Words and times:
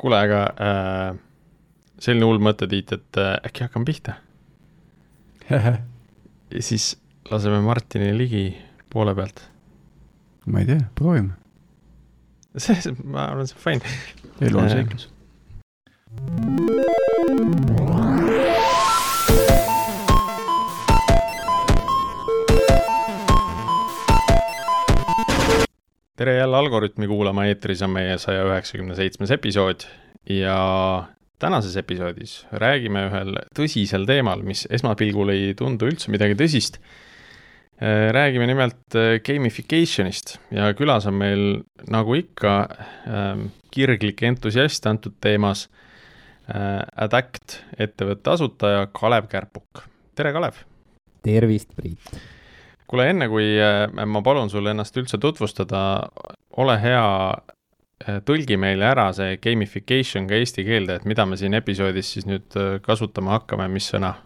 kuule, 0.00 0.20
aga 0.20 0.42
äh, 0.60 1.18
selline 2.02 2.28
hull 2.28 2.42
mõte, 2.42 2.68
Tiit, 2.70 2.92
et 2.96 3.20
äh, 3.20 3.34
äkki 3.48 3.66
hakkame 3.66 3.88
pihta 3.88 4.18
ja 5.50 6.62
siis 6.62 6.94
laseme 7.30 7.60
Martini 7.64 8.12
ligi 8.18 8.46
poole 8.92 9.14
pealt. 9.14 9.44
ma 10.46 10.62
ei 10.62 10.66
tea, 10.72 10.80
proovime. 10.94 11.34
see, 12.56 12.96
ma 13.04 13.30
arvan, 13.32 13.46
see 13.50 13.58
on 13.58 13.62
fine. 13.66 13.94
elu 14.40 14.64
on 14.64 14.70
seiklus. 14.70 15.08
Tere 26.16 26.36
jälle 26.36 26.56
Algorütmi 26.56 27.06
kuulama, 27.06 27.44
eetris 27.50 27.82
on 27.84 27.92
meie 27.92 28.16
saja 28.18 28.44
üheksakümne 28.48 28.96
seitsmes 28.96 29.30
episood 29.36 29.84
ja 30.32 30.56
tänases 31.42 31.76
episoodis 31.76 32.38
räägime 32.52 33.02
ühel 33.10 33.34
tõsisel 33.56 34.06
teemal, 34.08 34.40
mis 34.46 34.64
esmapilgul 34.72 35.34
ei 35.34 35.50
tundu 35.58 35.90
üldse 35.90 36.12
midagi 36.12 36.38
tõsist. 36.38 36.80
räägime 38.16 38.46
nimelt 38.48 38.94
gamification'ist 39.28 40.38
ja 40.50 40.70
külas 40.74 41.06
on 41.06 41.18
meil 41.20 41.42
nagu 41.92 42.14
ikka 42.16 42.52
ähm, 43.04 43.42
kirglik 43.70 44.22
entusiast 44.22 44.86
antud 44.86 45.18
teemas 45.20 45.66
äh,, 46.48 46.80
Adact 46.96 47.58
ettevõtte 47.78 48.32
asutaja 48.32 48.86
Kalev 48.86 49.28
Kärpuk. 49.28 49.84
tere, 50.14 50.32
Kalev! 50.32 50.64
tervist, 51.22 51.76
Priit! 51.76 52.35
Kuule, 52.90 53.08
enne 53.12 53.28
kui 53.30 53.48
äh, 53.60 53.86
ma 54.06 54.22
palun 54.24 54.50
sul 54.52 54.70
ennast 54.70 54.96
üldse 55.00 55.18
tutvustada, 55.22 55.80
ole 56.60 56.76
hea, 56.82 57.08
äh, 58.04 58.20
tõlgi 58.26 58.58
meile 58.60 58.88
ära 58.92 59.08
see 59.16 59.36
gamification 59.42 60.28
ka 60.30 60.38
eesti 60.38 60.66
keelde, 60.66 61.00
et 61.00 61.08
mida 61.08 61.26
me 61.28 61.38
siin 61.40 61.56
episoodis 61.58 62.14
siis 62.14 62.28
nüüd 62.28 62.56
äh, 62.58 62.78
kasutama 62.84 63.38
hakkame, 63.38 63.68
mis 63.72 63.90
sõna? 63.94 64.16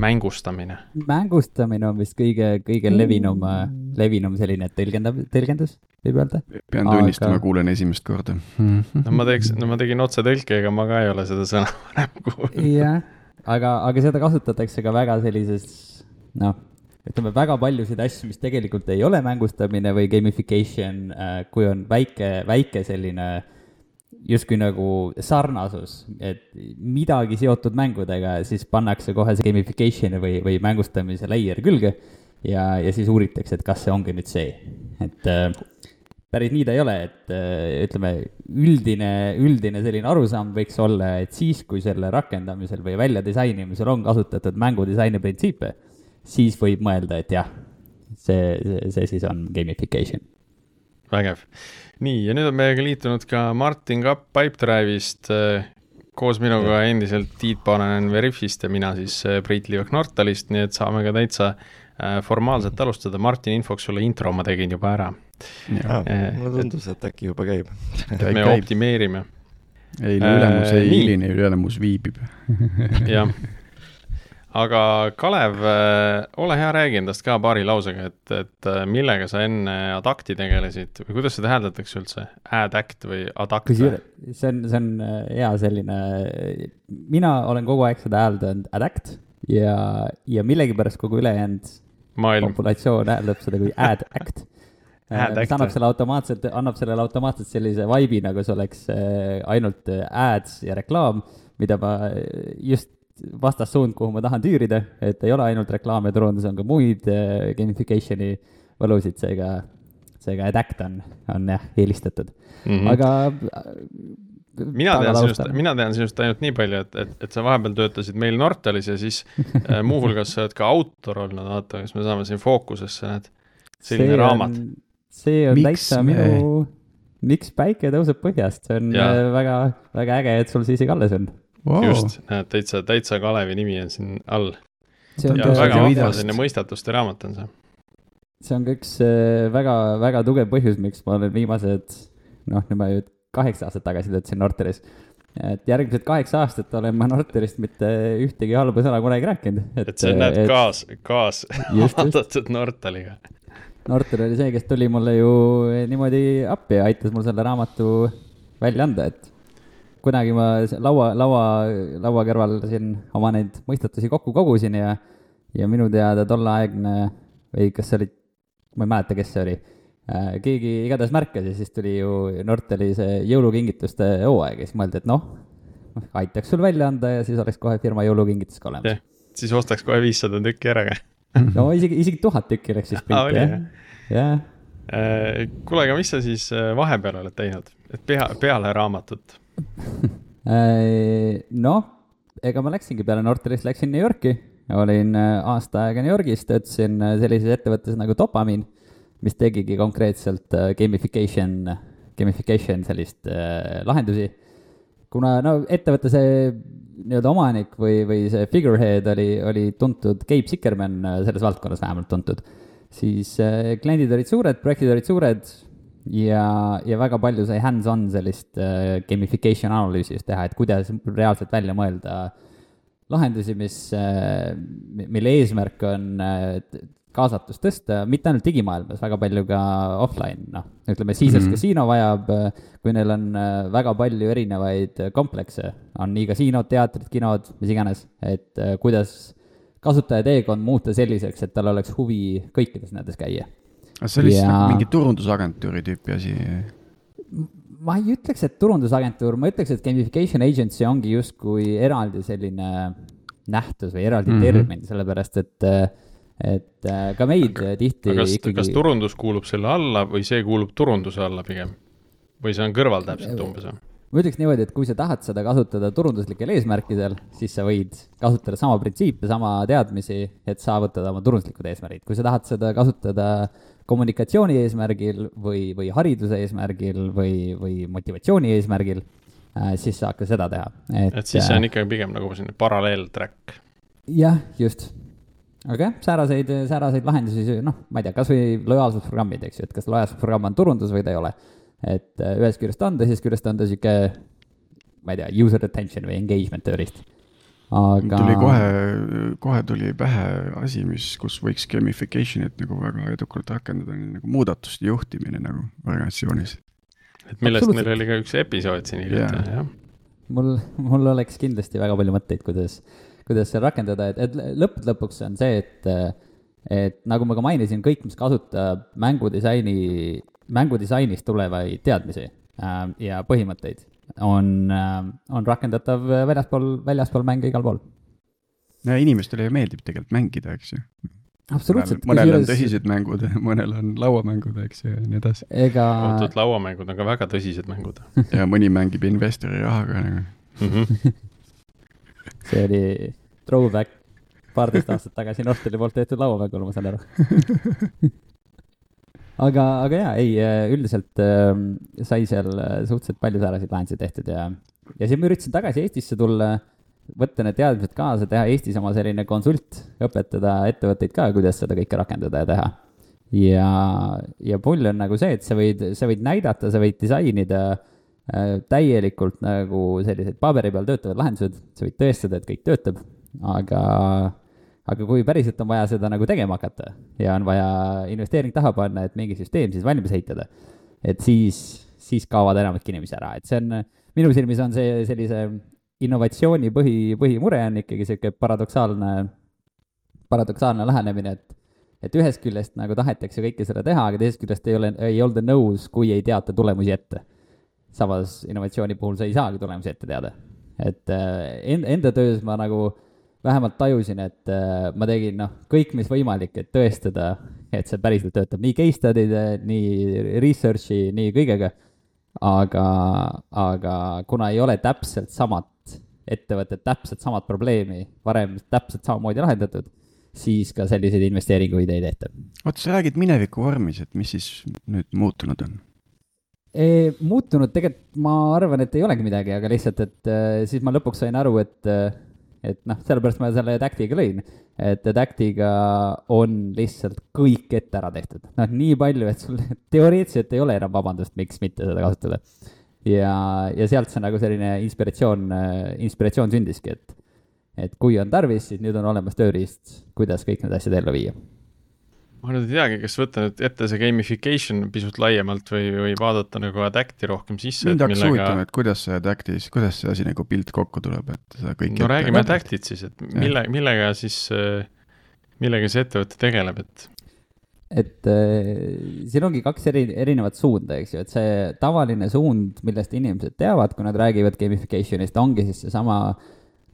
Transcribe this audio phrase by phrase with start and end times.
[0.00, 0.78] mängustamine.
[1.04, 3.42] mängustamine on vist kõige, kõige levinum,
[4.00, 6.40] levinum selline tõlgendab, tõlgendus, võib öelda.
[6.72, 10.88] pean tunnistama aga..., kuulen esimest korda no ma teeks, no ma tegin otsetõlke, ega ma
[10.88, 12.56] ka ei ole seda sõna varem kuulnud.
[12.72, 13.04] jah,
[13.44, 15.68] aga, aga seda kasutatakse ka väga sellises,
[16.40, 16.56] noh
[17.08, 22.42] ütleme, väga paljusid asju, mis tegelikult ei ole mängustamine või gamification, äh, kui on väike,
[22.48, 23.28] väike selline
[24.28, 24.86] justkui nagu
[25.18, 31.96] sarnasus, et midagi seotud mängudega, siis pannakse kohe see gamification'i või, või mängustamise layer külge
[32.46, 34.52] ja, ja siis uuritakse, et kas see ongi nüüd see,
[35.02, 35.48] et äh,
[36.32, 38.12] päris nii ta ei ole, et äh, ütleme,
[38.46, 44.60] üldine, üldine selline arusaam võiks olla, et siis, kui selle rakendamisel või väljadisainimisel on kasutatud
[44.60, 45.74] mängudisaini printsiipe
[46.28, 47.48] siis võib mõelda, et jah,
[48.18, 50.22] see, see, see siis on gamification.
[51.12, 51.44] vägev.
[52.02, 55.68] nii, ja nüüd on meiega liitunud ka Martin Kapp Pipedrive'ist äh,
[56.18, 56.88] koos minuga ja.
[56.92, 61.14] endiselt Tiit Paananen Veriffist ja mina siis äh, Priit Liivak Nortalist, nii et saame ka
[61.16, 63.20] täitsa äh, formaalselt alustada.
[63.20, 65.12] Martin, infoks sulle intro ma tegin juba ära.
[65.68, 67.72] mulle tundus, et äkki juba käib.
[68.10, 69.24] et me optimeerime.
[70.00, 72.22] eile ülemus ei hiline, ülemus viibib.
[73.10, 73.28] jah
[74.52, 79.42] aga Kalev, äh, ole hea, räägi endast ka paari lausega, et, et äh, millega sa
[79.46, 82.26] enne Adacti tegelesid või kuidas seda hääldatakse üldse,
[82.60, 83.72] Adact või Adact?
[83.72, 85.98] see on, see on äh, hea selline,
[86.88, 89.16] mina olen kogu aeg seda hääldanud Adact
[89.48, 89.76] ja,
[90.28, 91.76] ja millegipärast kogu ülejäänud
[92.20, 94.44] populatsioon hääldab seda kui Adact
[95.12, 98.86] mis annab selle automaatselt, annab sellele automaatselt sellise vibe'i, nagu see oleks
[99.52, 101.20] ainult ads ja reklaam,
[101.60, 101.98] mida ma
[102.64, 102.88] just
[103.42, 107.06] vastassuund, kuhu ma tahan tüürida, et ei ole ainult reklaam ja turundus, on ka muid
[107.10, 108.32] äh, gamification'i
[108.82, 109.54] võlusid, seega,
[110.22, 110.98] seega Adact on,
[111.34, 112.72] on jah, eelistatud mm.
[112.72, 112.92] -hmm.
[112.94, 113.72] aga äh,
[114.64, 118.18] mina tean sinust, mina tean sinust ainult nii palju, et, et, et sa vahepeal töötasid
[118.18, 119.22] meil Nortalis ja siis
[119.62, 123.28] äh, muuhulgas sa oled ka autor olnud, vaata, kas me saame siin fookusesse, näed,
[123.82, 124.58] selline see raamat.
[125.22, 126.16] see on täitsa me...
[126.16, 126.66] minu,
[127.28, 129.12] miks päike tõuseb põhjast, see on ja.
[129.36, 129.56] väga,
[129.94, 131.30] väga äge, et sul see isegi alles on
[131.68, 131.84] wow..
[131.86, 134.52] just, näed, täitsa, täitsa Kalevi nimi on siin all.
[135.22, 137.48] ja väga vahva selline mõistatuste raamat on see.
[138.48, 141.98] see on ka üks äh, väga, väga tugev põhjus, miks ma olen viimased,
[142.50, 144.82] noh, nüüd ma ju kaheksa aastat tagasi töötasin Nortalis
[145.40, 147.88] et järgmised kaheksa aastat olen ma Nortalist mitte
[148.20, 149.78] ühtegi halba sõna kunagi rääkinud.
[149.80, 150.48] et sa näed et...
[150.50, 153.16] kaas, kaas vaadatud Nortaliga.
[153.88, 155.30] Nortal oli see, kes tuli mulle ju
[155.90, 157.86] niimoodi appi ja aitas mul selle raamatu
[158.62, 159.31] välja anda, et
[160.02, 160.46] kunagi ma
[160.82, 161.42] laua, laua,
[162.02, 164.96] laua kõrval siin oma neid mõistatusi kokku kogusin ja,
[165.56, 166.96] ja minu teada tolleaegne
[167.52, 168.08] või kas see oli,
[168.78, 169.56] ma ei mäleta, kes see oli,
[170.10, 172.12] äh, keegi igatahes märkas ja siis tuli ju
[172.48, 175.26] Nortali see jõulukingituste hooaeg ja siis mõeldi, et noh,
[176.18, 179.02] aitaks sul välja anda ja siis oleks kohe firma jõulukingitus ka olemas.
[179.38, 181.00] siis ostaks kohe viissada tükki ära ka.
[181.56, 183.52] No isegi, isegi tuhat tükki oleks siis printi jah,
[184.12, 184.40] jah.
[184.92, 189.38] Äh, kuule, aga mis sa siis äh, vahepeal oled teinud, et pea, peale raamatut
[191.66, 191.82] noh,
[192.42, 194.34] ega ma läksingi peale Nortalist, läksin New Yorki,
[194.72, 198.64] olin äh, aasta aega New Yorgis, töötasin äh, sellises ettevõttes nagu Dopamin,
[199.22, 201.52] mis tegigi konkreetselt gamification,
[202.18, 204.30] gamification sellist äh, lahendusi.
[205.12, 206.28] kuna no ettevõtte see
[207.02, 212.40] nii-öelda omanik või, või see figurehead oli, oli tuntud, Gabe Sickerman selles valdkonnas vähemalt tuntud,
[212.92, 215.52] siis äh, kliendid olid suured, projektid olid suured
[216.10, 216.46] ja,
[216.86, 221.76] ja väga palju sai hands-on sellist äh, gamification analüüsi just teha, et kuidas reaalselt välja
[221.76, 222.16] mõelda
[223.12, 224.52] lahendusi, mis äh,,
[225.02, 226.58] mille eesmärk on äh,
[227.12, 229.60] kaasatust tõsta, mitte ainult digimaailmas, väga palju ka
[230.00, 231.58] offline, noh, ütleme Caesars mm -hmm.
[231.58, 232.30] Casino vajab,
[232.82, 238.06] kui neil on äh, väga palju erinevaid komplekse, on nii kasiinod, teatrid, kinod, mis iganes,
[238.22, 239.34] et äh, kuidas
[239.82, 243.46] kasutaja teekond muuta selliseks, et tal oleks huvi kõikides nendes käia.
[244.02, 244.50] Aga see oli siis ja...
[244.50, 246.36] nagu mingi turundusagentuuri tüüpi asi?
[247.82, 252.70] ma ei ütleks, et turundusagentuur, ma ütleks, et gamification agency ongi justkui eraldi selline
[253.50, 254.46] nähtus või eraldi mm -hmm.
[254.46, 255.86] termin, sellepärast et äh,
[256.42, 258.56] et äh, ka meid tihti kas ikkagi...
[258.58, 261.74] kas turundus kuulub selle alla või see kuulub turunduse alla pigem?
[262.42, 263.78] või see on kõrval täpselt umbes või?
[264.12, 268.58] ma ütleks niimoodi, et kui sa tahad seda kasutada turunduslikel eesmärkidel, siis sa võid kasutada
[268.60, 272.02] sama printsiipe, sama teadmisi, et saavutada oma turunduslikud eesmärgid.
[272.04, 273.28] kui sa tahad seda kasutada
[273.92, 279.04] kommunikatsiooni eesmärgil või, või hariduse eesmärgil või, või motivatsiooni eeesmärgil,
[279.58, 280.72] äh, siis saad ka seda teha.
[281.04, 283.60] et siis see on äh, ikkagi pigem nagu selline paralleeltrack.
[284.08, 284.90] jah, just
[285.68, 289.88] aga jah, sääraseid, sääraseid lahendusi, noh, ma ei tea, kasvõi lojaalsusprogrammid, eks ju, et kas
[289.90, 291.32] lojaalsusprogramm on turundus või ta ei ole.
[291.82, 293.94] et äh, ühest küljest on, teisest küljest on ta sihuke,
[295.02, 297.00] ma ei tea, user attention või engagement tööriist.
[297.80, 298.18] Aga.
[298.22, 300.26] tuli kohe, kohe tuli pähe
[300.62, 306.58] asi, mis, kus võiks gamification'it nagu väga edukalt rakendada, nagu muudatuste juhtimine nagu organisatsioonis.
[307.30, 309.72] et millest meil oli ka üks episood siin hiljuti yeah., jah.
[310.32, 312.80] mul, mul oleks kindlasti väga palju mõtteid, kuidas
[313.26, 315.88] kuidas seda rakendada, et, et lõppude lõpuks on see, et,
[316.72, 319.76] et nagu ma ka mainisin, kõik, mis kasutab mängudisaini,
[320.52, 323.84] mängudisainist tulevaid teadmisi äh, ja põhimõtteid,
[324.20, 327.80] on äh,, on rakendatav väljaspool, väljaspool mänge igal pool.
[328.84, 330.82] ja inimestele ju meeldib tegelikult mängida, eks ju
[331.50, 332.04] absoluutselt.
[332.08, 335.48] mõnel, on tõsised mängud, mõnel on lauamängud, eks ju, ja nii edasi.
[335.50, 335.86] ega.
[336.08, 338.02] oot-oot, lauamängud on ka väga tõsised mängud
[338.36, 340.24] ja mõni mängib investori rahaga nagu
[340.60, 340.68] mm.
[340.68, 341.16] -hmm.
[342.50, 342.84] see oli
[343.46, 343.98] throwback
[344.54, 347.00] paarteist aastat tagasi Norstali poolt tehtud lauamängule, ma saan aru
[349.38, 350.34] aga, aga jaa, ei,
[350.74, 351.54] üldiselt äh,
[352.04, 352.50] sai seal
[352.88, 354.50] suhteliselt palju sääraseid lahendusi tehtud ja,
[354.98, 356.54] ja siis ma üritasin tagasi Eestisse tulla,
[357.18, 362.00] võtta need teadmised kaasa, teha Eestis oma selline konsult, õpetada ettevõtteid ka, kuidas seda kõike
[362.00, 362.68] rakendada ja teha.
[363.38, 363.70] ja,
[364.52, 368.60] ja pull on nagu see, et sa võid, sa võid näidata, sa võid disainida äh,
[368.72, 373.02] täielikult nagu sellised paberi peal töötavad lahendused, sa võid tõestada, et kõik töötab
[373.40, 373.82] aga,
[374.90, 376.92] aga kui päriselt on vaja seda nagu tegema hakata
[377.22, 377.66] ja on vaja
[378.10, 380.48] investeering taha panna, et mingi süsteem siis valmis ehitada,
[381.04, 381.56] et siis,
[382.02, 383.82] siis kaovad enamik inimesi ära, et see on,
[384.18, 385.44] minu silmis on see sellise
[386.02, 389.12] innovatsiooni põhi, põhimure on ikkagi sihuke paradoksaalne,
[390.32, 391.58] paradoksaalne lähenemine, et
[392.02, 395.38] et ühest küljest nagu tahetakse kõike seda teha, aga teisest küljest ei ole, ei olda
[395.38, 397.20] nõus, kui ei teata tulemusi ette.
[397.94, 400.32] samas innovatsiooni puhul sa ei saagi tulemusi ette teada.
[400.82, 403.11] et enda, enda töös ma nagu äh,
[403.44, 407.34] vähemalt tajusin, et äh, ma tegin noh, kõik, mis võimalik, et tõestada,
[407.74, 411.72] et see päriselt töötab nii case study'de, nii research'i, nii kõigega.
[412.40, 412.84] aga,
[413.60, 413.94] aga
[414.26, 415.68] kuna ei ole täpselt samat
[416.24, 419.90] ettevõtet, täpselt samat probleemi varem täpselt samamoodi lahendatud,
[420.32, 422.30] siis ka selliseid investeeringuid ei tehta.
[422.64, 425.80] oota, sa räägid mineviku vormis, et mis siis nüüd muutunud on?
[426.72, 430.94] E, muutunud tegelikult ma arvan, et ei olegi midagi, aga lihtsalt, et äh, siis ma
[430.94, 432.14] lõpuks sain aru, et äh,
[432.62, 434.42] et noh, sellepärast ma selle Adactiga lõin,
[434.80, 435.70] et Adactiga
[436.32, 439.58] on lihtsalt kõik ette ära tehtud, noh, nii palju, et sul
[439.94, 442.40] teoreetiliselt ei ole enam vabandust, miks mitte seda kasutada.
[443.08, 443.34] ja,
[443.76, 445.48] ja sealt see nagu selline inspiratsioon,
[446.06, 447.16] inspiratsioon sündiski, et,
[447.88, 451.34] et kui on tarvis, siis nüüd on olemas tööriist, kuidas kõik need asjad ellu viia
[452.42, 456.62] ma nüüd ei teagi, kas võtta nüüd ette see gamification pisut laiemalt või, või vaadata
[456.62, 457.86] nagu Adacti rohkem sisse.
[457.88, 458.32] mind hakkas millega...
[458.32, 462.00] huvitama, et kuidas see Adactis, kuidas see asi nagu pilt kokku tuleb, et seda kõike.
[462.02, 464.38] no räägime Adactit siis, et mille, millega siis,
[465.62, 467.08] millega see ettevõte tegeleb, et
[467.92, 468.70] et äh,
[469.28, 473.92] siin ongi kaks eri, erinevat suunda, eks ju, et see tavaline suund, millest inimesed teavad,
[473.94, 476.18] kui nad räägivad gamification'ist, ongi siis seesama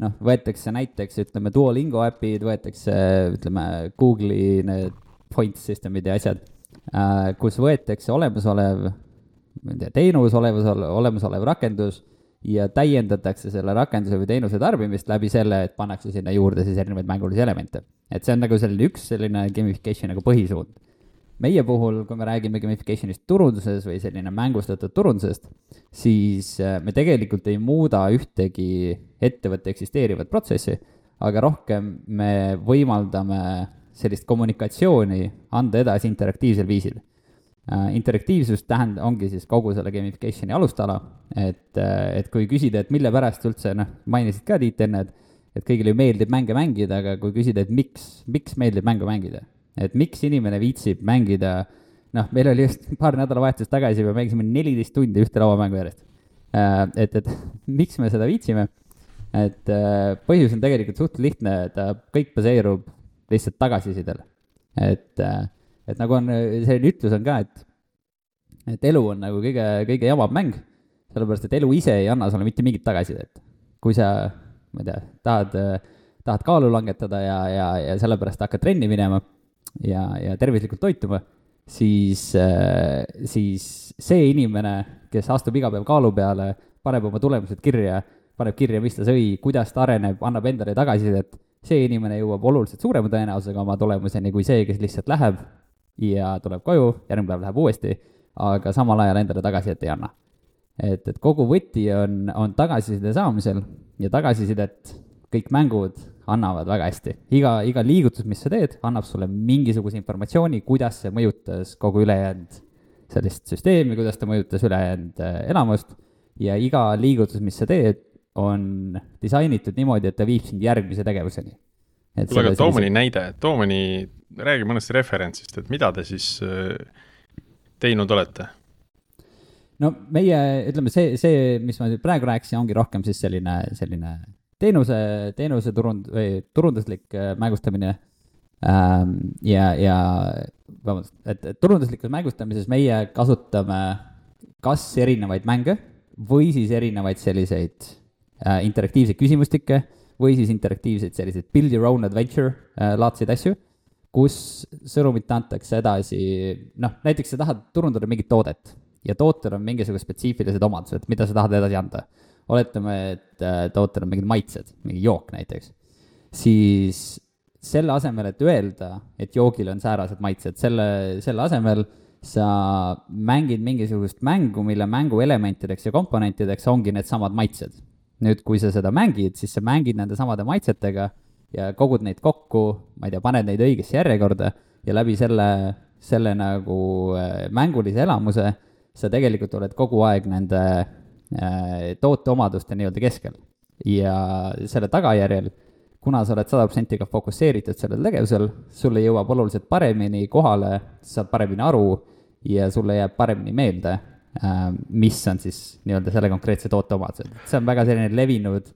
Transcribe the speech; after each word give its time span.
noh, 0.02 0.16
võetakse 0.22 0.72
näiteks, 0.74 1.20
ütleme, 1.24 1.52
Duolingo 1.54 2.02
äpid, 2.04 2.42
võetakse, 2.46 2.96
ütleme, 3.36 3.68
Google'i 3.98 4.64
need 4.66 5.04
point 5.34 5.56
system'id 5.60 6.06
ja 6.08 6.16
asjad, 6.18 6.40
äh, 6.92 7.32
kus 7.40 7.58
võetakse 7.62 8.12
olemasolev, 8.14 8.88
ma 9.62 9.74
ei 9.74 9.82
tea, 9.82 9.94
teenus, 9.94 10.36
olemasolev, 10.38 10.94
olemasolev 11.00 11.46
rakendus 11.48 12.02
ja 12.46 12.68
täiendatakse 12.70 13.50
selle 13.50 13.74
rakenduse 13.74 14.18
või 14.20 14.28
teenuse 14.30 14.60
tarbimist 14.62 15.08
läbi 15.10 15.30
selle, 15.32 15.64
et 15.66 15.74
pannakse 15.78 16.12
sinna 16.14 16.32
juurde 16.34 16.64
siis 16.66 16.78
erinevaid 16.78 17.08
mängulisi 17.08 17.42
elemente. 17.42 17.82
et 18.10 18.24
see 18.24 18.32
on 18.32 18.40
nagu 18.40 18.56
selline 18.58 18.86
üks 18.88 19.08
selline 19.10 19.48
gamification 19.54 20.12
nagu 20.12 20.22
põhisuund. 20.24 20.68
meie 21.38 21.62
puhul, 21.62 22.04
kui 22.06 22.16
me 22.16 22.26
räägime 22.26 22.60
gamification'ist 22.62 23.26
turunduses 23.26 23.84
või 23.86 23.98
selline 24.02 24.30
mängustatud 24.30 24.94
turundusest, 24.94 25.48
siis 25.90 26.60
äh, 26.60 26.78
me 26.82 26.92
tegelikult 26.92 27.46
ei 27.46 27.58
muuda 27.58 28.06
ühtegi 28.10 28.96
ettevõtte 29.20 29.70
eksisteerivat 29.70 30.30
protsessi, 30.30 30.78
aga 31.20 31.40
rohkem 31.42 31.98
me 32.06 32.56
võimaldame 32.62 33.68
sellist 33.98 34.26
kommunikatsiooni 34.28 35.30
anda 35.58 35.82
edasi 35.82 36.08
interaktiivsel 36.10 36.66
viisil 36.68 36.98
äh,. 36.98 37.94
interaktiivsus 37.98 38.64
tähend-, 38.68 39.00
ongi 39.02 39.30
siis 39.32 39.46
kogu 39.46 39.74
selle 39.76 39.92
gamification'i 39.94 40.54
alustala, 40.56 40.98
et, 41.34 41.76
äh, 41.76 42.18
et 42.20 42.30
kui 42.32 42.46
küsida, 42.50 42.84
et 42.84 42.92
mille 42.94 43.12
pärast 43.14 43.44
üldse, 43.48 43.74
noh, 43.76 43.90
mainisid 44.06 44.46
ka 44.48 44.60
Tiit 44.62 44.86
enne, 44.86 45.06
et 45.06 45.16
et 45.58 45.64
kõigile 45.66 45.90
ju 45.90 45.98
meeldib 45.98 46.30
mänge 46.30 46.54
mängida, 46.54 47.00
aga 47.02 47.16
kui 47.18 47.32
küsida, 47.34 47.64
et 47.64 47.70
miks, 47.74 48.22
miks 48.30 48.54
meeldib 48.60 48.86
mängu 48.86 49.08
mängida, 49.08 49.42
et 49.80 49.94
miks 49.98 50.20
inimene 50.26 50.60
viitsib 50.62 51.00
mängida, 51.06 51.64
noh, 52.14 52.28
meil 52.36 52.52
oli 52.52 52.68
just 52.68 52.86
paar 53.02 53.18
nädalavahetust 53.18 53.72
tagasi, 53.72 54.04
me 54.06 54.14
mängisime 54.16 54.46
neliteist 54.46 54.94
tundi 54.94 55.24
ühte 55.24 55.42
lauamängu 55.42 55.80
järjest. 55.80 56.04
Äh, 56.54 56.84
et, 57.04 57.16
et 57.18 57.32
miks 57.80 57.98
me 58.02 58.12
seda 58.12 58.28
viitsime? 58.30 58.68
et 59.36 59.68
põhjus 60.24 60.54
on 60.56 60.60
tegelikult 60.62 60.96
suht 60.96 61.18
lihtne, 61.20 61.50
ta 61.74 61.90
kõik 62.16 62.30
baseerub 62.32 62.86
lihtsalt 63.32 63.58
tagasisidel. 63.60 64.22
et, 64.80 65.20
äh, 65.20 65.48
et 65.88 65.98
nagu 65.98 66.14
on, 66.18 66.28
selline 66.64 66.92
ütlus 66.92 67.14
on 67.16 67.24
ka, 67.26 67.38
et, 67.44 67.64
et 68.74 68.90
elu 68.90 69.02
on 69.12 69.22
nagu 69.24 69.40
kõige, 69.42 69.64
kõige 69.88 70.10
jamam 70.10 70.34
mäng, 70.34 70.58
sellepärast 71.14 71.48
et 71.48 71.56
elu 71.58 71.70
ise 71.74 71.94
ei 72.02 72.10
anna 72.12 72.28
sulle 72.30 72.46
mitte 72.46 72.62
mingit 72.62 72.84
tagasisidet. 72.84 73.40
kui 73.80 73.94
sa, 73.94 74.28
ma 74.74 74.82
ei 74.82 74.90
tea, 74.90 75.00
tahad, 75.24 75.56
tahad 76.26 76.44
kaalu 76.46 76.70
langetada 76.72 77.20
ja, 77.22 77.38
ja, 77.48 77.66
ja 77.78 77.98
sellepärast 77.98 78.40
hakkad 78.42 78.62
trenni 78.62 78.88
minema 78.90 79.20
ja, 79.86 80.04
ja 80.18 80.36
tervislikult 80.36 80.80
toituma, 80.82 81.20
siis, 81.68 82.24
siis 83.24 83.68
see 83.94 84.30
inimene, 84.32 84.74
kes 85.12 85.30
astub 85.30 85.56
iga 85.56 85.70
päev 85.72 85.86
kaalu 85.86 86.10
peale, 86.16 86.52
paneb 86.84 87.06
oma 87.08 87.20
tulemused 87.22 87.62
kirja, 87.62 88.02
paneb 88.38 88.56
kirja, 88.58 88.82
mis 88.82 88.98
ta 88.98 89.06
sõi, 89.06 89.36
kuidas 89.42 89.72
ta 89.74 89.84
areneb, 89.86 90.20
annab 90.26 90.50
endale 90.50 90.74
tagasisidet 90.76 91.38
see 91.66 91.84
inimene 91.86 92.20
jõuab 92.20 92.44
oluliselt 92.50 92.82
suurema 92.82 93.10
tõenäosusega 93.12 93.62
oma 93.62 93.76
tulemuseni 93.80 94.32
kui 94.34 94.46
see, 94.46 94.64
kes 94.68 94.78
lihtsalt 94.82 95.10
läheb 95.10 95.40
ja 96.02 96.36
tuleb 96.42 96.62
koju, 96.66 96.92
järgmine 97.10 97.32
päev 97.32 97.44
läheb 97.46 97.58
uuesti, 97.58 97.96
aga 98.38 98.72
samal 98.74 99.02
ajal 99.02 99.22
endale 99.22 99.42
tagasisidet 99.42 99.82
ei 99.86 99.92
anna. 99.94 100.12
et, 100.78 101.08
et 101.10 101.18
kogu 101.18 101.48
võti 101.50 101.88
on, 101.90 102.28
on 102.34 102.54
tagasiside 102.54 103.12
saamisel 103.12 103.64
ja 103.98 104.10
tagasisidet 104.10 104.94
kõik 105.32 105.50
mängud 105.52 105.98
annavad 106.28 106.68
väga 106.68 106.86
hästi. 106.88 107.16
iga, 107.34 107.58
iga 107.66 107.82
liigutus, 107.82 108.24
mis 108.28 108.40
sa 108.44 108.52
teed, 108.52 108.78
annab 108.86 109.06
sulle 109.08 109.26
mingisuguse 109.26 109.98
informatsiooni, 109.98 110.60
kuidas 110.66 111.02
see 111.02 111.12
mõjutas 111.14 111.74
kogu 111.80 112.04
ülejäänud 112.04 112.60
sellist 113.08 113.48
süsteemi, 113.48 113.96
kuidas 113.96 114.20
ta 114.20 114.28
mõjutas 114.28 114.64
ülejäänud 114.68 115.22
elamust 115.48 115.96
ja 116.40 116.56
iga 116.60 116.92
liigutus, 117.00 117.40
mis 117.42 117.56
sa 117.58 117.66
teed, 117.68 118.04
on 118.38 118.98
disainitud 119.22 119.76
niimoodi, 119.78 120.10
et 120.10 120.18
ta 120.18 120.26
viib 120.28 120.46
sind 120.46 120.62
järgmise 120.62 121.04
tegevuseni. 121.06 121.56
kuule, 122.18 122.46
aga 122.46 122.54
too 122.58 122.70
mõni 122.74 122.90
näide, 122.92 123.24
too 123.42 123.54
mõni, 123.58 123.80
räägi 124.38 124.66
mõnest 124.68 124.92
referentsist, 124.94 125.58
et 125.60 125.70
mida 125.72 125.90
te 125.94 126.04
siis 126.06 126.36
äh, 126.46 126.74
teinud 127.82 128.10
olete? 128.14 128.48
no 129.82 129.92
meie, 130.14 130.38
ütleme 130.70 130.90
see, 130.92 131.14
see, 131.20 131.58
mis 131.62 131.78
ma 131.80 131.90
nüüd 131.90 132.02
praegu 132.02 132.28
rääkisin, 132.28 132.58
ongi 132.60 132.76
rohkem 132.76 133.04
siis 133.06 133.20
selline, 133.22 133.60
selline 133.78 134.16
teenuse, 134.58 134.98
teenuse 135.38 135.72
turund- 135.74 136.10
või 136.12 136.42
turunduslik 136.54 137.06
äh, 137.14 137.34
mängustamine 137.38 137.94
ähm,. 138.66 139.14
ja, 139.46 139.70
ja 139.78 139.98
vabandust, 140.82 141.14
et, 141.26 141.46
turunduslikus 141.62 142.10
mängustamises 142.12 142.66
meie 142.70 143.04
kasutame 143.14 143.80
kas 144.64 144.90
erinevaid 144.98 145.46
mänge 145.48 145.78
või 146.18 146.50
siis 146.54 146.72
erinevaid 146.74 147.20
selliseid 147.22 147.92
interaktiivseid 148.38 149.18
küsimustikke 149.18 149.82
või 150.22 150.34
siis 150.38 150.50
interaktiivseid 150.52 151.16
selliseid 151.16 151.48
build 151.54 151.72
your 151.74 151.86
own 151.88 152.06
adventure 152.06 152.50
äh, 152.50 152.94
laadseid 152.98 153.30
asju, 153.34 153.54
kus 154.14 154.66
sõnumit 154.88 155.30
antakse 155.34 155.78
edasi, 155.82 156.20
noh, 156.82 156.98
näiteks 157.06 157.34
sa 157.34 157.40
tahad 157.42 157.68
turundada 157.76 158.08
mingit 158.10 158.28
toodet 158.30 158.74
ja 159.06 159.14
tootel 159.18 159.56
on 159.58 159.64
mingisugused 159.66 160.06
spetsiifilised 160.06 160.64
omadused, 160.64 161.06
mida 161.10 161.26
sa 161.28 161.36
tahad 161.36 161.54
edasi 161.60 161.78
anda. 161.78 162.06
oletame, 162.48 162.92
et 163.12 163.42
äh, 163.44 163.66
tootel 163.72 164.06
on 164.06 164.08
mingid 164.08 164.26
maitsed, 164.28 164.70
mingi 164.88 165.02
jook 165.04 165.34
näiteks, 165.34 165.68
siis 166.32 167.20
selle 167.60 167.92
asemel, 167.92 168.30
et 168.30 168.40
öelda, 168.40 168.94
et 169.20 169.36
joogil 169.36 169.68
on 169.68 169.82
säärased 169.82 170.22
maitsed, 170.24 170.56
selle, 170.56 170.86
selle 171.20 171.44
asemel 171.44 171.84
sa 172.24 172.46
mängid 173.08 173.60
mingisugust 173.62 174.22
mängu, 174.24 174.64
mille 174.64 174.86
mängu 174.88 175.20
elementideks 175.20 175.86
ja 175.86 175.92
komponentideks 175.92 176.66
ongi 176.72 176.94
needsamad 176.96 177.36
maitsed 177.36 177.76
nüüd, 178.24 178.42
kui 178.46 178.60
sa 178.60 178.70
seda 178.74 178.90
mängid, 178.94 179.36
siis 179.38 179.52
sa 179.54 179.62
mängid 179.64 179.98
nende 179.98 180.16
samade 180.18 180.46
maitsetega 180.46 181.10
ja 181.54 181.72
kogud 181.78 182.04
neid 182.04 182.20
kokku, 182.24 182.64
ma 182.98 183.08
ei 183.08 183.14
tea, 183.14 183.22
paned 183.24 183.46
neid 183.48 183.62
õigesse 183.64 183.96
järjekorda 183.98 184.50
ja 184.86 184.96
läbi 184.96 185.14
selle, 185.18 185.48
selle 186.02 186.34
nagu 186.38 186.80
äh, 187.18 187.46
mängulise 187.54 188.02
elamuse 188.04 188.50
sa 188.98 189.10
tegelikult 189.12 189.54
oled 189.60 189.76
kogu 189.78 190.02
aeg 190.08 190.26
nende 190.30 190.60
äh, 190.80 191.94
tooteomaduste 192.02 192.76
nii-öelda 192.78 193.04
keskel. 193.06 193.38
ja 193.86 194.50
selle 194.66 194.88
tagajärjel, 194.90 195.52
kuna 196.02 196.24
sa 196.26 196.34
oled 196.34 196.48
sada 196.50 196.64
protsenti 196.66 196.98
ka 196.98 197.06
fokusseeritud 197.06 197.78
sellel 197.78 198.02
tegevusel, 198.02 198.48
sulle 198.74 199.04
jõuab 199.04 199.30
oluliselt 199.30 199.68
paremini 199.70 200.24
kohale, 200.28 200.80
saad 201.02 201.30
paremini 201.30 201.62
aru 201.62 201.92
ja 202.50 202.66
sulle 202.74 202.96
jääb 202.98 203.14
paremini 203.16 203.54
meelde 203.54 203.94
mis 204.88 205.20
on 205.30 205.40
siis 205.42 205.78
nii-öelda 205.88 206.12
selle 206.14 206.28
konkreetse 206.30 206.70
toote 206.70 206.94
omadused. 206.94 207.30
see 207.48 207.58
on 207.58 207.66
väga 207.66 207.84
selline 207.88 208.10
levinud, 208.14 208.68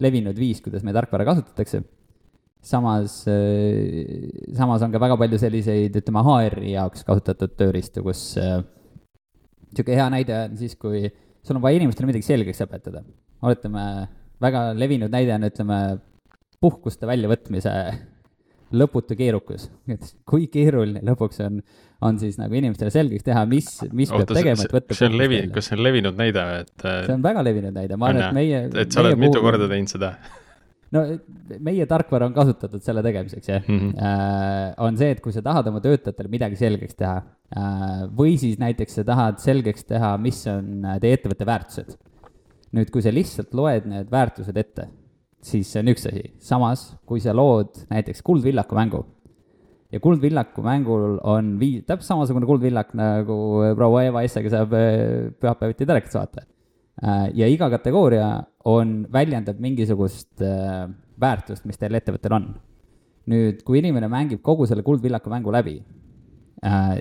levinud 0.00 0.38
viis, 0.38 0.62
kuidas 0.64 0.84
meie 0.86 0.96
tarkvara 0.96 1.26
kasutatakse. 1.28 1.82
samas, 2.62 3.24
äh, 3.26 4.54
samas 4.54 4.82
on 4.86 4.92
ka 4.92 5.00
väga 5.02 5.16
palju 5.18 5.38
selliseid, 5.42 5.96
ütleme, 5.98 6.22
HR-i 6.22 6.76
jaoks 6.76 7.02
kasutatud 7.04 7.56
tööriistu, 7.58 8.04
kus 8.06 8.36
niisugune 8.38 9.96
äh, 9.96 9.98
hea 9.98 10.08
näide 10.14 10.38
on 10.44 10.56
siis, 10.60 10.76
kui 10.78 11.10
sul 11.42 11.58
on 11.58 11.64
vaja 11.64 11.80
inimestele 11.80 12.06
midagi 12.06 12.28
selgeks 12.28 12.62
õpetada. 12.64 13.02
oletame, 13.42 14.08
väga 14.40 14.70
levinud 14.78 15.10
näide 15.12 15.34
on, 15.34 15.48
ütleme, 15.50 15.82
puhkuste 16.62 17.08
väljavõtmise 17.10 17.72
lõputu 18.72 19.16
keerukus. 19.18 19.68
et 19.90 20.14
kui 20.24 20.46
keeruline 20.46 21.02
lõpuks 21.04 21.42
on 21.44 21.60
on 22.02 22.18
siis 22.20 22.38
nagu 22.40 22.58
inimestele 22.58 22.92
selgeks 22.94 23.26
teha, 23.26 23.44
mis, 23.50 23.70
mis 23.94 24.10
Oota, 24.12 24.26
peab 24.26 24.38
tegema, 24.40 24.66
et 24.66 24.76
võtta. 24.76 24.98
see 24.98 25.08
on 25.08 25.18
levi-, 25.20 25.42
kas 25.54 25.70
see 25.70 25.78
on 25.78 25.84
levinud 25.86 26.18
näide, 26.18 26.44
et? 26.62 26.76
Äh, 26.82 27.00
see 27.06 27.16
on 27.16 27.24
väga 27.24 27.44
levinud 27.46 27.76
näide, 27.76 27.98
ma 28.00 28.10
arvan, 28.10 28.28
et 28.28 28.38
meie. 28.38 28.62
et 28.84 28.94
sa 28.94 29.04
oled 29.04 29.18
mitu 29.20 29.38
puhul... 29.38 29.50
korda 29.50 29.68
teinud 29.70 29.92
seda? 29.92 30.14
no 30.92 31.02
meie 31.64 31.86
tarkvara 31.88 32.28
on 32.28 32.34
kasutatud 32.36 32.84
selle 32.84 33.02
tegemiseks, 33.04 33.48
jah 33.48 33.62
mm. 33.64 33.78
-hmm. 33.78 33.92
Äh, 33.96 34.74
on 34.84 34.98
see, 34.98 35.10
et 35.14 35.20
kui 35.24 35.32
sa 35.32 35.42
tahad 35.42 35.68
oma 35.70 35.80
töötajatele 35.80 36.28
midagi 36.32 36.58
selgeks 36.60 36.98
teha 36.98 37.16
äh, 37.16 38.02
või 38.18 38.36
siis 38.40 38.58
näiteks 38.60 39.00
sa 39.00 39.04
tahad 39.04 39.40
selgeks 39.42 39.86
teha, 39.88 40.16
mis 40.18 40.42
on 40.52 40.84
äh, 40.84 40.98
teie 41.00 41.18
ettevõtte 41.18 41.48
väärtused. 41.48 41.96
nüüd, 42.72 42.90
kui 42.90 43.02
sa 43.04 43.12
lihtsalt 43.12 43.54
loed 43.54 43.86
need 43.88 44.10
väärtused 44.10 44.56
ette, 44.56 44.88
siis 45.44 45.72
see 45.72 45.80
on 45.80 45.88
üks 45.92 46.06
asi. 46.08 46.32
samas, 46.38 46.94
kui 47.06 47.20
sa 47.20 47.34
lood 47.36 47.84
näiteks 47.90 48.22
Kuldvillaku 48.22 48.74
mängu 48.74 49.06
ja 49.92 50.00
Kuldvillaku 50.00 50.64
mängul 50.64 51.18
on 51.28 51.56
vii-, 51.60 51.82
täpselt 51.86 52.08
samasugune 52.14 52.48
Kuldvillak, 52.48 52.94
nagu 52.98 53.36
proua 53.76 54.06
Eva 54.08 54.24
Essega 54.26 54.52
saab 54.52 54.74
äh, 54.78 55.30
pühapäeviti 55.40 55.86
telekat 55.88 56.14
vaadata. 56.16 56.46
Äh, 57.02 57.24
ja 57.36 57.48
iga 57.50 57.68
kategooria 57.72 58.28
on, 58.68 59.02
väljendab 59.12 59.60
mingisugust 59.60 60.44
äh, 60.44 60.86
väärtust, 61.20 61.66
mis 61.68 61.80
teil 61.80 62.00
ettevõttel 62.00 62.38
on. 62.38 62.52
nüüd, 63.30 63.60
kui 63.62 63.78
inimene 63.78 64.08
mängib 64.10 64.40
kogu 64.42 64.66
selle 64.66 64.82
Kuldvillaku 64.82 65.30
mängu 65.30 65.52
läbi, 65.54 65.76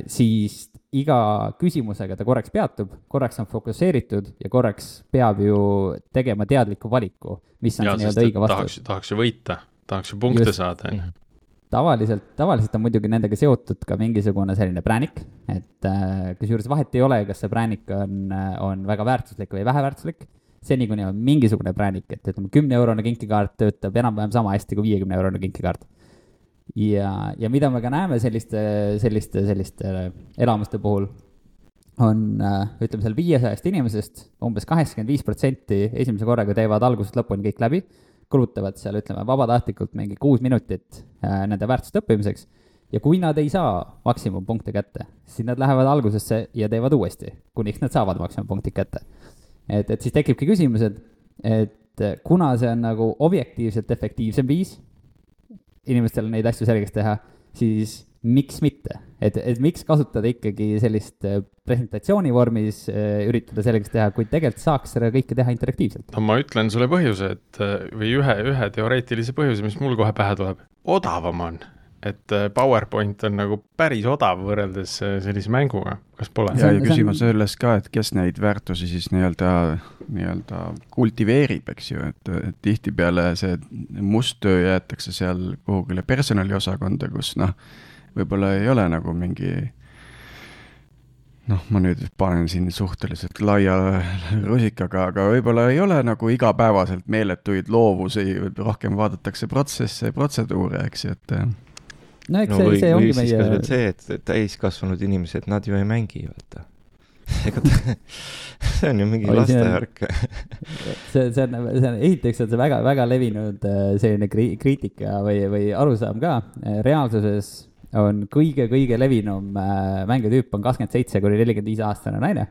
siis 0.05 0.67
iga 0.93 1.15
küsimusega 1.57 2.13
ta 2.17 2.25
korraks 2.25 2.53
peatub, 2.53 2.91
korraks 3.09 3.41
on 3.41 3.47
fokusseeritud 3.49 4.29
ja 4.41 4.49
korraks 4.53 4.91
peab 5.13 5.41
ju 5.41 5.57
tegema 6.13 6.45
teadliku 6.49 6.89
valiku, 6.93 7.39
mis 7.65 7.79
on 7.81 7.89
nii-öelda 7.89 8.25
õige 8.27 8.41
vastus. 8.41 8.77
tahaks, 8.77 8.77
tahaks 8.85 9.11
ju 9.13 9.17
võita, 9.17 9.57
tahaks 9.89 10.13
ju 10.13 10.19
punkte 10.21 10.45
Just. 10.45 10.61
saada, 10.61 10.93
on 10.93 11.01
ju 11.01 11.09
tavaliselt, 11.71 12.33
tavaliselt 12.39 12.75
on 12.75 12.83
muidugi 12.85 13.09
nendega 13.11 13.37
seotud 13.39 13.85
ka 13.87 13.97
mingisugune 13.99 14.55
selline 14.57 14.83
präänik, 14.85 15.23
et 15.51 15.87
äh, 15.87 16.33
kusjuures 16.39 16.67
vahet 16.71 16.93
ei 16.97 17.05
ole, 17.05 17.21
kas 17.29 17.41
see 17.43 17.51
präänik 17.51 17.89
on, 17.95 18.27
äh, 18.35 18.53
on 18.65 18.83
väga 18.89 19.07
väärtuslik 19.07 19.55
või 19.55 19.65
väheväärtuslik. 19.67 20.27
seni, 20.61 20.85
kuni 20.85 21.01
on 21.01 21.17
mingisugune 21.17 21.71
präänik, 21.73 22.05
et 22.13 22.27
ütleme, 22.29 22.51
kümne-eurone 22.53 23.01
kinkikaart 23.01 23.55
töötab 23.57 23.95
enam-vähem 23.97 24.29
sama 24.35 24.51
hästi 24.53 24.77
kui 24.77 24.91
viiekümne-eurone 24.91 25.39
kinkikaart. 25.41 25.87
ja, 26.75 27.33
ja 27.37 27.49
mida 27.49 27.69
me 27.69 27.81
ka 27.81 27.89
näeme 27.89 28.19
selliste, 28.19 28.61
selliste, 29.01 29.45
selliste 29.47 30.11
elamuste 30.37 30.77
puhul, 30.79 31.07
on, 31.97 32.41
äh, 32.41 32.67
ütleme 32.83 33.03
seal 33.03 33.15
viiesajast 33.17 33.65
inimesest 33.71 34.27
umbes 34.43 34.67
kaheksakümmend 34.69 35.09
viis 35.09 35.23
protsenti 35.23 35.83
esimese 35.91 36.27
korraga 36.27 36.53
teevad 36.57 36.83
algusest 36.83 37.17
lõpuni 37.17 37.47
kõik 37.47 37.63
läbi 37.63 37.81
kulutavad 38.31 38.79
seal, 38.79 38.97
ütleme, 38.99 39.25
vabatahtlikult 39.27 39.93
mingi 39.97 40.17
kuus 40.19 40.41
minutit 40.43 41.03
äh, 41.23 41.43
nende 41.49 41.67
väärtuste 41.69 42.01
õppimiseks. 42.01 42.47
ja 42.91 42.99
kui 42.99 43.19
nad 43.19 43.37
ei 43.39 43.49
saa 43.49 44.01
maksimumpunkte 44.05 44.73
kätte, 44.75 45.05
siis 45.25 45.47
nad 45.47 45.59
lähevad 45.59 45.87
algusesse 45.87 46.47
ja 46.53 46.69
teevad 46.69 46.93
uuesti, 46.93 47.31
kuniks 47.55 47.81
nad 47.81 47.93
saavad 47.93 48.19
maksimumpunktid 48.19 48.75
kätte. 48.75 49.03
et, 49.69 49.89
et 49.89 50.01
siis 50.01 50.13
tekibki 50.13 50.45
küsimus, 50.49 50.81
et, 50.81 50.97
et 51.43 52.07
kuna 52.23 52.55
see 52.57 52.71
on 52.71 52.81
nagu 52.81 53.11
objektiivselt 53.19 53.91
efektiivsem 53.91 54.47
viis 54.47 54.79
inimestele 55.87 56.29
neid 56.29 56.45
asju 56.45 56.67
selgeks 56.67 56.93
teha, 56.95 57.17
siis 57.57 58.01
miks 58.21 58.61
mitte, 58.61 58.99
et, 59.21 59.37
et 59.37 59.59
miks 59.63 59.83
kasutada 59.87 60.29
ikkagi 60.29 60.75
sellist 60.81 61.25
äh, 61.25 61.41
presentatsiooni 61.67 62.33
vormis, 62.33 62.83
äh, 62.91 63.25
üritada 63.29 63.65
selgeks 63.65 63.93
teha, 63.93 64.09
kuid 64.15 64.29
tegelikult 64.31 64.61
saaks 64.61 64.95
seda 64.97 65.09
kõike 65.13 65.37
teha 65.37 65.53
interaktiivselt. 65.55 66.11
no 66.13 66.25
ma 66.25 66.37
ütlen 66.41 66.69
sulle 66.73 66.89
põhjuse, 66.91 67.33
et 67.37 67.61
äh, 67.63 67.89
või 67.97 68.15
ühe, 68.21 68.37
ühe 68.53 68.71
teoreetilise 68.77 69.35
põhjuse, 69.37 69.65
mis 69.65 69.77
mul 69.81 69.97
kohe 69.99 70.13
pähe 70.17 70.37
tuleb, 70.39 70.65
odavam 70.97 71.47
on. 71.49 71.61
Et 72.01 72.33
PowerPoint 72.55 73.27
on 73.27 73.35
nagu 73.37 73.59
päris 73.77 74.07
odav 74.09 74.39
võrreldes 74.41 74.95
sellise 75.21 75.51
mänguga, 75.53 75.99
kas 76.17 76.31
pole? 76.33 76.55
ja, 76.57 76.71
ja 76.73 76.81
küsimus 76.81 77.19
on 77.21 77.29
selles 77.29 77.53
ka, 77.61 77.75
et 77.77 77.91
kes 77.93 78.09
neid 78.17 78.39
väärtusi 78.41 78.89
siis 78.89 79.11
nii-öelda, 79.13 79.51
nii-öelda 80.07 80.63
kultiveerib, 80.97 81.69
eks 81.69 81.91
ju, 81.91 82.07
et, 82.09 82.33
et 82.49 82.57
tihtipeale 82.65 83.27
see 83.37 83.53
must 84.01 84.39
töö 84.41 84.63
jäetakse 84.63 85.13
seal 85.13 85.51
kuhugile 85.61 86.01
personaliosakonda, 86.01 87.11
kus 87.13 87.35
noh, 87.37 87.53
võib-olla 88.17 88.55
ei 88.59 88.67
ole 88.71 88.87
nagu 88.91 89.13
mingi 89.15 89.51
noh, 91.51 91.63
ma 91.73 91.81
nüüd 91.83 92.03
panen 92.19 92.47
siin 92.51 92.69
suhteliselt 92.73 93.41
laia 93.43 93.75
rusikaga, 94.43 95.07
aga 95.11 95.27
võib-olla 95.33 95.67
ei 95.71 95.79
ole 95.83 95.99
nagu 96.05 96.31
igapäevaselt 96.33 97.07
meeletuid 97.11 97.71
loovusi, 97.71 98.25
rohkem 98.57 98.97
vaadatakse 98.99 99.49
protsesse 99.51 100.11
ja 100.11 100.15
protseduure, 100.15 100.85
eks 100.89 101.05
ju, 101.07 101.15
et. 101.17 101.37
no 102.29 102.43
eks 102.43 102.53
no, 102.55 102.59
see, 102.63 102.81
see 102.83 102.91
ongi 102.97 103.15
meie. 103.17 103.63
see, 103.67 103.93
et 103.93 104.27
täiskasvanud 104.27 105.01
inimesed, 105.07 105.49
nad 105.51 105.67
ju 105.67 105.77
ei 105.77 105.87
mängi, 105.87 106.27
vaata 106.29 106.67
ega 107.47 107.61
ta, 107.63 107.95
see 108.75 108.89
on 108.91 108.99
ju 108.99 109.05
mingi 109.07 109.27
lasteaiavärk 109.31 110.01
see, 111.13 111.29
see 111.31 111.43
on, 111.45 111.53
see 111.77 111.87
on, 111.87 111.95
esiteks 111.95 112.41
on 112.43 112.49
see 112.51 112.59
väga, 112.59 112.81
väga 112.83 113.05
levinud 113.07 113.67
äh, 113.69 113.81
selline 114.01 114.27
kri-, 114.31 114.57
kriitika 114.59 115.21
või, 115.23 115.45
või 115.53 115.69
arusaam 115.77 116.19
ka. 116.19 116.33
reaalsuses 116.83 117.53
on 117.99 118.25
kõige-kõige 118.31 118.97
levinum 118.99 119.55
äh, 119.59 120.01
mängutüüp 120.09 120.53
on 120.55 120.63
kakskümmend 120.63 120.95
seitse 120.95 121.21
kuni 121.23 121.39
nelikümmend 121.39 121.71
viis 121.71 121.81
aastane 121.83 122.21
naine, 122.23 122.47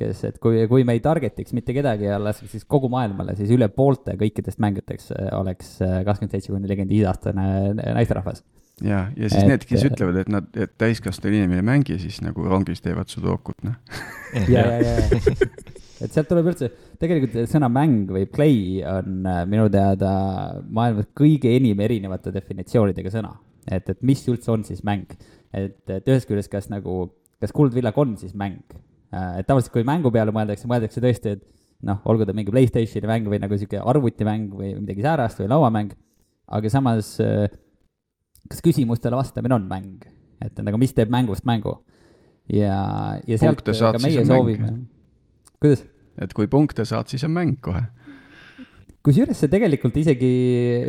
kes, 0.00 0.24
et 0.28 0.40
kui, 0.42 0.64
kui 0.70 0.86
me 0.88 0.96
ei 0.96 1.04
target'iks 1.04 1.54
mitte 1.56 1.74
kedagi 1.76 2.08
ja 2.10 2.18
laskaks 2.20 2.56
siis 2.56 2.66
kogu 2.68 2.90
maailmale, 2.92 3.36
siis 3.38 3.52
üle 3.54 3.68
poolte 3.72 4.16
kõikidest 4.20 4.60
mängudest 4.62 5.14
äh, 5.16 5.30
oleks 5.38 5.78
äh, 5.84 6.00
kakskümmend 6.06 6.36
seitse 6.36 6.52
kuni 6.52 6.66
nelikümmend 6.66 6.92
viis 6.92 7.08
aastane 7.08 7.46
naisterahvas. 7.78 8.44
Ja, 8.82 9.04
ja 9.14 9.28
siis 9.28 9.44
et, 9.44 9.48
need, 9.50 9.64
kes 9.68 9.84
ütlevad, 9.86 10.16
et 10.24 10.30
nad, 10.32 10.46
et 10.58 10.72
täiskasvanud 10.80 11.36
inimene 11.36 11.60
ei 11.60 11.66
mängi, 11.66 11.98
siis 12.02 12.18
nagu 12.24 12.44
rongis 12.48 12.80
teevad 12.82 13.12
sudokut, 13.12 13.60
noh. 13.66 13.76
ja, 14.50 14.64
ja, 14.80 14.94
ja, 14.96 15.26
et 16.02 16.10
sealt 16.10 16.26
tuleb 16.26 16.48
üldse, 16.50 16.70
tegelikult 16.98 17.52
sõna 17.52 17.68
mäng 17.70 18.10
või 18.10 18.24
play 18.32 18.80
on 18.88 19.28
minu 19.52 19.68
teada 19.70 20.10
maailmas 20.66 21.12
kõige 21.14 21.52
enim 21.54 21.84
erinevate 21.84 22.32
definitsioonidega 22.34 23.12
sõna 23.12 23.36
et, 23.70 23.88
et 23.88 24.02
mis 24.02 24.22
üldse 24.28 24.52
on 24.52 24.64
siis 24.66 24.82
mäng. 24.86 25.10
et, 25.52 25.78
et 25.90 26.08
ühest 26.08 26.28
küljest, 26.28 26.50
kas 26.52 26.70
nagu, 26.72 27.12
kas 27.42 27.52
Kuldvillak 27.54 27.98
on 27.98 28.16
siis 28.20 28.34
mäng? 28.38 28.62
Äh, 29.12 29.40
et 29.42 29.48
tavaliselt, 29.48 29.72
kui 29.74 29.84
mängu 29.86 30.12
peale 30.14 30.34
mõeldakse, 30.34 30.68
mõeldakse 30.70 31.02
tõesti, 31.04 31.36
et 31.36 31.44
noh, 31.86 32.00
olgu 32.08 32.26
ta 32.26 32.34
mingi 32.36 32.54
Playstationi 32.54 33.10
mäng 33.10 33.28
või 33.30 33.42
nagu 33.42 33.58
sihuke 33.58 33.80
arvutimäng 33.80 34.54
või 34.56 34.74
midagi 34.78 35.04
säärast 35.04 35.42
või 35.42 35.50
lauamäng, 35.52 35.94
aga 36.52 36.72
samas 36.72 37.14
äh, 37.22 37.46
kas 38.50 38.62
küsimustele 38.64 39.18
vastamine 39.18 39.58
on 39.58 39.68
mäng? 39.70 40.08
et 40.42 40.58
nagu, 40.58 40.78
mis 40.80 40.94
teeb 40.94 41.10
mängust 41.12 41.46
mängu? 41.46 41.76
ja, 42.50 43.18
ja 43.26 43.38
sealt 43.38 43.62
ka 43.62 43.98
meie 44.02 44.24
soovime. 44.26 44.74
kuidas? 45.62 45.84
et 46.18 46.32
kui 46.36 46.48
punkte 46.50 46.86
saad, 46.88 47.10
siis 47.12 47.24
on 47.28 47.36
mäng 47.36 47.60
kohe 47.62 47.84
kusjuures 49.06 49.38
see 49.38 49.50
tegelikult 49.50 49.96
isegi, 49.98 50.30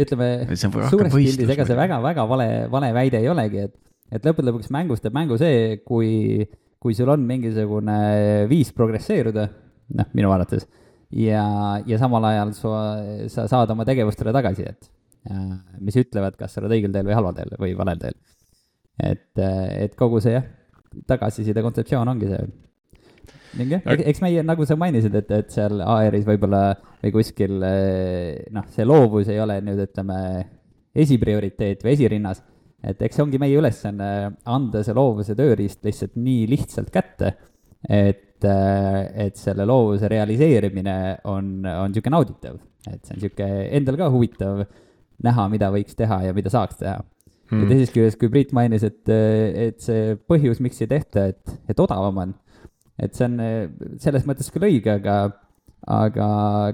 ütleme, 0.03 0.27
suures 0.59 1.13
pildis, 1.13 1.49
ega 1.49 1.65
see 1.67 1.77
väga-väga 1.77 2.25
vale, 2.29 2.47
vale 2.71 2.91
väide 2.95 3.21
ei 3.21 3.29
olegi, 3.31 3.65
et, 3.67 3.75
et 4.13 4.27
lõppude 4.27 4.51
lõpuks 4.51 4.71
mängus 4.73 5.03
teeb 5.03 5.15
mängu 5.17 5.37
see, 5.41 5.79
kui, 5.87 6.45
kui 6.83 6.97
sul 6.97 7.11
on 7.13 7.25
mingisugune 7.27 7.97
viis 8.51 8.73
progresseeruda, 8.75 9.47
noh, 9.99 10.11
minu 10.17 10.33
arvates, 10.33 10.67
ja, 11.17 11.45
ja 11.89 12.01
samal 12.01 12.29
ajal 12.29 12.53
su, 12.57 12.73
sa 13.33 13.47
saad 13.49 13.73
oma 13.73 13.85
tegevustele 13.89 14.33
tagasisidet, 14.35 14.91
mis 15.81 15.97
ütlevad, 16.01 16.37
kas 16.37 16.53
sa 16.53 16.61
oled 16.61 16.77
õigel 16.77 16.93
teel 16.93 17.07
või 17.09 17.17
halval 17.17 17.37
teel 17.37 17.57
või 17.61 17.73
valel 17.79 18.01
teel. 18.01 18.19
et, 19.01 19.29
et 19.39 19.95
kogu 19.97 20.21
see 20.21 20.35
jah, 20.35 20.45
tagasiside 21.09 21.63
kontseptsioon 21.65 22.13
ongi 22.13 22.29
see 22.29 22.45
jah, 23.59 23.83
eks 24.09 24.21
meie, 24.23 24.41
nagu 24.45 24.65
sa 24.67 24.77
mainisid, 24.79 25.13
et, 25.19 25.29
et 25.35 25.53
seal 25.53 25.81
AR-is 25.85 26.25
võib-olla 26.27 26.63
või 27.03 27.13
kuskil 27.13 27.61
eh, 27.67 28.43
noh, 28.53 28.65
see 28.73 28.85
loovus 28.87 29.29
ei 29.31 29.39
ole 29.43 29.59
nüüd 29.65 29.83
ütleme 29.85 30.17
esiprioriteet 31.03 31.85
või 31.85 31.95
esirinnas, 31.95 32.43
et 32.83 33.01
eks 33.05 33.17
see 33.17 33.25
ongi 33.25 33.39
meie 33.41 33.57
ülesanne 33.59 34.09
anda 34.49 34.83
see 34.85 34.95
loovuse 34.97 35.37
tööriist 35.37 35.85
lihtsalt 35.85 36.17
nii 36.19 36.45
lihtsalt 36.51 36.91
kätte, 36.93 37.33
et, 37.87 38.43
eh, 38.47 38.99
et 39.27 39.39
selle 39.39 39.67
loovuse 39.69 40.09
realiseerimine 40.11 40.97
on, 41.29 41.55
on 41.67 41.91
niisugune 41.91 42.17
nauditav, 42.17 42.59
et 42.89 43.01
see 43.01 43.15
on 43.15 43.21
niisugune 43.21 43.65
endal 43.79 43.99
ka 44.01 44.11
huvitav 44.13 44.63
näha, 45.23 45.49
mida 45.51 45.69
võiks 45.73 45.97
teha 45.97 46.23
ja 46.27 46.35
mida 46.35 46.51
saaks 46.53 46.81
teha. 46.81 47.01
Hmm.. 47.51 47.65
ja 47.65 47.73
teisest 47.73 47.93
küljest, 47.93 48.17
kui 48.17 48.31
Priit 48.31 48.53
mainis, 48.55 48.85
et, 48.87 49.03
et 49.09 49.83
see 49.83 50.15
põhjus, 50.29 50.61
miks 50.63 50.79
ei 50.81 50.89
tehta, 50.89 51.27
et, 51.33 51.57
et 51.69 51.81
odavam 51.83 52.21
on 52.23 52.31
et 53.01 53.15
see 53.17 53.29
on 53.29 53.39
eh, 53.43 53.65
selles 54.03 54.27
mõttes 54.29 54.51
küll 54.53 54.67
õige, 54.67 54.97
aga, 54.99 55.17
aga 55.89 56.27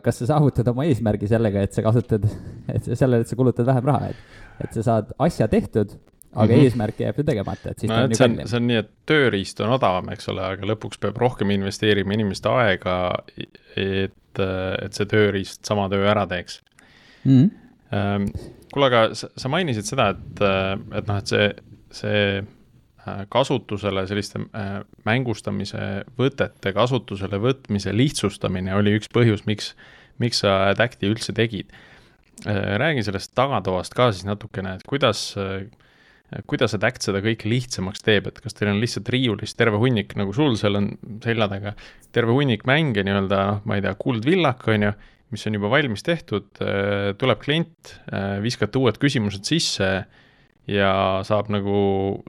kas 0.04 0.22
sa 0.22 0.34
saavutad 0.34 0.68
oma 0.72 0.88
eesmärgi 0.90 1.30
sellega, 1.32 1.64
et 1.66 1.76
sa 1.76 1.86
kasutad, 1.86 2.28
et 2.74 2.92
sellele, 2.92 3.24
et 3.24 3.32
sa 3.32 3.40
kulutad 3.40 3.68
vähem 3.70 3.90
raha, 3.92 4.12
et, 4.14 4.40
et 4.66 4.80
sa 4.80 4.86
saad 4.92 5.14
asja 5.28 5.50
tehtud, 5.52 5.96
aga 6.30 6.46
mm 6.54 6.60
-hmm. 6.60 6.64
eesmärk 6.64 7.00
jääb 7.00 7.18
ju 7.18 7.24
tegemata, 7.24 7.72
et 7.72 7.80
siis 7.80 7.90
no, 7.90 7.96
ta 7.96 8.04
on 8.04 8.12
ju 8.12 8.18
kallim. 8.18 8.48
see 8.48 8.58
on 8.58 8.68
nii, 8.68 8.82
et 8.84 8.90
tööriist 9.10 9.64
on 9.66 9.72
odavam, 9.74 10.12
eks 10.14 10.30
ole, 10.30 10.44
aga 10.46 10.68
lõpuks 10.74 11.00
peab 11.02 11.18
rohkem 11.18 11.50
investeerima 11.56 12.14
inimeste 12.14 12.50
aega, 12.50 12.98
et, 13.38 14.42
et 14.44 14.94
see 14.94 15.06
tööriist 15.10 15.66
sama 15.66 15.88
töö 15.90 16.06
ära 16.06 16.28
teeks 16.28 16.62
mm. 17.24 17.50
-hmm. 17.92 18.30
kuule, 18.74 18.86
aga 18.86 19.16
sa, 19.16 19.32
sa 19.38 19.50
mainisid 19.50 19.90
seda, 19.90 20.10
et, 20.10 20.42
et 20.94 21.08
noh, 21.08 21.18
et 21.18 21.28
see, 21.28 21.54
see 21.92 22.46
kasutusele 23.34 24.06
selliste 24.10 24.42
äh, 24.42 24.80
mängustamise 25.08 26.06
võtete 26.20 26.74
kasutusele 26.76 27.40
võtmise 27.42 27.94
lihtsustamine 27.96 28.76
oli 28.78 28.96
üks 29.00 29.12
põhjus, 29.14 29.46
miks, 29.50 29.74
miks 30.22 30.44
sa 30.44 30.70
Adacti 30.70 31.10
üldse 31.10 31.36
tegid. 31.36 31.74
Äh, 32.46 32.78
räägi 32.82 33.06
sellest 33.08 33.34
tagatoast 33.38 33.96
ka 33.98 34.12
siis 34.14 34.28
natukene, 34.28 34.78
et 34.80 34.88
kuidas, 34.90 35.32
kuidas 36.50 36.76
Adact 36.78 37.08
seda 37.08 37.24
kõike 37.26 37.50
lihtsamaks 37.52 38.06
teeb, 38.06 38.30
et 38.30 38.42
kas 38.44 38.58
teil 38.58 38.74
on 38.74 38.82
lihtsalt 38.84 39.10
riiulis 39.14 39.56
terve 39.60 39.82
hunnik, 39.82 40.16
nagu 40.20 40.36
sul 40.36 40.58
seal 40.60 40.80
on 40.80 40.92
selja 41.26 41.50
taga, 41.52 41.76
terve 42.16 42.36
hunnik 42.36 42.68
mänge 42.70 43.06
nii-öelda, 43.06 43.44
noh, 43.54 43.62
ma 43.70 43.80
ei 43.80 43.86
tea, 43.86 43.96
kuldvillak, 44.00 44.68
on 44.72 44.90
ju, 44.90 44.96
mis 45.34 45.46
on 45.46 45.60
juba 45.60 45.70
valmis 45.70 46.02
tehtud, 46.02 46.48
tuleb 47.22 47.42
klient, 47.44 47.92
viskate 48.42 48.80
uued 48.82 48.98
küsimused 48.98 49.46
sisse 49.46 49.90
ja 50.70 50.94
saab 51.28 51.50
nagu, 51.54 51.82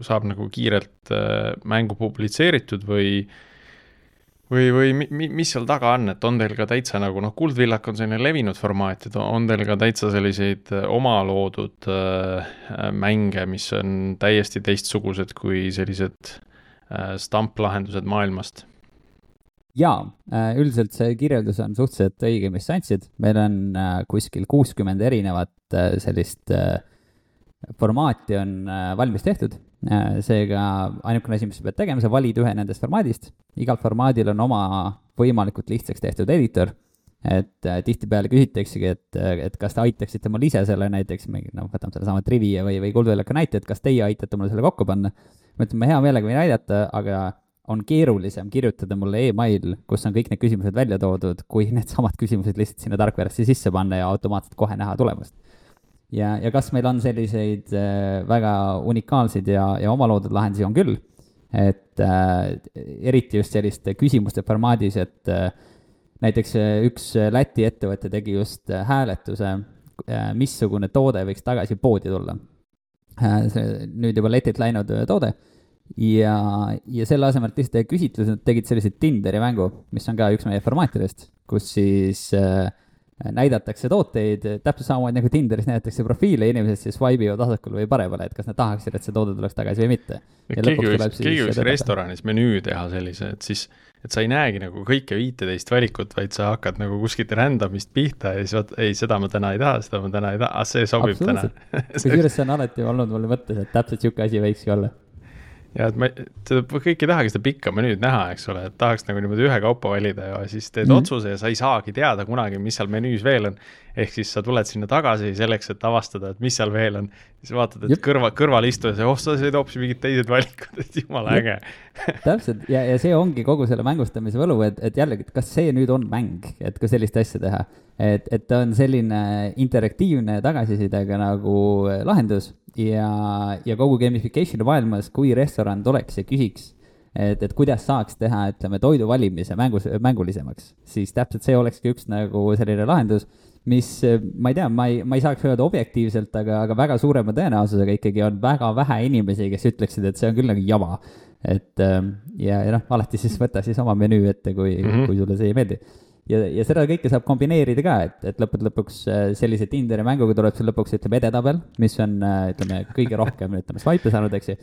saab 0.04 0.26
nagu 0.30 0.48
kiirelt 0.52 1.12
äh, 1.14 1.52
mängu 1.68 1.96
publitseeritud 1.98 2.86
või 2.88 3.24
või, 4.50 4.70
või 4.74 4.94
mi, 4.98 5.28
mis 5.30 5.52
seal 5.54 5.66
taga 5.68 5.94
on, 5.96 6.10
et 6.12 6.24
on 6.26 6.38
teil 6.40 6.56
ka 6.58 6.66
täitsa 6.70 7.00
nagu 7.02 7.22
noh, 7.22 7.34
Kuldvillak 7.38 7.86
on 7.90 7.98
selline 7.98 8.20
levinud 8.22 8.58
formaat, 8.58 9.06
et 9.06 9.18
on 9.20 9.46
teil 9.50 9.64
ka 9.68 9.76
täitsa 9.80 10.10
selliseid 10.14 10.72
äh, 10.74 10.86
oma 10.90 11.20
loodud 11.26 11.90
äh, 11.90 12.50
mänge, 12.92 13.46
mis 13.50 13.70
on 13.76 14.16
täiesti 14.20 14.62
teistsugused 14.66 15.36
kui 15.38 15.68
sellised 15.74 16.34
äh, 16.90 17.14
stamplahendused 17.20 18.08
maailmast? 18.08 18.66
jaa, 19.78 20.02
äh, 20.34 20.52
üldiselt 20.58 20.94
see 20.96 21.14
kirjeldus 21.18 21.60
on 21.62 21.76
suhteliselt 21.78 22.26
õige, 22.26 22.50
mis 22.52 22.66
sa 22.66 22.76
andsid, 22.78 23.06
meil 23.22 23.38
on 23.38 23.58
äh, 23.78 23.96
kuskil 24.10 24.48
kuuskümmend 24.50 25.02
erinevat 25.06 25.52
sellist 26.02 26.50
äh, 26.50 26.80
formaati 27.78 28.36
on 28.40 28.52
äh, 28.68 28.92
valmis 28.96 29.24
tehtud, 29.24 29.56
äh, 29.90 30.20
seega 30.24 30.60
ainukene 31.04 31.36
asi, 31.36 31.48
mis 31.48 31.60
sa 31.60 31.66
pead 31.66 31.78
tegema, 31.82 32.02
sa 32.02 32.10
valid 32.12 32.38
ühe 32.40 32.52
nendest 32.56 32.82
formaadist, 32.82 33.30
igal 33.60 33.80
formaadil 33.80 34.32
on 34.32 34.46
oma 34.46 34.62
võimalikult 35.20 35.68
lihtsaks 35.72 36.00
tehtud 36.00 36.30
editor, 36.32 36.72
et 37.20 37.68
äh, 37.68 37.82
tihtipeale 37.84 38.30
küsitaksegi, 38.32 38.94
et, 38.94 39.20
et 39.48 39.58
kas 39.60 39.76
te 39.76 39.84
aitaksite 39.84 40.32
mul 40.32 40.48
ise 40.48 40.64
selle 40.68 40.88
näiteks, 40.92 41.28
noh, 41.28 41.68
võtame 41.68 41.92
sellesama 41.96 42.24
Trivia 42.24 42.64
või, 42.64 42.80
või 42.80 42.94
Kuldväljaku 42.96 43.36
näite, 43.36 43.60
et 43.60 43.68
kas 43.68 43.84
teie 43.84 44.00
aitate 44.06 44.40
mulle 44.40 44.52
selle 44.52 44.64
kokku 44.64 44.88
panna. 44.88 45.12
ma 45.58 45.68
ütlen, 45.68 45.82
ma 45.82 45.92
hea 45.92 46.00
meelega 46.00 46.30
võin 46.30 46.40
aidata, 46.40 46.86
aga 46.96 47.20
on 47.70 47.84
keerulisem 47.86 48.48
kirjutada 48.50 48.96
mulle 48.98 49.20
email, 49.28 49.76
kus 49.86 50.08
on 50.08 50.16
kõik 50.16 50.32
need 50.32 50.40
küsimused 50.40 50.74
välja 50.74 50.96
toodud, 50.98 51.44
kui 51.46 51.68
needsamad 51.76 52.16
küsimused 52.18 52.56
lihtsalt 52.58 52.88
sinna 52.88 52.98
tarkvarasse 52.98 53.44
sisse 53.46 53.70
panna 53.70 54.00
ja 54.00 54.08
automaatselt 54.08 54.56
kohe 54.58 54.80
näha 54.80 54.96
tulemust 54.98 55.36
ja, 56.14 56.34
ja 56.42 56.50
kas 56.54 56.70
meil 56.74 56.86
on 56.90 57.00
selliseid 57.02 57.72
äh, 57.76 58.20
väga 58.28 58.52
unikaalseid 58.90 59.48
ja, 59.50 59.66
ja 59.82 59.92
omaloodud 59.92 60.34
lahendusi, 60.34 60.66
on 60.66 60.76
küll. 60.76 60.96
et 61.50 62.00
äh, 62.00 62.60
eriti 63.10 63.40
just 63.40 63.56
selliste 63.56 63.96
küsimuste 63.98 64.44
formaadis, 64.46 64.96
et 65.02 65.30
äh, 65.30 65.50
näiteks 66.22 66.56
äh, 66.60 66.72
üks 66.86 67.12
Läti 67.32 67.66
ettevõte 67.66 68.10
tegi 68.12 68.36
just 68.36 68.70
äh, 68.70 68.84
hääletuse 68.86 69.50
äh,, 69.50 70.30
missugune 70.38 70.88
toode 70.94 71.24
võiks 71.26 71.42
tagasi 71.46 71.76
poodi 71.76 72.12
tulla 72.12 72.36
äh,. 73.18 73.48
nüüd 73.90 74.16
juba 74.16 74.30
letilt 74.30 74.62
läinud 74.62 74.94
toode 75.10 75.34
ja, 75.98 76.36
ja 76.86 77.06
selle 77.08 77.30
asemel, 77.30 77.50
et 77.50 77.60
lihtsalt 77.60 77.78
teha 77.78 77.88
küsitluse, 77.88 78.36
nad 78.36 78.44
tegid 78.46 78.68
sellise 78.68 78.92
Tinderi 79.00 79.40
mängu, 79.42 79.70
mis 79.94 80.06
on 80.10 80.18
ka 80.18 80.30
üks 80.34 80.46
meie 80.48 80.62
formaatidest, 80.64 81.30
kus 81.50 81.72
siis 81.74 82.28
äh, 82.36 82.70
näidatakse 83.28 83.88
tooteid 83.92 84.46
täpselt 84.64 84.86
samamoodi 84.86 85.18
nagu 85.18 85.28
Tinderis 85.32 85.68
näidatakse 85.68 86.04
profiile, 86.06 86.48
inimesed 86.48 86.80
siis 86.80 86.96
swipe 86.96 87.26
ivad 87.26 87.40
vasakule 87.40 87.82
või 87.82 87.90
paremale, 87.90 88.30
et 88.30 88.36
kas 88.36 88.48
nad 88.48 88.56
tahaksid, 88.56 88.96
et 88.96 89.04
see 89.04 89.14
toode 89.16 89.34
tuleks 89.36 89.56
tagasi 89.58 89.84
või 89.84 89.92
mitte. 89.92 90.20
keegi 90.48 90.86
võiks, 90.94 91.20
keegi 91.20 91.44
võiks 91.44 91.60
restoranis 91.68 92.24
menüü 92.24 92.62
teha 92.64 92.86
sellise, 92.92 93.34
et 93.36 93.44
siis, 93.44 93.66
et 94.04 94.14
sa 94.14 94.24
ei 94.24 94.30
näegi 94.32 94.62
nagu 94.64 94.86
kõike 94.88 95.18
viiteist 95.20 95.72
valikut, 95.72 96.16
vaid 96.16 96.32
sa 96.36 96.54
hakkad 96.54 96.80
nagu 96.80 96.96
kuskilt 97.02 97.36
random'ist 97.36 97.92
pihta 97.96 98.32
ja 98.38 98.46
siis 98.46 98.56
vot, 98.56 98.72
ei, 98.80 98.96
seda 98.96 99.20
ma 99.20 99.28
täna 99.32 99.52
ei 99.52 99.60
taha, 99.60 99.84
seda 99.84 100.00
ma 100.06 100.12
täna 100.16 100.32
ei 100.32 100.40
taha, 100.40 100.64
ah 100.64 100.70
see 100.72 100.88
sobib 100.88 101.20
täna. 101.20 101.44
Kusjuures 101.92 102.38
see 102.38 102.46
on 102.46 102.56
alati 102.56 102.88
olnud 102.88 103.12
mul 103.12 103.28
mõttes, 103.34 103.60
et 103.60 103.72
täpselt 103.76 104.00
sihuke 104.00 104.24
asi 104.24 104.40
võikski 104.40 104.72
olla 104.72 104.88
ja 105.78 105.86
et 105.90 105.98
ma, 106.00 106.08
seda 106.48 106.62
kõik 106.66 107.04
ei 107.04 107.08
tahagi 107.08 107.32
seda 107.32 107.42
pikka 107.44 107.72
menüüd 107.74 108.00
näha, 108.02 108.24
eks 108.34 108.48
ole, 108.50 108.64
et 108.70 108.76
tahaks 108.80 109.06
nagu 109.06 109.22
niimoodi 109.22 109.46
ühekaupa 109.46 109.92
valida 109.92 110.32
ja 110.32 110.40
siis 110.50 110.70
teed 110.70 110.88
mm 110.88 110.92
-hmm. 110.92 111.04
otsuse 111.04 111.34
ja 111.34 111.38
sa 111.38 111.50
ei 111.50 111.58
saagi 111.58 111.94
teada 111.94 112.26
kunagi, 112.26 112.58
mis 112.58 112.78
seal 112.78 112.90
menüüs 112.90 113.24
veel 113.24 113.52
on. 113.52 113.60
ehk 113.96 114.12
siis 114.14 114.32
sa 114.32 114.42
tuled 114.42 114.64
sinna 114.66 114.86
tagasi 114.86 115.34
selleks, 115.34 115.70
et 115.70 115.84
avastada, 115.84 116.30
et 116.30 116.40
mis 116.40 116.56
seal 116.56 116.72
veel 116.72 116.96
on. 116.96 117.08
siis 117.42 117.52
vaatad, 117.54 117.84
et 117.84 117.90
Jep. 117.90 118.02
kõrva, 118.06 118.30
kõrval 118.30 118.66
istuja, 118.66 118.94
see, 118.94 119.04
oh, 119.04 119.18
sa 119.18 119.36
said 119.38 119.54
hoopis 119.54 119.76
mingid 119.76 120.00
teised 120.00 120.28
valikud, 120.28 120.78
et 120.78 120.96
jumala 121.02 121.36
äge 121.38 121.58
täpselt 122.28 122.68
ja, 122.68 122.84
ja 122.84 122.98
see 122.98 123.14
ongi 123.16 123.44
kogu 123.44 123.66
selle 123.66 123.82
mängustamise 123.82 124.38
võlu, 124.38 124.60
et, 124.66 124.78
et 124.82 124.96
jällegi, 124.96 125.26
et 125.26 125.34
kas 125.34 125.54
see 125.54 125.72
nüüd 125.72 125.90
on 125.90 126.06
mäng, 126.10 126.46
et 126.60 126.78
ka 126.78 126.88
sellist 126.88 127.16
asja 127.16 127.40
teha. 127.40 127.64
et, 127.98 128.26
et 128.30 128.46
ta 128.46 128.58
on 128.58 128.74
selline 128.74 129.52
interaktiivne 129.56 130.40
tagasisidega 130.42 131.18
nagu 131.18 131.86
lahendus 132.04 132.54
ja, 132.78 133.08
ja 133.66 133.76
kogu 133.78 133.98
gamification'i 134.00 134.66
maailmas, 134.66 135.10
kui 135.14 135.34
restoran 135.36 135.82
tuleks 135.84 136.20
ja 136.20 136.24
küsiks, 136.28 136.72
et, 137.14 137.42
et 137.42 137.54
kuidas 137.56 137.84
saaks 137.88 138.18
teha, 138.20 138.46
ütleme, 138.54 138.80
toidu 138.82 139.08
valimise 139.10 139.56
mängus, 139.58 139.88
mängulisemaks, 140.02 140.72
siis 140.88 141.14
täpselt 141.16 141.46
see 141.46 141.56
olekski 141.58 141.94
üks 141.94 142.08
nagu 142.10 142.44
selline 142.58 142.86
lahendus, 142.88 143.26
mis, 143.70 143.88
ma 144.38 144.52
ei 144.52 144.58
tea, 144.58 144.68
ma 144.72 144.86
ei, 144.90 145.00
ma 145.04 145.18
ei 145.18 145.24
saaks 145.24 145.44
öelda 145.48 145.66
objektiivselt, 145.66 146.30
aga, 146.40 146.62
aga 146.66 146.76
väga 146.78 147.00
suurema 147.00 147.34
tõenäosusega 147.36 147.96
ikkagi 147.98 148.24
on 148.26 148.38
väga 148.42 148.70
vähe 148.78 149.00
inimesi, 149.08 149.50
kes 149.52 149.66
ütleksid, 149.72 150.06
et 150.08 150.20
see 150.20 150.30
on 150.30 150.38
küll 150.38 150.52
nagu 150.52 150.64
jama. 150.64 151.00
et 151.40 151.80
ähm, 151.80 152.08
ja, 152.36 152.58
ja 152.66 152.74
noh, 152.74 152.82
alati 152.92 153.16
siis 153.16 153.38
võta 153.40 153.62
siis 153.64 153.78
oma 153.80 153.94
menüü 153.96 154.26
ette, 154.28 154.52
kui 154.52 154.74
mm, 154.76 154.90
-hmm. 154.90 155.06
kui 155.08 155.16
sulle 155.16 155.36
see 155.40 155.48
ei 155.48 155.54
meeldi 155.56 155.78
ja, 156.30 156.40
ja 156.54 156.66
seda 156.66 156.84
kõike 156.88 157.10
saab 157.12 157.24
kombineerida 157.26 157.84
ka, 157.84 157.96
et, 158.08 158.28
et 158.32 158.42
lõppude 158.42 158.68
lõpuks 158.68 159.00
äh, 159.10 159.24
sellise 159.38 159.68
Tinderi 159.70 160.04
mänguga 160.06 160.36
tuleb 160.38 160.56
sul 160.56 160.68
lõpuks, 160.70 160.94
ütleme, 160.98 161.20
edetabel, 161.20 161.60
mis 161.82 161.96
on, 162.02 162.16
äh, 162.26 162.52
ütleme, 162.54 162.82
kõige 162.96 163.18
rohkem, 163.20 163.58
ütleme, 163.60 163.82
swipe'e 163.82 164.14
saanud, 164.14 164.36
eks 164.38 164.52
ju. 164.52 164.56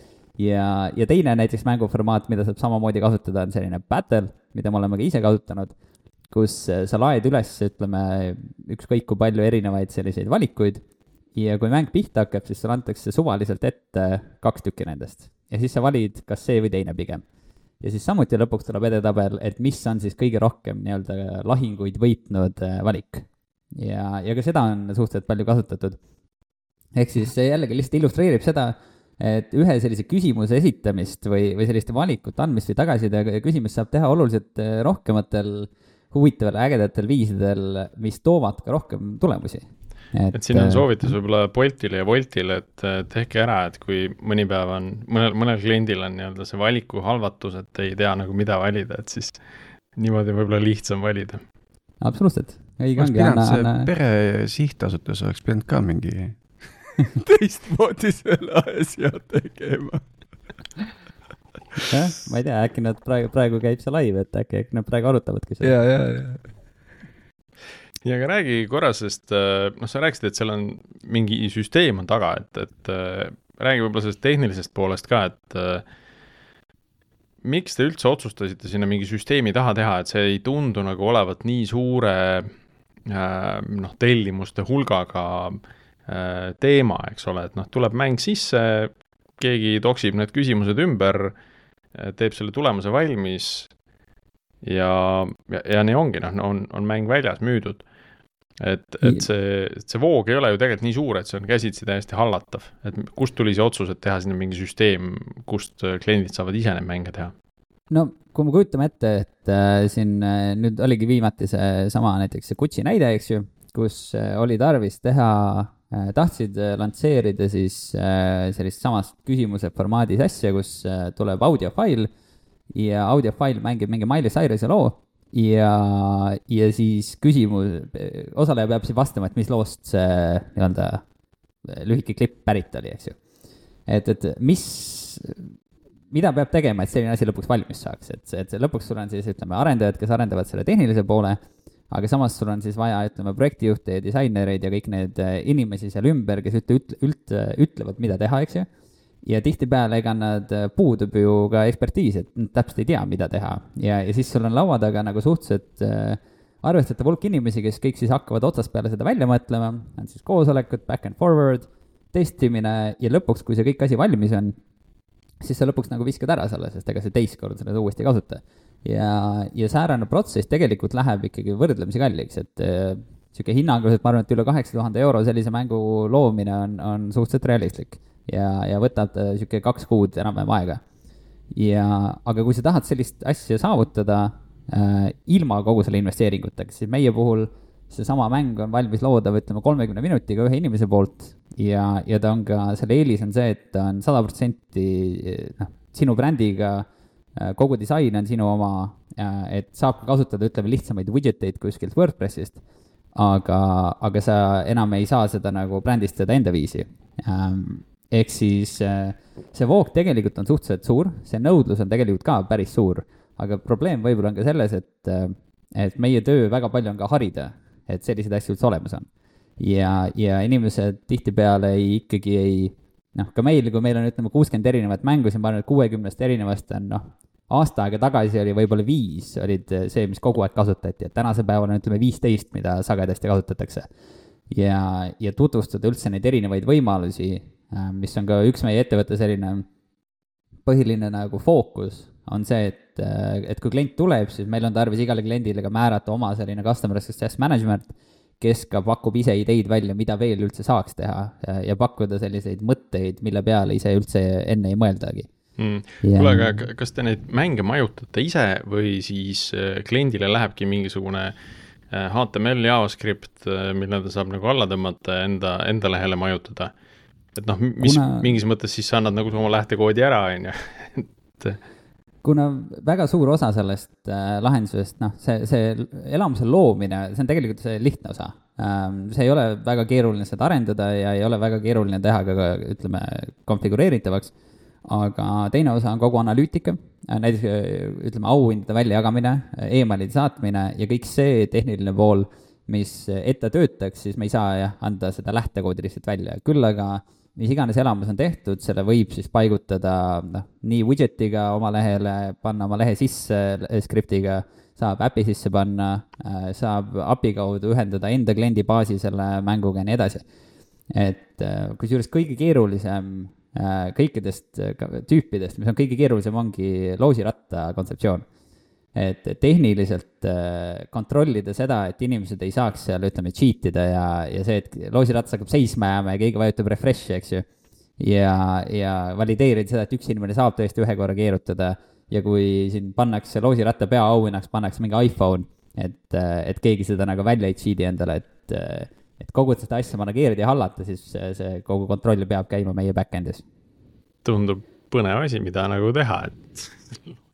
ja, 0.48 0.66
ja 0.98 1.10
teine 1.10 1.36
näiteks 1.40 1.66
mänguformaat, 1.68 2.32
mida 2.34 2.48
saab 2.48 2.60
samamoodi 2.62 3.04
kasutada, 3.04 3.46
on 3.48 3.56
selline 3.56 3.82
battle, 3.84 4.32
mida 4.58 4.74
me 4.74 4.82
oleme 4.82 5.00
ka 5.00 5.08
ise 5.08 5.24
kasutanud, 5.24 5.74
kus 6.34 6.60
äh, 6.74 6.86
sa 6.90 7.00
laed 7.02 7.26
üles, 7.30 7.54
ütleme, 7.68 8.04
ükskõik 8.78 9.08
kui 9.10 9.24
palju 9.26 9.48
erinevaid 9.48 9.94
selliseid 9.96 10.30
valikuid 10.32 10.82
ja 11.38 11.58
kui 11.62 11.72
mäng 11.72 11.92
pihta 11.94 12.26
hakkab, 12.26 12.48
siis 12.48 12.62
sulle 12.64 12.80
antakse 12.80 13.14
suvaliselt 13.14 13.64
ette 13.68 14.12
kaks 14.44 14.66
tükki 14.66 14.88
nendest 14.88 15.30
ja 15.52 15.60
siis 15.62 15.74
sa 15.76 15.84
valid, 15.84 16.24
kas 16.28 16.44
see 16.48 16.60
või 16.64 16.72
teine 16.74 16.96
pigem 16.98 17.22
ja 17.84 17.94
siis 17.94 18.06
samuti 18.06 18.40
lõpuks 18.40 18.68
tuleb 18.68 18.88
edetabel, 18.90 19.38
et 19.46 19.60
mis 19.64 19.80
on 19.90 20.02
siis 20.04 20.18
kõige 20.18 20.42
rohkem 20.42 20.82
nii-öelda 20.86 21.44
lahinguid 21.48 22.00
võitnud 22.02 22.64
äh, 22.66 22.78
valik. 22.86 23.24
ja, 23.78 24.20
ja 24.26 24.36
ka 24.38 24.46
seda 24.46 24.66
on 24.72 24.88
suhteliselt 24.94 25.28
palju 25.30 25.48
kasutatud. 25.48 25.98
ehk 26.96 27.14
siis 27.14 27.34
see 27.36 27.50
jällegi 27.52 27.78
lihtsalt 27.78 28.00
illustreerib 28.02 28.46
seda, 28.46 28.70
et 29.18 29.54
ühe 29.58 29.80
sellise 29.82 30.06
küsimuse 30.10 30.58
esitamist 30.58 31.26
või, 31.30 31.52
või 31.58 31.68
selliste 31.70 31.94
valikute 31.94 32.44
andmist 32.46 32.70
või 32.72 32.82
tagasiside 32.82 33.42
küsimist 33.46 33.78
saab 33.78 33.94
teha 33.94 34.10
oluliselt 34.10 34.62
äh, 34.64 34.80
rohkematel 34.86 35.68
huvitavatel, 36.16 36.62
ägedatel 36.64 37.10
viisidel, 37.10 37.66
mis 38.02 38.22
toovad 38.24 38.62
ka 38.64 38.72
rohkem 38.74 39.18
tulemusi 39.22 39.60
et, 40.14 40.38
et 40.38 40.46
siin 40.46 40.60
on 40.62 40.70
äh, 40.70 40.74
soovitus 40.74 41.14
võib-olla 41.16 41.48
Boltile 41.54 42.02
ja 42.02 42.08
Woltile, 42.08 42.62
et 42.64 42.86
tehke 43.12 43.44
ära, 43.44 43.60
et 43.70 43.80
kui 43.84 44.08
mõni 44.22 44.48
päev 44.50 44.74
on, 44.78 44.90
mõnel, 45.08 45.38
mõnel 45.38 45.62
kliendil 45.62 46.04
on 46.08 46.18
nii-öelda 46.18 46.48
see 46.48 46.60
valiku 46.62 47.04
halvatus, 47.06 47.60
et 47.62 47.84
ei 47.84 47.94
tea 48.00 48.14
nagu 48.20 48.36
mida 48.38 48.60
valida, 48.62 49.02
et 49.02 49.14
siis 49.14 49.34
niimoodi 49.98 50.36
võib-olla 50.38 50.62
lihtsam 50.64 51.06
valida. 51.06 51.40
absoluutselt, 52.06 52.58
õige 52.80 53.06
ongi. 53.06 53.16
oleks 53.16 53.16
pidanud 53.18 53.50
see 53.50 53.64
anna... 53.64 53.78
pere 53.88 54.12
sihtasutus 54.52 55.24
oleks 55.26 55.46
pidanud 55.46 55.68
ka 55.70 55.82
mingi 55.86 56.14
teistmoodi 57.30 58.14
selle 58.16 58.64
asja 58.64 59.12
tegema 59.32 60.04
jah, 61.92 62.12
ma 62.32 62.40
ei 62.40 62.46
tea, 62.48 62.60
äkki 62.66 62.84
nad 62.86 63.00
praegu, 63.06 63.32
praegu 63.34 63.60
käib 63.64 63.82
see 63.84 63.94
live, 63.94 64.24
et 64.26 64.40
äkki, 64.42 64.64
äkki 64.64 64.78
nad 64.78 64.88
praegu 64.88 65.12
arutavadki 65.12 65.58
seda. 65.58 65.74
ja, 65.74 65.84
ja, 65.84 66.06
ja 66.16 66.56
ja 68.08 68.18
aga 68.18 68.30
räägi 68.32 68.58
korra, 68.72 68.94
sest 68.96 69.34
äh, 69.36 69.68
noh, 69.76 69.90
sa 69.90 70.02
rääkisid, 70.04 70.30
et 70.30 70.40
seal 70.40 70.54
on 70.54 70.68
mingi 71.12 71.40
süsteem 71.52 72.02
on 72.02 72.10
taga, 72.10 72.34
et, 72.42 72.62
et 72.64 72.92
äh, 72.94 73.28
räägi 73.64 73.84
võib-olla 73.84 74.06
sellest 74.06 74.24
tehnilisest 74.24 74.74
poolest 74.78 75.10
ka, 75.12 75.24
et 75.32 75.58
äh, 75.60 75.98
miks 77.48 77.78
te 77.78 77.88
üldse 77.88 78.10
otsustasite 78.10 78.70
sinna 78.72 78.90
mingi 78.90 79.08
süsteemi 79.10 79.54
taha 79.56 79.76
teha, 79.78 79.98
et 80.02 80.12
see 80.12 80.24
ei 80.34 80.40
tundu 80.44 80.84
nagu 80.86 81.10
olevat 81.12 81.46
nii 81.48 81.68
suure 81.70 82.16
noh, 83.08 83.92
tellimuste 83.96 84.66
hulgaga 84.68 85.22
teema, 86.60 86.98
eks 87.08 87.30
ole, 87.32 87.46
et 87.48 87.54
noh, 87.56 87.70
tuleb 87.72 87.94
mäng 87.96 88.20
sisse, 88.20 88.60
keegi 89.40 89.78
toksib 89.84 90.18
need 90.20 90.34
küsimused 90.36 90.82
ümber, 90.84 91.30
teeb 92.20 92.36
selle 92.36 92.52
tulemuse 92.52 92.92
valmis 92.92 93.48
ja, 94.66 94.92
ja, 95.54 95.62
ja 95.78 95.86
nii 95.86 95.98
ongi, 95.98 96.24
noh, 96.24 96.36
on, 96.44 96.66
on 96.74 96.90
mäng 96.90 97.10
väljas, 97.10 97.44
müüdud. 97.46 97.84
Et, 98.66 98.96
et 99.06 99.20
see, 99.22 99.68
see 99.86 100.00
voog 100.02 100.32
ei 100.32 100.40
ole 100.40 100.50
ju 100.50 100.58
tegelikult 100.58 100.88
nii 100.88 100.96
suur, 100.96 101.18
et 101.20 101.30
see 101.30 101.38
on 101.38 101.46
käsitsi 101.46 101.86
täiesti 101.86 102.18
hallatav, 102.18 102.64
et 102.90 102.96
kust 103.14 103.36
tuli 103.38 103.54
see 103.54 103.62
otsus, 103.62 103.92
et 103.94 104.02
teha 104.02 104.16
sinna 104.24 104.38
mingi 104.38 104.58
süsteem, 104.58 105.12
kust 105.46 105.86
kliendid 106.02 106.34
saavad 106.34 106.58
ise 106.58 106.74
neid 106.74 106.88
mänge 106.90 107.14
teha? 107.14 107.30
no 107.94 108.10
kui 108.38 108.46
me 108.46 108.54
kujutame 108.54 108.90
ette, 108.92 109.14
et 109.24 109.52
äh, 109.52 109.88
siin 109.92 110.18
äh, 110.26 110.52
nüüd 110.60 110.82
oligi 110.84 111.08
viimati 111.10 111.48
seesama 111.50 112.18
näiteks 112.22 112.52
see 112.52 112.60
Gucci 112.60 112.84
näide, 112.86 113.10
eks 113.18 113.32
ju, 113.32 113.42
kus 113.76 113.98
äh, 114.18 114.36
oli 114.42 114.60
tarvis 114.62 115.00
teha 115.02 115.30
äh,, 115.62 116.12
tahtsid 116.18 116.60
äh, 116.62 116.76
lansseerida 116.80 117.48
siis 117.50 117.80
äh, 117.98 118.50
sellist 118.56 118.84
samast 118.84 119.16
küsimuse 119.28 119.72
formaadis 119.74 120.22
asja, 120.28 120.54
kus 120.56 120.80
äh, 120.86 121.08
tuleb 121.18 121.46
audiofail 121.48 122.06
ja 122.76 123.08
audiofail 123.08 123.62
mängib 123.64 123.92
mingi 123.92 124.08
Miley 124.10 124.34
Cyrusi 124.34 124.68
loo 124.70 124.90
ja, 125.36 125.72
ja 126.50 126.72
siis 126.76 127.14
küsimus, 127.24 127.84
osaleja 128.36 128.70
peab 128.72 128.88
siis 128.88 128.98
vastama, 128.98 129.30
et 129.30 129.38
mis 129.40 129.52
loost 129.52 129.92
see 129.92 130.08
nii-öelda 130.56 130.90
lühike 131.88 132.16
klipp 132.16 132.42
pärit 132.48 132.76
oli, 132.80 132.94
eks 132.96 133.10
ju. 133.10 133.18
et, 133.98 134.08
et 134.14 134.28
mis, 134.40 134.64
mida 136.16 136.32
peab 136.36 136.52
tegema, 136.54 136.86
et 136.86 136.94
selline 136.94 137.14
asi 137.16 137.28
lõpuks 137.28 137.50
valmis 137.50 137.84
saaks, 137.84 138.14
et, 138.16 138.34
et 138.40 138.58
lõpuks 138.62 138.88
sul 138.88 139.02
on 139.02 139.12
siis, 139.12 139.28
ütleme, 139.34 139.58
arendajad, 139.60 140.00
kes 140.00 140.16
arendavad 140.16 140.50
selle 140.50 140.66
tehnilise 140.68 141.04
poole, 141.08 141.36
aga 141.98 142.10
samas 142.12 142.36
sul 142.40 142.52
on 142.52 142.64
siis 142.64 142.80
vaja, 142.80 143.04
ütleme, 143.10 143.36
projektijuhte 143.36 144.00
ja 144.00 144.04
disainereid 144.04 144.64
ja 144.64 144.72
kõik 144.72 144.90
need 144.92 145.22
inimesi 145.48 145.92
seal 145.92 146.08
ümber, 146.12 146.44
kes 146.46 146.62
ütle, 146.62 146.80
ütle, 146.82 147.12
ütle, 147.12 147.46
ütlevad, 147.68 148.04
mida 148.04 148.20
teha, 148.20 148.44
eks 148.44 148.62
ju 148.62 148.68
ja 149.28 149.42
tihtipeale, 149.44 150.00
ega 150.02 150.14
nad, 150.16 150.52
äh, 150.56 150.68
puudub 150.74 151.16
ju 151.20 151.36
ka 151.52 151.66
ekspertiis, 151.68 152.22
et 152.22 152.30
nad 152.40 152.52
täpselt 152.56 152.82
ei 152.84 152.92
tea, 152.94 153.04
mida 153.10 153.28
teha. 153.32 153.54
Ja, 153.84 154.02
ja 154.06 154.16
siis 154.16 154.30
sul 154.32 154.48
on 154.48 154.56
laua 154.56 154.80
taga 154.82 155.04
nagu 155.06 155.24
suhteliselt 155.24 155.84
äh, 155.86 156.16
arvestatav 156.68 157.10
hulk 157.10 157.28
inimesi, 157.28 157.64
kes 157.66 157.82
kõik 157.84 158.00
siis 158.00 158.14
hakkavad 158.14 158.48
otsast 158.48 158.72
peale 158.74 158.92
seda 158.92 159.08
välja 159.08 159.28
mõtlema, 159.30 159.74
on 160.00 160.08
siis 160.10 160.24
koosolekud, 160.28 160.86
back 160.88 161.10
and 161.10 161.20
forward, 161.20 161.68
testimine 162.16 162.96
ja 163.04 163.12
lõpuks, 163.12 163.44
kui 163.46 163.58
see 163.58 163.68
kõik 163.68 163.84
asi 163.86 164.00
valmis 164.00 164.34
on, 164.38 164.54
siis 165.44 165.60
sa 165.60 165.68
lõpuks 165.68 165.92
nagu 165.92 166.08
viskad 166.08 166.32
ära 166.34 166.48
selle, 166.50 166.72
sest 166.74 166.88
ega 166.90 167.04
sa 167.04 167.12
teist 167.14 167.38
korda 167.40 167.60
seda 167.62 167.78
uuesti 167.78 168.04
ei 168.04 168.08
kasuta. 168.08 168.42
ja, 168.88 169.12
ja 169.54 169.70
säärane 169.70 170.08
protsess 170.10 170.48
tegelikult 170.50 170.96
läheb 170.98 171.28
ikkagi 171.30 171.54
võrdlemisi 171.58 172.00
kalliks, 172.00 172.40
et 172.40 172.64
niisugune 172.64 173.54
äh, 173.54 173.60
hinnanguliselt 173.60 174.04
ma 174.06 174.14
arvan, 174.14 174.26
et 174.26 174.34
üle 174.34 174.48
kaheksa 174.48 174.80
tuhande 174.80 175.04
euro 175.04 175.22
sellise 175.28 175.52
mängu 175.54 175.78
loomine 176.10 176.56
on, 176.56 176.80
on 176.80 177.10
suhteliselt 177.12 177.52
realistlik 177.52 178.00
ja, 178.32 178.50
ja 178.68 178.82
võtab 178.84 179.16
niisugune 179.16 179.64
kaks 179.66 179.88
kuud 179.90 180.18
enam-vähem 180.20 180.52
aega. 180.58 180.80
ja, 181.56 181.86
aga 182.28 182.44
kui 182.44 182.58
sa 182.58 182.66
tahad 182.66 182.88
sellist 182.88 183.24
asja 183.28 183.60
saavutada 183.62 184.20
äh, 184.74 185.08
ilma 185.38 185.62
kogu 185.66 185.86
selle 185.86 186.02
investeeringutega, 186.04 186.76
siis 186.76 186.92
meie 186.92 187.14
puhul 187.16 187.48
seesama 187.92 188.28
mäng 188.32 188.60
on 188.60 188.72
valmis 188.72 189.04
loodav, 189.04 189.38
ütleme, 189.40 189.64
kolmekümne 189.64 190.04
minutiga 190.04 190.46
ühe 190.48 190.60
inimese 190.60 190.90
poolt 190.92 191.24
ja, 191.60 192.02
ja 192.08 192.20
ta 192.20 192.34
on 192.36 192.44
ka, 192.48 192.60
selle 192.80 192.98
eelis 193.00 193.24
on 193.26 193.34
see, 193.36 193.54
et 193.56 193.70
ta 193.74 193.88
on 193.92 194.02
sada 194.06 194.22
protsenti 194.26 194.88
noh, 195.60 195.72
sinu 195.96 196.16
brändiga 196.18 196.72
äh,, 196.82 197.54
kogu 197.58 197.80
disain 197.80 198.16
on 198.20 198.28
sinu 198.30 198.50
oma 198.52 198.72
äh,, 199.16 199.62
et 199.62 199.72
saab 199.78 200.02
ka 200.02 200.12
kasutada, 200.12 200.50
ütleme, 200.52 200.74
lihtsamaid 200.76 201.12
widget 201.14 201.48
eid 201.48 201.62
kuskilt 201.64 201.96
WordPressist, 201.98 202.58
aga, 203.18 203.60
aga 204.04 204.24
sa 204.24 204.38
enam 204.70 204.94
ei 205.00 205.08
saa 205.10 205.26
seda 205.32 205.54
nagu 205.56 205.80
brändistada 205.86 206.36
enda 206.36 206.54
viisi 206.54 206.84
ähm, 207.24 207.80
ehk 208.12 208.32
siis 208.32 208.78
äh, 208.86 209.14
see 209.54 209.68
voog 209.68 209.94
tegelikult 209.96 210.38
on 210.42 210.48
suhteliselt 210.50 210.88
suur, 210.88 211.12
see 211.28 211.40
nõudlus 211.44 211.82
on 211.84 211.92
tegelikult 211.92 212.26
ka 212.26 212.42
päris 212.50 212.74
suur, 212.76 213.04
aga 213.38 213.60
probleem 213.62 214.04
võib-olla 214.06 214.32
on 214.32 214.40
ka 214.40 214.48
selles, 214.48 214.74
et, 214.74 215.12
äh, 215.12 215.30
et 215.88 215.98
meie 216.02 216.24
töö 216.26 216.48
väga 216.52 216.72
palju 216.74 216.94
on 216.94 217.00
ka 217.00 217.10
harida 217.12 217.52
et 217.92 218.08
selliseid 218.08 218.36
asju 218.38 218.56
üldse 218.56 218.68
olemas 218.68 218.96
on. 218.98 219.06
ja, 219.64 220.10
ja 220.16 220.42
inimesed 220.46 221.04
tihtipeale 221.10 221.74
ei, 221.78 222.02
ikkagi 222.02 222.36
ei, 222.38 222.58
noh, 223.18 223.32
ka 223.34 223.46
meil, 223.46 223.72
kui 223.74 223.82
meil 223.84 223.98
on, 224.00 224.10
ütleme, 224.12 224.32
kuuskümmend 224.34 224.70
erinevat 224.70 225.06
mängu, 225.08 225.32
siis 225.32 225.42
ma 225.42 225.52
arvan, 225.52 225.66
et 225.66 225.70
kuuekümnest 225.70 226.22
erinevast 226.22 226.76
on, 226.78 226.92
noh, 226.92 227.08
aasta 227.58 227.88
aega 227.88 228.00
tagasi 228.04 228.42
oli 228.44 228.54
võib-olla 228.58 228.86
viis, 228.86 229.34
olid 229.42 229.72
see, 229.90 230.06
mis 230.12 230.22
kogu 230.22 230.44
aeg 230.46 230.54
kasutati, 230.54 231.08
et 231.08 231.16
tänasel 231.16 231.48
päeval 231.48 231.72
on, 231.72 231.82
ütleme, 231.82 232.00
viisteist, 232.02 232.52
mida 232.54 232.78
sagedasti 232.86 233.32
kasutatakse. 233.32 233.88
ja, 234.58 234.82
ja 235.20 235.34
tutvustada 235.34 235.90
üldse 235.90 236.12
neid 236.14 236.26
erinevaid 236.28 236.68
võimalusi, 236.68 237.32
äh, 237.40 237.57
mis 237.92 238.14
on 238.20 238.28
ka 238.30 238.42
üks 238.48 238.64
meie 238.64 238.80
ettevõtte 238.84 239.18
selline 239.20 239.58
põhiline 240.68 241.10
nagu 241.14 241.40
fookus, 241.42 242.04
on 242.34 242.44
see, 242.48 242.72
et, 242.72 243.00
äh, 243.04 243.40
et 243.54 243.62
kui 243.64 243.72
klient 243.74 243.96
tuleb, 244.00 244.32
siis 244.34 244.50
meil 244.52 244.68
on 244.68 244.76
tarvis 244.76 245.02
igale 245.04 245.24
kliendile 245.26 245.64
ka 245.64 245.72
määrata 245.74 246.12
oma 246.14 246.34
selline 246.36 246.66
customer 246.66 247.00
success 247.04 247.40
management, 247.42 247.88
kes 248.42 248.68
ka 248.70 248.84
pakub 248.86 249.16
ise 249.18 249.34
ideid 249.40 249.70
välja, 249.72 249.96
mida 249.98 250.18
veel 250.20 250.44
üldse 250.46 250.66
saaks 250.66 250.98
teha 250.98 251.22
ja, 251.48 251.56
ja 251.72 251.76
pakkuda 251.80 252.20
selliseid 252.22 252.62
mõtteid, 252.66 253.24
mille 253.26 253.42
peale 253.46 253.78
ise 253.78 253.96
üldse 253.98 254.22
enne 254.46 254.74
ei 254.74 254.78
mõeldagi 254.78 255.24
mm.. 255.58 255.80
kuule, 256.04 256.34
aga 256.36 256.76
kas 256.78 256.94
te 256.94 257.06
neid 257.08 257.24
mänge 257.34 257.66
majutate 257.66 258.22
ise 258.22 258.46
või 258.70 259.00
siis 259.06 259.48
äh, 259.58 259.80
kliendile 259.88 260.30
lähebki 260.30 260.70
mingisugune 260.70 261.32
HTML, 261.88 262.60
äh, 262.60 262.68
JavaScript, 262.68 263.48
mille 263.80 264.04
ta 264.04 264.12
saab 264.12 264.36
nagu 264.36 264.52
alla 264.52 264.68
tõmmata 264.70 265.22
ja 265.22 265.32
enda, 265.32 265.56
enda 265.72 265.96
lehele 265.96 266.20
majutada? 266.20 266.74
Et 267.42 267.50
noh, 267.50 267.60
mis 267.62 267.96
Kuna... 267.96 268.20
mingis 268.24 268.46
mõttes 268.50 268.74
siis 268.74 268.88
sa 268.90 269.02
annad 269.02 269.18
nagu 269.18 269.34
oma 269.34 269.52
lähtekoodi 269.58 270.06
ära, 270.06 270.24
on 270.34 270.50
ju, 270.50 270.56
et 271.38 271.52
kuna 272.28 272.48
väga 272.86 273.08
suur 273.08 273.32
osa 273.36 273.50
sellest 273.56 274.10
äh, 274.12 274.38
lahendusest, 274.44 274.98
noh, 275.04 275.14
see, 275.22 275.46
see 275.48 275.72
elamuse 276.16 276.48
loomine, 276.48 277.08
see 277.14 277.24
on 277.24 277.30
tegelikult 277.30 277.64
see 277.64 277.78
lihtne 277.84 278.12
osa 278.12 278.28
ähm,. 278.64 279.06
see 279.16 279.28
ei 279.28 279.32
ole 279.32 279.46
väga 279.66 279.86
keeruline 279.90 280.28
seda 280.28 280.48
arendada 280.50 280.90
ja 280.96 281.14
ei 281.16 281.24
ole 281.28 281.40
väga 281.40 281.62
keeruline 281.64 282.02
teha 282.04 282.24
ka, 282.28 282.50
ütleme, 282.76 283.04
konfigureeritavaks. 283.48 284.34
aga 284.98 285.28
teine 285.54 285.74
osa 285.76 285.94
on 285.94 286.02
kogu 286.04 286.20
analüütika 286.20 286.76
äh,, 286.76 287.22
näiteks 287.24 287.48
äh, 287.48 287.70
ütleme, 288.12 288.28
auhindade 288.34 288.76
väljajagamine 288.82 289.36
emailide 289.82 290.18
saatmine 290.18 290.72
ja 290.78 290.90
kõik 290.90 291.08
see 291.08 291.46
tehniline 291.54 291.96
pool, 291.96 292.26
mis, 292.74 292.98
et 293.08 293.40
ta 293.40 293.52
töötaks, 293.54 294.04
siis 294.04 294.20
me 294.20 294.28
ei 294.28 294.34
saa 294.34 294.58
jah, 294.60 294.76
anda 294.84 295.14
seda 295.16 295.36
lähtekoodi 295.36 295.86
lihtsalt 295.86 296.10
välja, 296.12 296.36
küll 296.44 296.68
aga 296.68 296.98
äh, 296.98 297.06
mis 297.38 297.52
iganes 297.54 297.78
elamus 297.78 298.10
on 298.12 298.18
tehtud, 298.18 298.62
selle 298.64 298.84
võib 298.86 299.12
siis 299.14 299.30
paigutada 299.30 299.94
noh, 300.26 300.46
nii 300.68 300.84
widget'iga 300.88 301.52
oma 301.58 301.72
lehele, 301.76 302.16
panna 302.42 302.66
oma 302.66 302.80
lehe 302.82 302.96
sisse 302.98 303.38
skriptiga, 303.86 304.42
saab 304.78 305.02
äpi 305.08 305.26
sisse 305.28 305.52
panna, 305.54 305.94
äh, 306.24 306.50
saab 306.58 306.98
API 307.14 307.34
kaudu 307.38 307.74
ühendada 307.74 308.12
enda 308.14 308.36
kliendi 308.38 308.66
baasi 308.66 308.98
selle 309.02 309.30
mänguga 309.46 309.84
ja 309.84 309.90
nii 309.90 309.98
edasi. 309.98 310.24
et 310.96 311.44
äh, 311.44 311.74
kusjuures 311.78 312.08
kõige 312.08 312.38
keerulisem 312.40 313.28
äh, 313.60 313.90
kõikidest 313.98 314.62
tüüpidest, 315.10 315.60
mis 315.60 315.68
on 315.68 315.76
kõige 315.78 315.98
keerulisem, 316.00 316.36
ongi 316.36 316.96
loosiratta 317.00 317.72
kontseptsioon 317.76 318.24
et 318.98 319.28
tehniliselt 319.42 320.26
äh, 320.26 320.88
kontrollida 320.94 321.54
seda, 321.56 321.84
et 321.92 322.02
inimesed 322.06 322.42
ei 322.46 322.54
saaks 322.54 322.88
seal, 322.90 323.04
ütleme, 323.08 323.34
cheat 323.36 323.68
ida 323.70 323.84
ja, 323.92 324.06
ja 324.32 324.46
see, 324.48 324.62
et 324.64 324.94
loosiratas 324.94 325.36
hakkab 325.36 325.52
seisma 325.52 325.92
jääma 325.92 326.16
ja 326.16 326.22
keegi 326.24 326.42
vajutab 326.42 326.72
refresh'i, 326.74 327.18
eks 327.18 327.34
ju. 327.36 327.44
ja, 328.10 328.38
ja 328.74 328.94
valideerida 329.18 329.70
seda, 329.70 329.86
et 329.86 329.94
üks 329.98 330.10
inimene 330.14 330.38
saab 330.38 330.58
tõesti 330.58 330.82
ühe 330.86 330.98
korra 330.98 331.18
keerutada 331.18 331.76
ja 332.14 332.24
kui 332.26 332.68
siin 332.74 332.94
pannakse 332.98 333.42
loosiratta 333.44 333.90
peaauhinnaks, 333.92 334.50
pannakse 334.54 334.82
mingi 334.84 335.04
iPhone, 335.10 335.46
et, 335.78 336.18
et 336.18 336.64
keegi 336.64 336.88
seda 336.88 337.06
nagu 337.10 337.26
välja 337.28 337.52
ei 337.52 337.58
cheat'i 337.60 337.86
endale, 337.86 338.18
et, 338.24 338.56
et 339.22 339.36
kogu 339.36 339.58
seda 339.60 339.82
asja 339.82 340.00
manageerida 340.00 340.46
ja 340.46 340.50
hallata, 340.54 340.88
siis 340.88 341.04
see, 341.12 341.30
see 341.38 341.62
kogu 341.68 341.86
kontroll 341.90 342.26
peab 342.30 342.50
käima 342.50 342.74
meie 342.78 342.96
back-end'is. 342.98 343.44
tundub 344.26 344.64
põnev 344.92 345.22
asi, 345.26 345.44
mida 345.44 345.68
nagu 345.70 345.92
teha, 345.96 346.24
et 346.32 347.18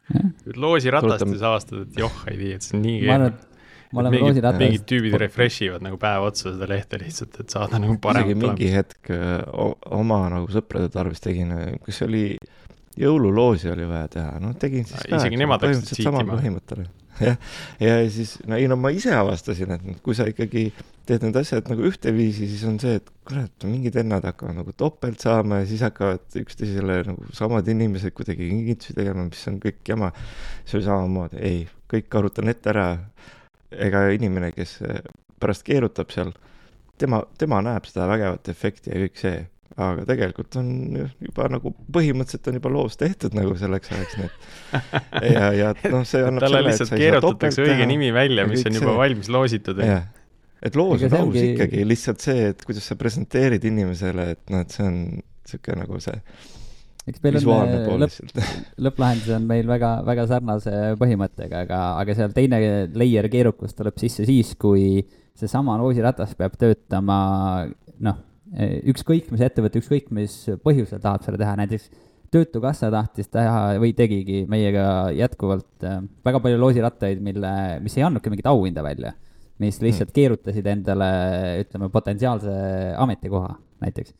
loosiratast 0.56 1.26
ja 1.26 1.40
sa 1.40 1.52
avastad, 1.54 1.84
et 1.88 2.00
joh, 2.04 2.22
ei 2.32 2.40
tea, 2.40 2.60
et 2.60 2.66
see 2.66 2.78
on 2.78 2.84
nii 2.86 2.96
keeruline. 3.04 3.38
ma 3.94 4.04
olen 4.04 4.18
loosiratast. 4.24 4.64
mingid 4.64 4.88
tüübid 4.90 5.18
refresh 5.22 5.68
ivad 5.68 5.86
nagu 5.86 6.00
päev 6.02 6.28
otsa 6.30 6.50
seda 6.50 6.70
lehte 6.70 7.00
lihtsalt, 7.02 7.40
et 7.44 7.56
saada 7.56 7.80
nagu 7.84 7.96
paremat 8.04 8.34
isegi 8.34 8.42
mingi 8.42 8.74
hetk 8.74 9.14
oma 10.02 10.26
nagu 10.34 10.50
sõprade 10.54 10.92
tarvis 10.94 11.24
tegin, 11.24 11.54
kas 11.86 12.02
see 12.02 12.10
oli 12.10 12.26
jõululoosi 13.00 13.72
oli 13.74 13.88
vaja 13.90 14.12
teha, 14.18 14.36
noh 14.44 14.58
tegin 14.60 14.86
siis 14.90 15.08
ka. 15.08 15.22
isegi 15.22 15.40
nemad 15.40 15.64
hakkasid 15.64 15.96
siitima. 15.96 16.26
põhimõttele 16.36 16.90
jah, 17.28 17.38
ja 17.82 17.96
siis 18.12 18.38
no 18.50 18.58
ei 18.58 18.68
no 18.70 18.78
ma 18.80 18.92
ise 18.94 19.14
avastasin, 19.16 19.76
et 19.76 20.02
kui 20.06 20.16
sa 20.18 20.26
ikkagi 20.30 20.70
teed 21.08 21.26
need 21.26 21.38
asjad 21.40 21.68
nagu 21.72 21.86
ühteviisi, 21.90 22.48
siis 22.48 22.64
on 22.68 22.78
see, 22.82 22.96
et 23.02 23.10
kurat, 23.28 23.66
mingid 23.68 23.96
vennad 23.98 24.24
hakkavad 24.28 24.56
nagu 24.62 24.74
topelt 24.78 25.24
saama 25.24 25.62
ja 25.62 25.68
siis 25.70 25.84
hakkavad 25.84 26.38
üksteisele 26.44 27.02
nagu 27.10 27.28
samad 27.36 27.68
inimesed 27.74 28.16
kuidagi 28.16 28.48
kingitusi 28.50 28.96
tegema, 28.98 29.28
mis 29.28 29.44
on 29.52 29.60
kõik 29.64 29.82
jama. 29.94 30.14
see 30.64 30.80
oli 30.80 30.88
samamoodi, 30.88 31.42
ei, 31.44 31.66
kõik 31.92 32.20
arutan 32.20 32.54
ette 32.54 32.72
ära. 32.72 32.88
ega 33.74 34.04
inimene, 34.14 34.52
kes 34.54 34.78
pärast 35.42 35.64
keerutab 35.66 36.12
seal, 36.14 36.30
tema, 37.02 37.24
tema 37.42 37.58
näeb 37.66 37.88
seda 37.90 38.06
vägevat 38.08 38.50
efekti 38.54 38.94
ja 38.94 39.00
kõik 39.02 39.18
see 39.18 39.40
aga 39.74 40.06
tegelikult 40.06 40.58
on 40.62 40.68
juba 41.02 41.48
nagu 41.50 41.72
põhimõtteliselt 41.96 42.50
on 42.52 42.58
juba 42.60 42.72
loos 42.74 42.98
tehtud 43.00 43.34
nagu 43.38 43.56
selleks 43.58 43.94
ajaks, 43.94 44.18
nii 44.20 44.28
et 44.30 45.30
ja, 45.34 45.46
ja 45.58 45.70
noh, 45.90 46.04
see 46.06 46.22
annab 46.22 46.46
talle 46.46 46.64
lihtsalt 46.68 46.94
keerutatakse 46.94 47.66
õige 47.66 47.88
nimi 47.90 48.12
välja, 48.14 48.46
mis 48.50 48.66
on 48.68 48.78
juba 48.78 48.92
see... 48.92 49.00
valmis 49.02 49.32
loositud. 49.34 49.82
et 49.82 50.78
loos 50.78 51.06
on 51.08 51.16
aus 51.18 51.28
ongi... 51.28 51.46
ikkagi 51.56 51.86
lihtsalt 51.90 52.22
see, 52.22 52.52
et 52.54 52.66
kuidas 52.68 52.86
sa 52.86 52.98
presenteerid 53.00 53.66
inimesele, 53.70 54.28
et 54.36 54.54
noh, 54.54 54.66
et 54.66 54.76
see 54.76 54.86
on 54.86 55.00
niisugune 55.18 55.80
nagu 55.82 56.02
see 56.04 56.20
eks 57.10 57.24
meil 57.26 57.40
on 57.42 57.72
äh, 57.74 57.88
lõpp, 58.04 58.44
lõpplahendus 58.86 59.32
on 59.36 59.48
meil 59.50 59.66
väga, 59.68 59.96
väga 60.08 60.28
sarnase 60.30 60.84
põhimõttega, 61.02 61.66
aga, 61.66 61.80
aga 62.04 62.18
seal 62.20 62.36
teine 62.36 62.62
layer 62.94 63.28
keerukus 63.34 63.74
tuleb 63.76 63.98
sisse 64.00 64.28
siis, 64.30 64.54
kui 64.60 65.02
seesama 65.34 65.80
loosiratas 65.82 66.38
peab 66.38 66.56
töötama 66.62 67.18
noh 68.06 68.22
ükskõik 68.54 69.32
mis 69.34 69.42
ettevõte, 69.42 69.82
ükskõik 69.82 70.12
mis 70.14 70.34
põhjusel 70.62 71.02
tahab 71.02 71.24
seda 71.26 71.40
teha, 71.42 71.56
näiteks 71.58 71.90
Töötukassa 72.34 72.90
tahtis 72.90 73.30
teha 73.30 73.76
või 73.82 73.92
tegigi 73.94 74.40
meiega 74.50 75.12
jätkuvalt 75.14 75.86
äh, 75.86 76.00
väga 76.26 76.40
palju 76.42 76.58
loosirattaid, 76.58 77.20
mille, 77.22 77.52
mis 77.84 77.94
ei 78.00 78.06
andnudki 78.08 78.32
mingit 78.34 78.50
auhinda 78.50 78.82
välja. 78.86 79.14
mis 79.62 79.78
lihtsalt 79.80 80.10
mm. 80.10 80.14
keerutasid 80.16 80.66
endale, 80.68 81.10
ütleme, 81.62 81.92
potentsiaalse 81.94 82.56
ametikoha 82.98 83.54
näiteks. 83.86 84.16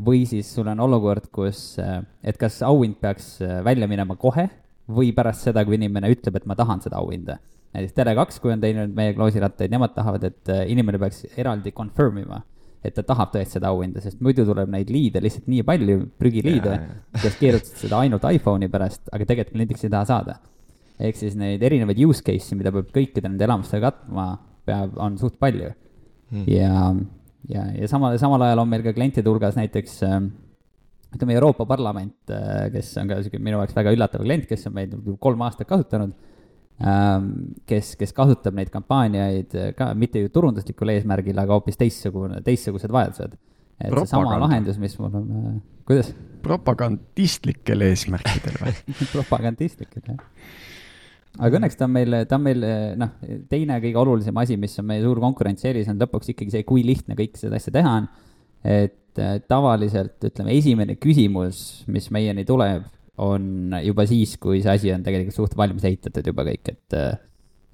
või 0.00 0.24
siis 0.26 0.48
sul 0.54 0.66
on 0.72 0.80
olukord, 0.80 1.28
kus, 1.32 1.76
äh, 1.78 2.00
et 2.24 2.40
kas 2.40 2.62
auhind 2.62 2.96
peaks 3.00 3.42
äh, 3.42 3.60
välja 3.64 3.88
minema 3.88 4.16
kohe 4.16 4.48
või 4.88 5.12
pärast 5.12 5.44
seda, 5.44 5.64
kui 5.64 5.76
inimene 5.76 6.08
ütleb, 6.08 6.40
et 6.40 6.46
ma 6.46 6.56
tahan 6.56 6.80
seda 6.80 6.96
auhinda. 6.96 7.36
näiteks 7.76 7.92
Tele2, 8.00 8.40
kui 8.40 8.52
on 8.52 8.64
teinud 8.64 8.96
meiega 8.96 9.20
loosirattaid, 9.20 9.70
nemad 9.70 9.92
tahavad, 9.92 10.24
et 10.24 10.54
inimene 10.72 10.98
peaks 10.98 11.26
eraldi 11.36 11.76
confirm 11.76 12.24
ima 12.24 12.40
et 12.84 12.94
ta 12.94 13.02
tahab 13.06 13.32
tõesti 13.34 13.58
seda 13.58 13.72
auhinda, 13.72 14.02
sest 14.02 14.20
muidu 14.24 14.44
tuleb 14.46 14.70
neid 14.70 14.90
liide 14.92 15.22
lihtsalt 15.22 15.48
nii 15.50 15.64
palju, 15.66 15.98
prügiliide, 16.20 16.76
kes 17.16 17.38
keerutasid 17.40 17.84
seda 17.84 18.02
ainult 18.04 18.26
iPhone'i 18.28 18.70
pärast, 18.70 19.04
aga 19.10 19.26
tegelikult 19.26 19.56
kliendiks 19.56 19.86
ei 19.86 19.92
taha 19.94 20.08
saada. 20.08 20.38
ehk 20.98 21.18
siis 21.18 21.36
neid 21.38 21.62
erinevaid 21.62 21.98
use 22.02 22.22
case'i, 22.26 22.56
mida 22.58 22.72
peab 22.74 22.90
kõikide 22.94 23.28
nende 23.28 23.46
elamustega 23.46 23.90
katma, 23.90 24.28
peab, 24.66 24.96
on 24.98 25.18
suht 25.18 25.38
palju. 25.38 25.70
Hmm.. 26.28 26.44
ja, 26.50 26.92
ja, 27.48 27.64
ja 27.72 27.88
samal, 27.88 28.18
samal 28.20 28.42
ajal 28.44 28.64
on 28.64 28.68
meil 28.68 28.82
ka 28.84 28.92
klientide 28.92 29.30
hulgas 29.30 29.56
näiteks 29.56 30.02
äh, 30.04 30.18
ütleme, 31.14 31.38
Euroopa 31.38 31.64
Parlament, 31.66 32.18
äh, 32.30 32.66
kes 32.74 32.90
on 33.00 33.08
ka 33.10 33.22
sihuke 33.22 33.40
minu 33.40 33.62
jaoks 33.62 33.78
väga 33.78 33.94
üllatav 33.96 34.26
klient, 34.26 34.44
kes 34.50 34.66
on 34.68 34.76
meid 34.76 34.98
kolm 35.22 35.46
aastat 35.46 35.70
kasutanud 35.70 36.12
Ähm, 36.12 36.37
kes, 36.78 37.94
kes 37.98 38.14
kasutab 38.14 38.54
neid 38.54 38.70
kampaaniaid 38.70 39.54
ka 39.78 39.90
mitte 39.98 40.22
ju 40.22 40.30
turunduslikul 40.30 40.92
eesmärgil, 40.94 41.38
aga 41.42 41.56
hoopis 41.56 41.78
teistsugune, 41.80 42.38
teistsugused 42.46 42.92
vajadused. 42.94 43.34
et 43.82 43.94
seesama 43.94 44.38
lahendus, 44.42 44.78
mis 44.78 44.94
mul 44.98 45.10
on, 45.10 45.26
äh, 45.26 45.58
kuidas? 45.86 46.12
propagandistlikel 46.42 47.82
eesmärkidel 47.88 48.60
või 48.62 48.74
propagandistlikel, 49.16 50.04
jah. 50.06 50.20
aga 51.38 51.58
õnneks 51.58 51.78
ta 51.78 51.88
on 51.88 51.94
meil, 51.96 52.20
ta 52.30 52.38
on 52.38 52.46
meil 52.46 52.68
noh, 52.98 53.16
teine 53.50 53.80
kõige 53.82 54.02
olulisem 54.04 54.38
asi, 54.38 54.58
mis 54.58 54.78
on 54.78 54.86
meie 54.86 55.02
suur 55.02 55.18
konkurentsieelis, 55.22 55.90
on 55.90 55.98
lõpuks 55.98 56.30
ikkagi 56.34 56.54
see, 56.54 56.68
kui 56.68 56.86
lihtne 56.86 57.18
kõik 57.18 57.34
seda 57.42 57.58
asja 57.58 57.74
teha 57.74 57.96
on. 58.04 58.06
et 58.62 59.18
äh, 59.18 59.40
tavaliselt 59.50 60.30
ütleme, 60.30 60.54
esimene 60.54 60.94
küsimus, 60.94 61.82
mis 61.90 62.06
meieni 62.14 62.46
tuleb 62.46 62.86
on 63.18 63.74
juba 63.84 64.06
siis, 64.08 64.36
kui 64.40 64.62
see 64.62 64.74
asi 64.74 64.92
on 64.94 65.04
tegelikult 65.06 65.36
suht 65.36 65.56
valmis 65.58 65.86
ehitatud 65.88 66.26
juba 66.30 66.46
kõik, 66.46 66.72
et, 66.72 66.98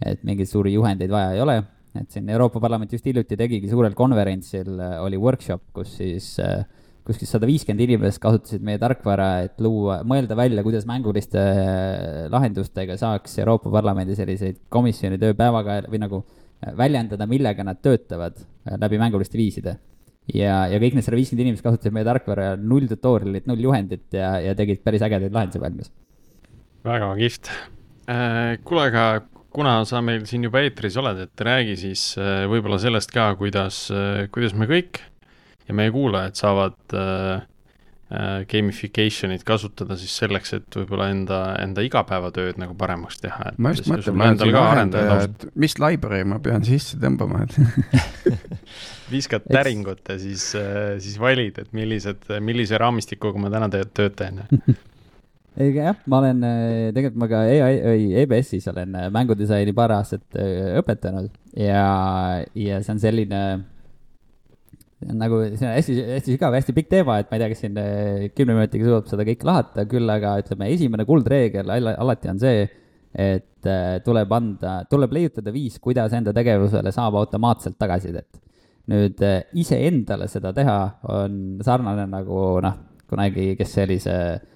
et 0.04 0.22
mingeid 0.26 0.50
suuri 0.50 0.74
juhendeid 0.74 1.12
vaja 1.12 1.34
ei 1.36 1.42
ole. 1.44 1.62
et 1.94 2.10
siin 2.10 2.28
Euroopa 2.28 2.58
Parlament 2.58 2.90
just 2.90 3.04
hiljuti 3.06 3.36
tegigi 3.38 3.68
suurel 3.70 3.94
konverentsil, 3.94 4.72
oli 5.04 5.18
workshop, 5.20 5.62
kus 5.76 5.92
siis, 6.00 6.32
kus 7.06 7.20
siis 7.20 7.30
sada 7.30 7.46
viiskümmend 7.46 7.84
inimest 7.86 8.18
kasutasid 8.22 8.64
meie 8.66 8.80
tarkvara, 8.82 9.28
et 9.46 9.60
luua, 9.62 10.00
mõelda 10.02 10.34
välja, 10.34 10.64
kuidas 10.66 10.88
mänguliste 10.90 11.44
lahendustega 12.32 12.98
saaks 12.98 13.38
Euroopa 13.44 13.70
Parlamendi 13.70 14.16
selliseid 14.18 14.64
komisjoni 14.74 15.20
tööpäevaga 15.22 15.84
või 15.86 16.02
nagu 16.02 16.24
väljendada, 16.76 17.26
millega 17.26 17.64
nad 17.64 17.80
töötavad 17.82 18.38
äh, 18.38 18.78
läbi 18.80 18.98
mänguliste 18.98 19.38
viiside. 19.38 19.76
Ja, 20.32 20.64
ja 20.70 20.80
kõik 20.82 20.96
need 20.96 21.06
sada 21.06 21.18
viiskümmend 21.20 21.46
inimest 21.46 21.66
kasutasid 21.66 21.94
meie 21.94 22.06
tarkvara 22.08 22.54
null 22.60 22.88
tutorial'it, 22.90 23.48
null 23.50 23.66
juhendit 23.66 24.06
ja, 24.16 24.36
ja 24.42 24.56
tegid 24.58 24.82
päris 24.86 25.04
ägedaid 25.04 25.34
lahendusi 25.34 25.62
valmis. 25.62 25.92
väga 26.84 27.14
kihvt. 27.20 27.50
kuule, 28.64 28.86
aga 28.90 29.06
kuna 29.54 29.80
sa 29.88 30.02
meil 30.04 30.24
siin 30.28 30.46
juba 30.48 30.64
eetris 30.64 30.96
oled, 31.00 31.24
et 31.26 31.46
räägi 31.48 31.76
siis 31.80 32.06
võib-olla 32.50 32.80
sellest 32.82 33.12
ka, 33.14 33.32
kuidas, 33.40 33.86
kuidas 34.34 34.56
me 34.58 34.68
kõik 34.70 35.02
ja 35.68 35.76
meie 35.76 35.92
kuulajad 35.94 36.36
saavad 36.36 36.96
äh, 36.96 37.44
Äh, 37.44 37.53
gamification'it 38.50 39.44
kasutada 39.46 39.96
siis 40.00 40.14
selleks, 40.20 40.54
et 40.58 40.78
võib-olla 40.78 41.08
enda, 41.12 41.40
enda 41.62 41.84
igapäevatööd 41.84 42.58
nagu 42.60 42.76
paremaks 42.78 43.20
teha. 43.22 43.52
ma 43.58 43.74
just 43.74 43.88
mõtlen, 43.90 44.16
ma 44.18 44.30
olen 44.30 44.40
siin 44.42 44.58
arendaja, 44.60 45.18
et 45.28 45.46
mis 45.66 45.76
library 45.82 46.26
ma 46.28 46.40
pean 46.44 46.66
sisse 46.66 46.98
tõmbama, 47.02 47.44
et 47.44 48.24
viskad 49.14 49.46
täringut 49.50 50.02
ja 50.08 50.18
siis, 50.20 50.50
äh, 50.58 50.96
siis 51.02 51.18
valid, 51.20 51.60
et 51.62 51.76
millised, 51.76 52.26
millise 52.44 52.80
raamistikuga 52.80 53.40
ma 53.42 53.52
täna 53.52 53.70
tööd 53.70 54.16
teen 54.18 54.42
ei 55.60 55.70
jah, 55.76 55.98
ma 56.10 56.22
olen, 56.22 56.42
äh, 56.48 56.88
tegelikult 56.96 57.20
ma 57.24 57.30
ka 57.30 57.44
EI, 57.50 58.08
EBS-is 58.24 58.66
olen 58.72 58.98
mängudisaini 59.14 59.76
paar 59.76 59.98
aastat 60.00 60.40
õpetanud 60.80 61.30
ja, 61.60 61.86
ja 62.58 62.82
see 62.82 62.96
on 62.96 63.02
selline 63.02 63.44
nagu 65.12 65.40
see 65.54 65.66
on 65.66 65.74
hästi, 65.74 65.96
hästi 66.14 66.36
sügav, 66.36 66.54
hästi 66.56 66.74
pikk 66.76 66.88
teema, 66.92 67.18
et 67.20 67.28
ma 67.30 67.36
ei 67.36 67.42
tea, 67.42 67.50
kas 67.52 67.60
siin 67.64 67.76
eh, 67.80 68.28
kümne 68.36 68.56
minutiga 68.56 68.86
suudab 68.88 69.10
seda 69.10 69.26
kõike 69.28 69.48
lahata, 69.48 69.84
küll 69.90 70.14
aga 70.14 70.36
ütleme, 70.42 70.70
esimene 70.74 71.06
kuldreegel 71.08 71.74
alati 71.74 72.32
on 72.32 72.40
see, 72.42 72.64
et 73.24 73.68
eh, 73.70 73.98
tuleb 74.06 74.32
anda, 74.34 74.78
tuleb 74.90 75.12
leiutada 75.16 75.52
viis, 75.54 75.76
kuidas 75.82 76.14
enda 76.16 76.34
tegevusele 76.36 76.92
saab 76.94 77.20
automaatselt 77.20 77.78
tagasisidet. 77.80 78.40
nüüd 78.92 79.20
eh, 79.24 79.38
iseendale 79.56 80.28
seda 80.28 80.52
teha 80.52 80.78
on 81.12 81.60
sarnane 81.64 82.04
nagu 82.10 82.40
noh, 82.64 82.74
kunagi, 83.08 83.54
kes 83.56 83.70
sellise 83.78 84.16
äh, 84.16 84.53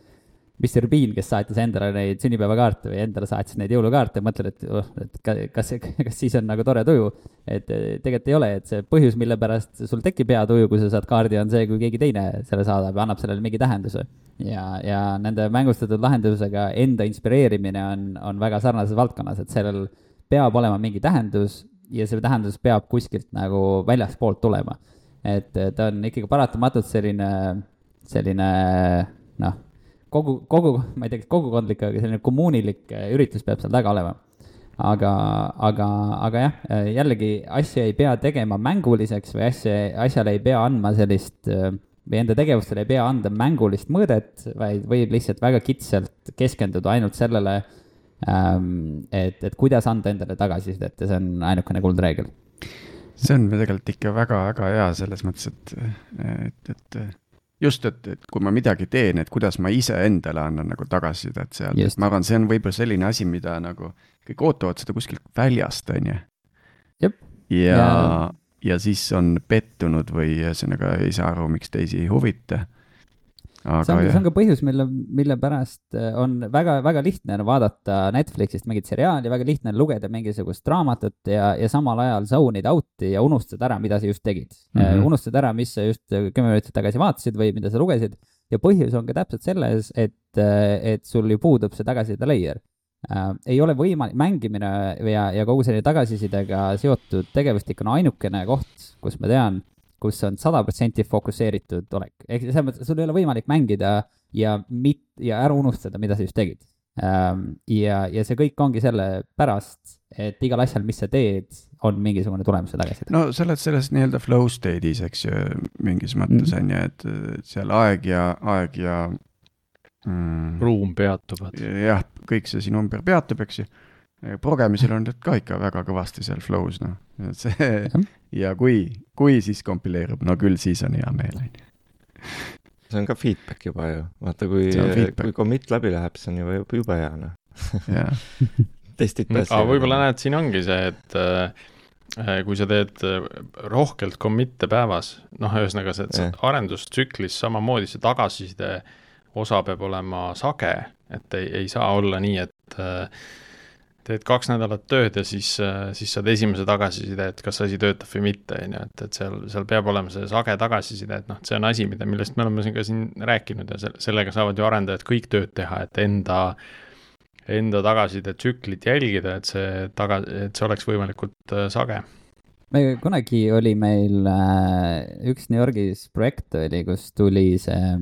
Mr 0.59 0.89
Bean, 0.91 1.13
kes 1.15 1.29
saatis 1.31 1.59
endale 1.63 1.93
neid 1.95 2.23
sünnipäevakaarte 2.23 2.91
või 2.91 2.99
endale 3.05 3.29
saatis 3.31 3.55
neid 3.61 3.71
jõulukaarte, 3.71 4.23
mõtled, 4.27 4.49
et 4.51 4.65
oh, 4.67 4.87
et 5.05 5.21
kas, 5.55 5.71
kas 5.79 6.17
siis 6.19 6.35
on 6.41 6.49
nagu 6.51 6.65
tore 6.67 6.83
tuju. 6.87 7.13
et 7.47 7.71
eh, 7.71 7.85
tegelikult 8.03 8.29
ei 8.29 8.35
ole, 8.35 8.49
et 8.59 8.67
see 8.67 8.83
põhjus, 8.83 9.15
mille 9.21 9.37
pärast 9.39 9.85
sul 9.87 10.03
tekib 10.03 10.33
hea 10.35 10.41
tuju, 10.51 10.69
kui 10.71 10.81
sa 10.83 10.91
saad 10.91 11.07
kaardi, 11.09 11.39
on 11.39 11.53
see, 11.53 11.63
kui 11.71 11.79
keegi 11.85 12.01
teine 12.03 12.25
selle 12.49 12.67
saadab 12.67 12.99
ja 12.99 13.05
annab 13.05 13.23
sellele 13.23 13.45
mingi 13.45 13.61
tähenduse. 13.63 14.03
ja, 14.43 14.65
ja 14.83 15.03
nende 15.23 15.47
mängustatud 15.55 16.03
lahendusega 16.03 16.73
enda 16.83 17.07
inspireerimine 17.07 17.85
on, 17.93 18.11
on 18.19 18.43
väga 18.43 18.59
sarnases 18.65 18.99
valdkonnas, 18.99 19.39
et 19.45 19.55
sellel 19.55 19.87
peab 20.29 20.59
olema 20.59 20.79
mingi 20.83 20.99
tähendus 21.01 21.63
ja 21.95 22.07
see 22.07 22.19
tähendus 22.21 22.59
peab 22.59 22.91
kuskilt 22.91 23.31
nagu 23.33 23.85
väljaspoolt 23.87 24.43
tulema. 24.43 24.75
et 25.23 25.55
ta 25.55 25.89
on 25.93 26.03
ikkagi 26.11 26.27
paratamatult 26.27 26.91
selline, 26.91 27.31
selline 28.11 28.51
noh 29.39 29.57
kogu, 30.13 30.39
kogu, 30.51 30.73
ma 30.97 31.07
ei 31.07 31.13
tea, 31.13 31.23
kas 31.23 31.31
kogukondlik, 31.33 31.83
aga 31.85 32.03
selline 32.03 32.23
kommuunilik 32.25 32.97
äh, 32.97 33.11
üritus 33.17 33.45
peab 33.47 33.63
seal 33.63 33.75
taga 33.75 33.93
olema. 33.95 34.15
aga, 34.79 35.11
aga, 35.69 35.87
aga 36.29 36.43
jah, 36.45 36.59
äh, 36.71 36.89
jällegi 36.95 37.33
asja 37.61 37.83
ei 37.89 37.97
pea 37.99 38.13
tegema 38.23 38.61
mänguliseks 38.63 39.35
või 39.35 39.49
asja, 39.49 39.75
asjale 40.05 40.37
ei 40.37 40.43
pea 40.45 40.61
andma 40.63 40.93
sellist 40.95 41.51
äh, 41.51 41.73
või 42.09 42.23
enda 42.23 42.37
tegevustele 42.39 42.85
ei 42.85 42.91
pea 42.93 43.05
anda 43.05 43.33
mängulist 43.33 43.91
mõõdet, 43.93 44.47
vaid 44.59 44.87
võib 44.89 45.13
lihtsalt 45.13 45.43
väga 45.45 45.61
kitsalt 45.65 46.33
keskenduda 46.39 46.95
ainult 46.95 47.19
sellele, 47.19 47.59
ähm, 48.31 49.09
et, 49.13 49.43
et 49.45 49.57
kuidas 49.59 49.89
anda 49.91 50.13
endale 50.15 50.39
tagasisidet 50.39 50.95
ja 51.03 51.11
see 51.11 51.19
on 51.21 51.45
ainukene 51.51 51.83
kuldreegel. 51.85 52.31
see 53.19 53.35
on 53.35 53.49
tegelikult 53.51 53.93
ikka 53.93 54.15
väga-väga 54.15 54.73
hea 54.77 54.91
selles 55.03 55.27
mõttes, 55.27 55.51
et, 55.51 55.75
et, 56.23 56.73
et 56.73 57.19
just, 57.63 57.85
et, 57.89 58.07
et 58.15 58.27
kui 58.33 58.45
ma 58.45 58.53
midagi 58.55 58.87
teen, 58.91 59.19
et 59.23 59.31
kuidas 59.33 59.59
ma 59.63 59.73
iseendale 59.75 60.43
annan 60.45 60.71
nagu 60.73 60.87
tagasisidet 60.89 61.57
sealt, 61.57 61.79
et 61.83 61.99
ma 61.99 62.09
arvan, 62.11 62.27
see 62.27 62.39
on 62.39 62.49
võib-olla 62.51 62.77
selline 62.77 63.09
asi, 63.09 63.27
mida 63.29 63.59
nagu 63.63 63.93
kõik 64.29 64.45
ootavad 64.51 64.83
seda 64.83 64.95
kuskilt 64.97 65.25
väljast, 65.37 65.91
on 65.95 66.13
ju. 66.13 66.19
ja, 67.03 67.13
ja, 67.79 67.85
ja 68.65 68.81
siis 68.83 69.03
on 69.17 69.37
pettunud 69.49 70.11
või 70.15 70.37
ühesõnaga 70.39 70.97
ei 71.03 71.15
saa 71.17 71.33
aru, 71.33 71.49
miks 71.53 71.73
teisi 71.75 72.03
ei 72.03 72.11
huvita 72.13 72.67
see 73.85 73.95
on, 73.95 74.07
see 74.09 74.19
on 74.19 74.27
ka 74.27 74.33
põhjus, 74.35 74.63
mille, 74.67 74.87
mille 74.89 75.37
pärast 75.41 75.97
äh, 75.97 76.17
on 76.19 76.39
väga-väga 76.53 77.03
lihtne 77.05 77.37
on 77.39 77.45
vaadata 77.49 77.99
Netflixist 78.15 78.69
mingit 78.71 78.89
seriaali, 78.91 79.31
väga 79.33 79.47
lihtne 79.49 79.73
on 79.73 79.79
lugeda 79.81 80.11
mingisugust 80.13 80.69
raamatut 80.71 81.31
ja, 81.31 81.53
ja 81.59 81.69
samal 81.73 82.01
ajal 82.05 82.29
zone 82.31 82.63
id 82.63 82.71
out'i 82.71 83.13
ja 83.15 83.23
unustad 83.25 83.63
ära, 83.69 83.79
mida 83.83 84.01
sa 84.01 84.11
just 84.11 84.25
tegid 84.27 84.51
mm. 84.51 84.83
-hmm. 84.83 85.05
unustad 85.11 85.39
ära, 85.41 85.53
mis 85.57 85.75
sa 85.77 85.87
just 85.87 86.05
kümme 86.09 86.53
minutit 86.53 86.75
tagasi 86.75 87.01
vaatasid 87.01 87.39
või 87.39 87.53
mida 87.57 87.71
sa 87.71 87.81
lugesid. 87.83 88.17
ja 88.51 88.59
põhjus 88.59 88.95
on 88.97 89.07
ka 89.07 89.17
täpselt 89.21 89.45
selles, 89.45 89.93
et, 89.95 90.37
äh, 90.41 90.95
et 90.95 91.05
sul 91.05 91.31
ju 91.31 91.39
puudub 91.39 91.75
see 91.75 91.85
tagasiside 91.85 92.27
layer 92.27 92.61
äh,. 93.11 93.33
ei 93.47 93.61
ole 93.61 93.75
võimalik, 93.75 94.17
mängimine 94.17 94.71
ja, 95.13 95.31
ja 95.33 95.45
kogu 95.47 95.65
selline 95.65 95.83
tagasisidega 95.83 96.77
seotud 96.79 97.29
tegevustik 97.35 97.81
on 97.85 97.97
ainukene 97.99 98.47
koht, 98.47 98.95
kus 99.01 99.21
ma 99.21 99.29
tean 99.29 99.63
kus 100.01 100.23
on 100.27 100.39
sada 100.41 100.63
protsenti 100.67 101.05
fokusseeritud 101.07 101.95
olek. 101.99 102.15
ehk 102.29 102.49
selles 102.49 102.67
mõttes, 102.67 102.87
sul 102.87 102.99
ei 102.99 103.07
ole 103.09 103.17
võimalik 103.21 103.49
mängida 103.51 104.03
ja 104.35 104.59
mit-, 104.69 105.07
ja 105.21 105.43
ära 105.45 105.57
unustada, 105.57 106.01
mida 106.01 106.17
sa 106.17 106.27
just 106.27 106.37
tegid. 106.39 106.61
Ähm, 106.99 107.61
ja, 107.71 108.07
ja 108.11 108.25
see 108.27 108.39
kõik 108.39 108.59
ongi 108.63 108.83
sellepärast, 108.83 109.99
et 110.19 110.43
igal 110.43 110.65
asjal, 110.65 110.83
mis 110.87 110.99
sa 110.99 111.07
teed, 111.11 111.47
on 111.87 112.01
mingisugune 112.03 112.43
tulemuse 112.47 112.79
tagasiside. 112.81 113.13
no 113.15 113.29
sa 113.31 113.45
oled 113.45 113.61
selles 113.63 113.93
nii-öelda 113.95 114.19
flow 114.23 114.49
state'is, 114.51 115.03
eks 115.07 115.29
ju, 115.29 115.43
mingis 115.87 116.17
mõttes 116.19 116.51
mm. 116.51 116.59
on 116.59 116.73
ju, 116.75 116.81
et 116.89 117.45
seal 117.53 117.71
aeg 117.75 118.09
ja, 118.11 118.25
aeg 118.57 118.81
ja 118.83 118.97
mm,. 119.09 120.57
ruum 120.63 120.97
peatuvad. 120.99 121.55
jah, 121.59 122.03
kõik 122.27 122.51
see 122.51 122.67
sinu 122.67 122.83
ümber 122.83 123.05
peatub, 123.07 123.47
eks 123.47 123.63
ju 123.63 123.69
progemisel 124.43 124.93
on 124.97 125.07
need 125.07 125.21
ka 125.23 125.37
ikka 125.39 125.59
väga 125.63 125.85
kõvasti 125.87 126.25
seal 126.27 126.43
flow's, 126.43 126.81
noh, 126.83 126.97
see 127.43 127.89
ja 128.37 128.55
kui, 128.59 128.85
kui 129.19 129.41
siis 129.45 129.63
kompileerub, 129.67 130.23
no 130.27 130.37
küll 130.41 130.59
siis 130.61 130.83
on 130.87 130.97
hea 130.99 131.13
meel, 131.17 131.41
on 131.41 131.49
ju. 131.49 131.67
see 132.89 133.01
on 133.01 133.09
ka 133.09 133.17
feedback 133.19 133.69
juba 133.71 133.89
ju, 133.91 134.05
vaata 134.25 134.49
kui, 134.51 134.69
kui 135.17 135.35
commit 135.37 135.71
läbi 135.73 135.93
läheb, 135.95 136.21
see 136.21 136.33
on 136.33 136.43
juba, 136.43 136.59
juba 136.61 136.83
jube 136.83 137.01
hea, 137.01 137.15
noh. 137.25 137.35
testid 138.99 139.31
pääsevad. 139.31 139.57
aga 139.57 139.71
võib-olla 139.73 139.99
näed, 140.05 140.21
siin 140.23 140.37
ongi 140.39 140.63
see, 140.67 140.93
et 140.93 141.19
äh, 141.19 142.39
kui 142.47 142.59
sa 142.59 142.69
teed 142.71 143.03
äh, 143.07 143.27
rohkelt 143.71 144.19
commit'e 144.23 144.71
päevas, 144.71 145.17
noh, 145.43 145.59
ühesõnaga 145.61 145.95
see, 145.97 146.09
see 146.15 146.31
arendustsüklis 146.49 147.37
samamoodi 147.45 147.91
see 147.91 148.03
tagasiside 148.03 148.79
osa 149.39 149.61
peab 149.67 149.85
olema 149.87 150.31
sage, 150.39 150.73
et 151.15 151.37
ei, 151.39 151.51
ei 151.63 151.69
saa 151.71 151.93
olla 151.99 152.21
nii, 152.23 152.47
et 152.47 152.81
äh, 152.83 153.29
teed 154.09 154.25
kaks 154.27 154.49
nädalat 154.49 154.87
tööd 154.89 155.19
ja 155.21 155.25
siis, 155.27 155.51
äh, 155.63 155.91
siis 155.97 156.13
saad 156.17 156.29
esimese 156.33 156.65
tagasiside, 156.69 157.29
et 157.33 157.43
kas 157.45 157.61
asi 157.65 157.79
töötab 157.81 158.11
või 158.15 158.25
mitte, 158.31 158.59
on 158.65 158.77
ju, 158.77 158.85
et, 158.89 159.05
et 159.05 159.21
seal, 159.21 159.39
seal 159.53 159.67
peab 159.69 159.89
olema 159.93 160.13
see 160.13 160.29
sage 160.31 160.55
tagasiside, 160.61 161.23
et 161.23 161.31
noh, 161.31 161.41
see 161.45 161.57
on 161.59 161.69
asi, 161.69 161.87
mida, 161.91 162.09
millest 162.09 162.39
me 162.39 162.47
oleme 162.47 162.65
siin 162.65 162.77
ka 162.77 162.85
siin 162.89 163.07
rääkinud 163.31 163.75
ja 163.75 163.81
selle, 163.85 164.03
sellega 164.03 164.35
saavad 164.35 164.59
ju 164.59 164.69
arendajad 164.69 165.05
kõik 165.09 165.29
tööd 165.33 165.53
teha, 165.59 165.83
et 165.85 166.01
enda, 166.03 166.39
enda 167.59 167.83
tagasisidetsüklit 167.85 168.89
jälgida, 168.89 169.39
et 169.41 169.51
see 169.53 169.89
taga, 169.99 170.23
et 170.47 170.57
see 170.57 170.69
oleks 170.69 170.89
võimalikult 170.89 171.57
äh, 171.57 171.69
sage. 171.73 172.01
Me 172.73 172.83
kunagi 173.01 173.47
oli 173.57 173.73
meil 173.81 174.27
äh, 174.29 175.05
üks 175.33 175.49
New 175.53 175.61
Yorgis 175.61 176.09
projekt 176.13 176.57
oli, 176.57 176.83
kus 176.89 177.11
tuli 177.17 177.51
see 177.61 177.93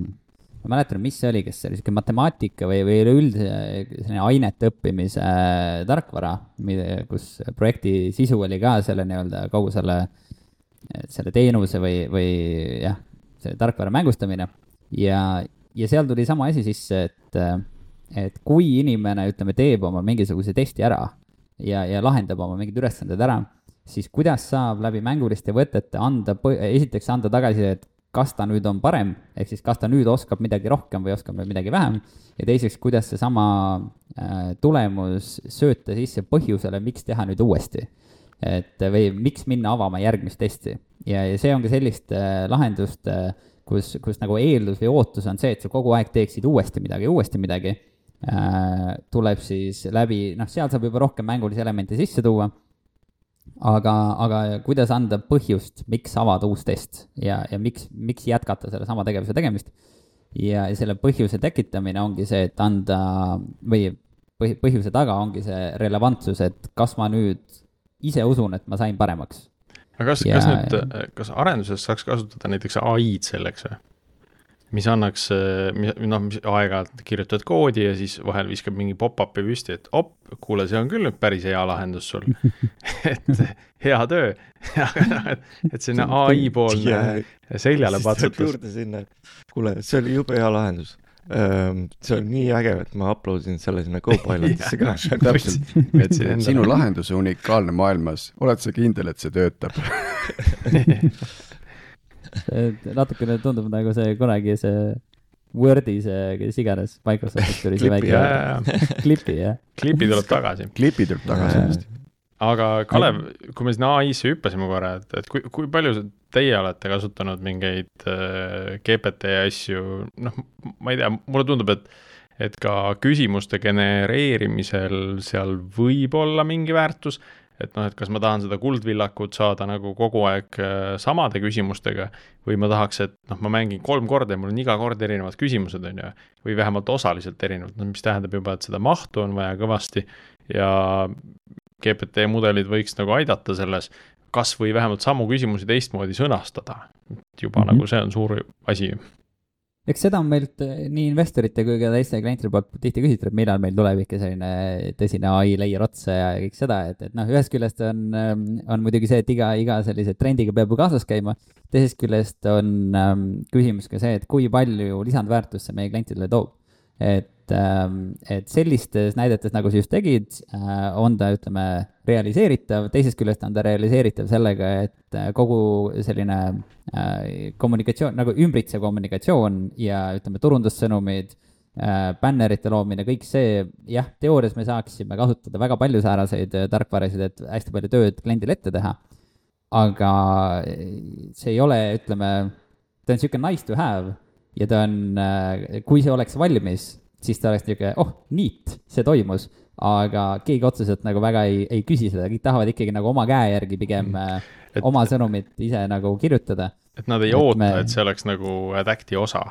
ma 0.66 0.74
mäletan, 0.74 1.00
mis 1.02 1.18
see 1.20 1.30
oli, 1.30 1.42
kas 1.46 1.60
see 1.60 1.70
oli 1.70 1.78
sihuke 1.78 1.94
matemaatika 1.94 2.66
või, 2.68 2.80
või 2.86 3.00
üleüldse 3.04 3.48
selline 4.02 4.22
ainete 4.24 4.70
õppimise 4.72 5.22
äh, 5.22 5.82
tarkvara, 5.88 6.32
kus 7.10 7.36
projekti 7.58 8.12
sisu 8.16 8.40
oli 8.42 8.58
ka 8.62 8.80
selle 8.86 9.06
nii-öelda 9.06 9.46
kogu 9.52 9.70
selle, 9.74 10.00
selle 11.12 11.32
teenuse 11.34 11.80
või, 11.82 12.00
või 12.10 12.30
jah, 12.82 12.98
selle 13.42 13.58
tarkvara 13.60 13.94
mängistamine. 13.94 14.48
ja, 14.90 15.20
ja 15.74 15.88
seal 15.90 16.08
tuli 16.10 16.26
sama 16.26 16.50
asi 16.50 16.66
sisse, 16.66 17.06
et, 17.10 17.40
et 18.16 18.42
kui 18.44 18.80
inimene, 18.80 19.28
ütleme, 19.30 19.54
teeb 19.54 19.86
oma 19.86 20.02
mingisuguse 20.02 20.54
testi 20.56 20.86
ära 20.86 21.04
ja, 21.62 21.84
ja 21.86 22.02
lahendab 22.02 22.40
oma 22.42 22.58
mingid 22.58 22.78
ülesanded 22.82 23.20
ära, 23.22 23.40
siis 23.86 24.10
kuidas 24.10 24.48
saab 24.50 24.82
läbi 24.82 25.02
mänguliste 25.04 25.54
võtete 25.54 26.00
anda, 26.02 26.34
esiteks 26.58 27.12
anda 27.14 27.30
tagasisidet 27.32 27.86
kas 28.16 28.32
ta 28.36 28.46
nüüd 28.48 28.64
on 28.68 28.80
parem, 28.82 29.12
ehk 29.36 29.50
siis 29.52 29.62
kas 29.64 29.80
ta 29.82 29.90
nüüd 29.90 30.08
oskab 30.10 30.40
midagi 30.44 30.70
rohkem 30.72 31.04
või 31.04 31.14
oskab 31.16 31.38
midagi 31.42 31.72
vähem. 31.72 32.00
ja 32.38 32.48
teiseks, 32.48 32.78
kuidas 32.82 33.10
seesama 33.12 33.46
äh, 34.16 34.54
tulemus 34.60 35.36
sööta 35.52 35.96
sisse 35.96 36.24
põhjusele, 36.24 36.80
miks 36.84 37.04
teha 37.04 37.28
nüüd 37.28 37.42
uuesti. 37.44 37.86
et 38.42 38.82
või 38.92 39.10
miks 39.16 39.46
minna 39.48 39.72
avama 39.72 40.00
järgmist 40.02 40.38
testi 40.38 40.74
ja, 41.06 41.22
ja 41.24 41.38
see 41.40 41.54
on 41.56 41.62
ka 41.64 41.70
sellist 41.72 42.12
äh, 42.12 42.44
lahendust 42.52 43.08
äh,, 43.08 43.30
kus, 43.64 43.96
kus 44.04 44.20
nagu 44.20 44.36
eeldus 44.36 44.80
või 44.82 44.90
ootus 44.92 45.26
on 45.26 45.40
see, 45.40 45.54
et 45.56 45.64
sa 45.64 45.70
kogu 45.72 45.94
aeg 45.96 46.12
teeksid 46.12 46.44
uuesti 46.44 46.82
midagi, 46.84 47.08
uuesti 47.08 47.40
midagi 47.42 47.76
tuleb 49.12 49.40
siis 49.44 49.82
läbi, 49.92 50.30
noh, 50.38 50.48
seal 50.48 50.70
saab 50.72 50.86
juba 50.88 51.02
rohkem 51.02 51.26
mängulisi 51.28 51.60
elemente 51.60 51.98
sisse 51.98 52.22
tuua 52.24 52.46
aga, 53.60 53.92
aga 54.24 54.40
kuidas 54.66 54.92
anda 54.94 55.18
põhjust, 55.22 55.84
miks 55.90 56.16
avada 56.20 56.48
uus 56.48 56.64
test 56.66 57.06
ja, 57.20 57.42
ja 57.50 57.58
miks, 57.62 57.88
miks 57.90 58.26
jätkata 58.28 58.70
sellesama 58.72 59.04
tegevuse 59.06 59.36
tegemist. 59.36 59.70
ja 60.36 60.66
selle 60.76 60.96
põhjuse 61.00 61.40
tekitamine 61.40 62.00
ongi 62.02 62.26
see, 62.28 62.48
et 62.50 62.60
anda 62.60 62.98
või 63.64 63.88
põhi, 64.40 64.56
põhjuse 64.60 64.92
taga 64.94 65.16
ongi 65.22 65.44
see 65.46 65.70
relevantsus, 65.80 66.42
et 66.44 66.72
kas 66.76 66.96
ma 67.00 67.08
nüüd 67.12 67.42
ise 68.06 68.24
usun, 68.28 68.54
et 68.58 68.66
ma 68.68 68.78
sain 68.80 68.96
paremaks. 68.98 69.46
aga 69.96 70.10
kas 70.12 70.24
kas 70.28 70.48
nüüd, 70.50 70.78
kas 71.16 71.32
arenduses 71.32 71.84
saaks 71.88 72.04
kasutada 72.08 72.52
näiteks 72.52 72.80
ai-d 72.82 73.32
selleks 73.32 73.68
või? 73.68 73.80
Mis 74.74 74.86
annaks, 74.90 75.28
noh, 75.30 76.22
mis 76.24 76.40
aeg-ajalt 76.42 77.04
kirjutad 77.06 77.44
koodi 77.46 77.86
ja 77.86 77.94
siis 77.98 78.16
vahel 78.26 78.50
viskab 78.50 78.74
mingi 78.78 78.96
pop-up'i 78.98 79.44
püsti, 79.46 79.76
et 79.78 79.88
op, 79.96 80.14
kuule, 80.42 80.66
see 80.70 80.80
on 80.80 80.90
küll 80.90 81.06
nüüd 81.06 81.20
päris 81.22 81.46
hea 81.46 81.62
lahendus 81.68 82.10
sul. 82.10 82.26
Et 83.12 83.28
hea 83.84 84.02
töö. 84.10 84.34
Noh, 84.76 85.26
et, 85.30 85.42
et 85.70 85.84
sinna 85.84 86.08
ai 86.24 86.48
poolne 86.50 87.22
seljale 87.60 88.00
patsutus. 88.02 88.56
kuule, 89.52 89.76
see 89.86 90.00
oli 90.00 90.16
jube 90.16 90.34
hea 90.40 90.48
lahendus. 90.50 90.96
Ehm, 91.26 91.86
see 92.06 92.20
on 92.20 92.28
nii 92.30 92.50
äge, 92.54 92.72
et 92.84 92.92
ma 92.98 93.10
upload 93.16 93.42
isin 93.42 93.58
selle 93.58 93.82
sinna 93.82 93.98
Copilotisse 94.02 94.78
ka. 94.82 94.94
täpselt, 95.22 95.72
sinu 96.46 96.66
lahendus 96.68 97.10
on 97.10 97.24
unikaalne 97.24 97.74
maailmas, 97.74 98.28
oled 98.40 98.62
sa 98.62 98.74
kindel, 98.74 99.10
et 99.10 99.22
see 99.22 99.34
töötab 99.34 99.74
natukene 102.96 103.38
tundub 103.42 103.68
nagu 103.72 103.92
see 103.96 104.16
kunagi 104.20 104.56
see 104.60 104.94
Wordi 105.56 106.00
see, 106.04 106.36
kes 106.40 106.58
iganes, 106.60 106.98
Microsoftist 107.06 107.62
tuli 107.64 107.78
see 107.80 107.92
väike 107.92 108.18
klipi, 109.04 109.38
jah. 109.40 109.60
klipi 109.78 110.08
tuleb 110.10 110.26
tagasi. 110.28 110.66
klipi 110.76 111.06
tuleb 111.08 111.22
tagasi 111.24 111.86
aga 112.44 112.66
Kalev, 112.88 113.22
kui 113.56 113.66
me 113.66 113.72
sinna 113.72 113.94
ai-sse 114.00 114.34
hüppasime 114.34 114.68
korra, 114.68 114.96
et, 115.00 115.08
et 115.22 115.30
kui, 115.32 115.40
kui 115.52 115.70
palju 115.72 115.94
teie 116.34 116.52
olete 116.58 116.90
kasutanud 116.92 117.40
mingeid 117.44 118.08
äh, 118.10 118.76
GPT 118.84 119.38
asju, 119.46 120.02
noh, 120.26 120.36
ma 120.84 120.92
ei 120.92 121.00
tea, 121.00 121.12
mulle 121.24 121.48
tundub, 121.48 121.72
et 121.76 121.88
et 122.36 122.52
ka 122.60 122.92
küsimuste 123.00 123.56
genereerimisel 123.62 125.22
seal 125.24 125.54
võib 125.72 126.12
olla 126.20 126.44
mingi 126.44 126.74
väärtus, 126.76 127.16
et 127.60 127.72
noh, 127.76 127.86
et 127.88 127.94
kas 127.96 128.10
ma 128.12 128.20
tahan 128.22 128.44
seda 128.44 128.58
kuldvillakut 128.60 129.36
saada 129.36 129.66
nagu 129.68 129.94
kogu 129.96 130.24
aeg 130.28 130.58
äh, 130.60 130.96
samade 131.02 131.40
küsimustega 131.42 132.10
või 132.48 132.58
ma 132.60 132.68
tahaks, 132.72 133.00
et 133.06 133.16
noh, 133.32 133.40
ma 133.44 133.52
mängin 133.58 133.82
kolm 133.84 134.08
korda 134.10 134.36
ja 134.36 134.40
mul 134.40 134.52
on 134.52 134.60
iga 134.60 134.76
kord 134.80 135.02
erinevad 135.02 135.38
küsimused, 135.40 135.84
on 135.88 136.02
ju, 136.02 136.10
või 136.46 136.58
vähemalt 136.58 136.92
osaliselt 136.92 137.42
erinevad, 137.42 137.76
no 137.78 137.88
mis 137.88 138.04
tähendab 138.04 138.34
juba, 138.36 138.56
et 138.56 138.68
seda 138.68 138.80
mahtu 138.82 139.24
on 139.24 139.36
vaja 139.38 139.56
kõvasti 139.60 140.04
ja 140.52 140.68
GPT 141.84 142.28
mudelid 142.30 142.68
võiks 142.70 142.96
nagu 142.98 143.16
aidata 143.16 143.56
selles, 143.56 143.90
kas 144.34 144.54
või 144.60 144.74
vähemalt 144.76 145.04
samu 145.04 145.26
küsimusi 145.30 145.68
teistmoodi 145.68 146.16
sõnastada. 146.16 146.88
juba 147.42 147.60
mm 147.60 147.62
-hmm. 147.62 147.72
nagu 147.72 147.86
see 147.86 148.02
on 148.02 148.12
suur 148.12 148.40
asi. 148.66 148.92
Eks 149.86 150.02
seda 150.06 150.18
on 150.22 150.26
meilt 150.30 150.62
nii 150.62 151.10
investorite 151.12 151.62
kui 151.66 151.78
ka 151.80 151.92
teiste 151.94 152.18
klientide 152.22 152.50
poolt 152.52 152.72
tihti 152.82 153.04
küsitud, 153.04 153.30
et 153.30 153.36
millal 153.38 153.60
meil 153.62 153.76
tuleb 153.76 154.02
ikka 154.02 154.18
selline 154.22 154.50
tõsine 154.98 155.30
ai 155.30 155.54
layer 155.60 155.84
otsa 155.86 156.16
ja 156.16 156.32
kõik 156.42 156.58
seda, 156.58 156.80
et, 156.90 157.06
et 157.06 157.14
noh, 157.16 157.30
ühest 157.30 157.52
küljest 157.52 157.84
on, 157.86 158.02
ehm, 158.18 158.44
on 158.66 158.82
muidugi 158.82 159.10
see, 159.10 159.22
et 159.22 159.30
iga, 159.36 159.52
iga 159.60 159.78
sellise 159.86 160.16
trendiga 160.18 160.54
peab 160.56 160.74
ju 160.74 160.80
kaasas 160.80 161.06
käima. 161.06 161.36
teisest 161.70 161.98
küljest 162.00 162.50
on 162.50 162.74
ähm, 162.98 163.24
küsimus 163.54 163.86
ka 163.92 164.02
see, 164.02 164.18
et 164.18 164.26
kui 164.30 164.50
palju 164.50 165.04
lisandväärtust 165.06 165.70
see 165.70 165.78
meie 165.78 165.92
klientidele 165.92 166.30
toob. 166.32 166.54
et 166.98 167.30
et, 167.46 167.54
ähm, 167.54 168.14
et 168.28 168.48
sellistes 168.48 169.16
näidetes, 169.16 169.52
nagu 169.52 169.70
sa 169.70 169.78
just 169.78 169.90
tegid, 169.90 170.42
äh, 170.52 170.98
on 170.98 171.16
ta, 171.16 171.30
ütleme, 171.34 171.86
realiseeritav, 172.06 172.90
teisest 172.90 173.18
küljest 173.18 173.44
on 173.44 173.54
ta 173.54 173.62
realiseeritav 173.62 174.26
sellega, 174.28 174.82
et 174.86 175.14
äh, 175.14 175.32
kogu 175.32 175.92
selline 176.02 176.38
äh, 176.92 177.52
kommunikatsioon, 177.58 178.16
nagu 178.16 178.34
ümbritsev 178.34 178.82
kommunikatsioon 178.82 179.70
ja 179.78 180.08
ütleme, 180.18 180.42
turundussõnumid, 180.42 181.36
bännerite 182.22 182.70
loomine, 182.72 183.04
kõik 183.04 183.26
see, 183.28 183.58
jah, 183.92 184.06
teoorias 184.16 184.54
me 184.56 184.62
saaksime 184.64 185.12
kasutada 185.12 185.58
väga 185.60 185.76
palju 185.76 186.00
sääraseid 186.00 186.54
tarkvarasid, 186.72 187.20
et 187.26 187.42
hästi 187.52 187.74
palju 187.74 187.90
tööd 187.92 188.22
kliendile 188.24 188.56
ette 188.56 188.72
teha. 188.72 188.94
aga 189.76 190.12
see 191.36 191.50
ei 191.52 191.60
ole, 191.60 191.76
ütleme, 191.98 192.30
ta 193.04 193.12
on 193.12 193.20
niisugune 193.20 193.50
nice 193.50 193.66
to 193.68 193.76
have 193.76 194.14
ja 194.56 194.70
ta 194.70 194.86
on, 194.86 195.20
kui 195.84 196.00
see 196.00 196.14
oleks 196.14 196.38
valmis, 196.40 196.94
siis 197.26 197.40
ta 197.42 197.50
oleks 197.52 197.66
niisugune, 197.66 197.92
oh, 198.02 198.12
neat, 198.36 198.76
see 198.90 199.06
toimus. 199.06 199.48
aga 199.76 200.22
keegi 200.46 200.64
otseselt 200.64 201.02
nagu 201.04 201.20
väga 201.20 201.42
ei, 201.50 201.66
ei 201.68 201.82
küsi 201.84 202.08
seda, 202.08 202.30
kõik 202.32 202.40
tahavad 202.46 202.70
ikkagi 202.72 202.94
nagu 202.96 203.10
oma 203.10 203.26
käe 203.28 203.50
järgi 203.52 203.76
pigem 203.76 204.08
mm. 204.14 204.46
et, 204.72 204.80
oma 204.86 205.02
sõnumit 205.08 205.52
ise 205.60 205.82
nagu 205.90 206.14
kirjutada. 206.20 206.70
et 206.96 207.10
nad 207.12 207.22
ei 207.26 207.34
et 207.34 207.38
oota 207.38 207.60
me..., 207.60 207.70
et 207.82 207.92
see 207.92 208.00
oleks 208.00 208.24
nagu 208.28 208.56
Adacti 208.78 209.18
osa. 209.20 209.44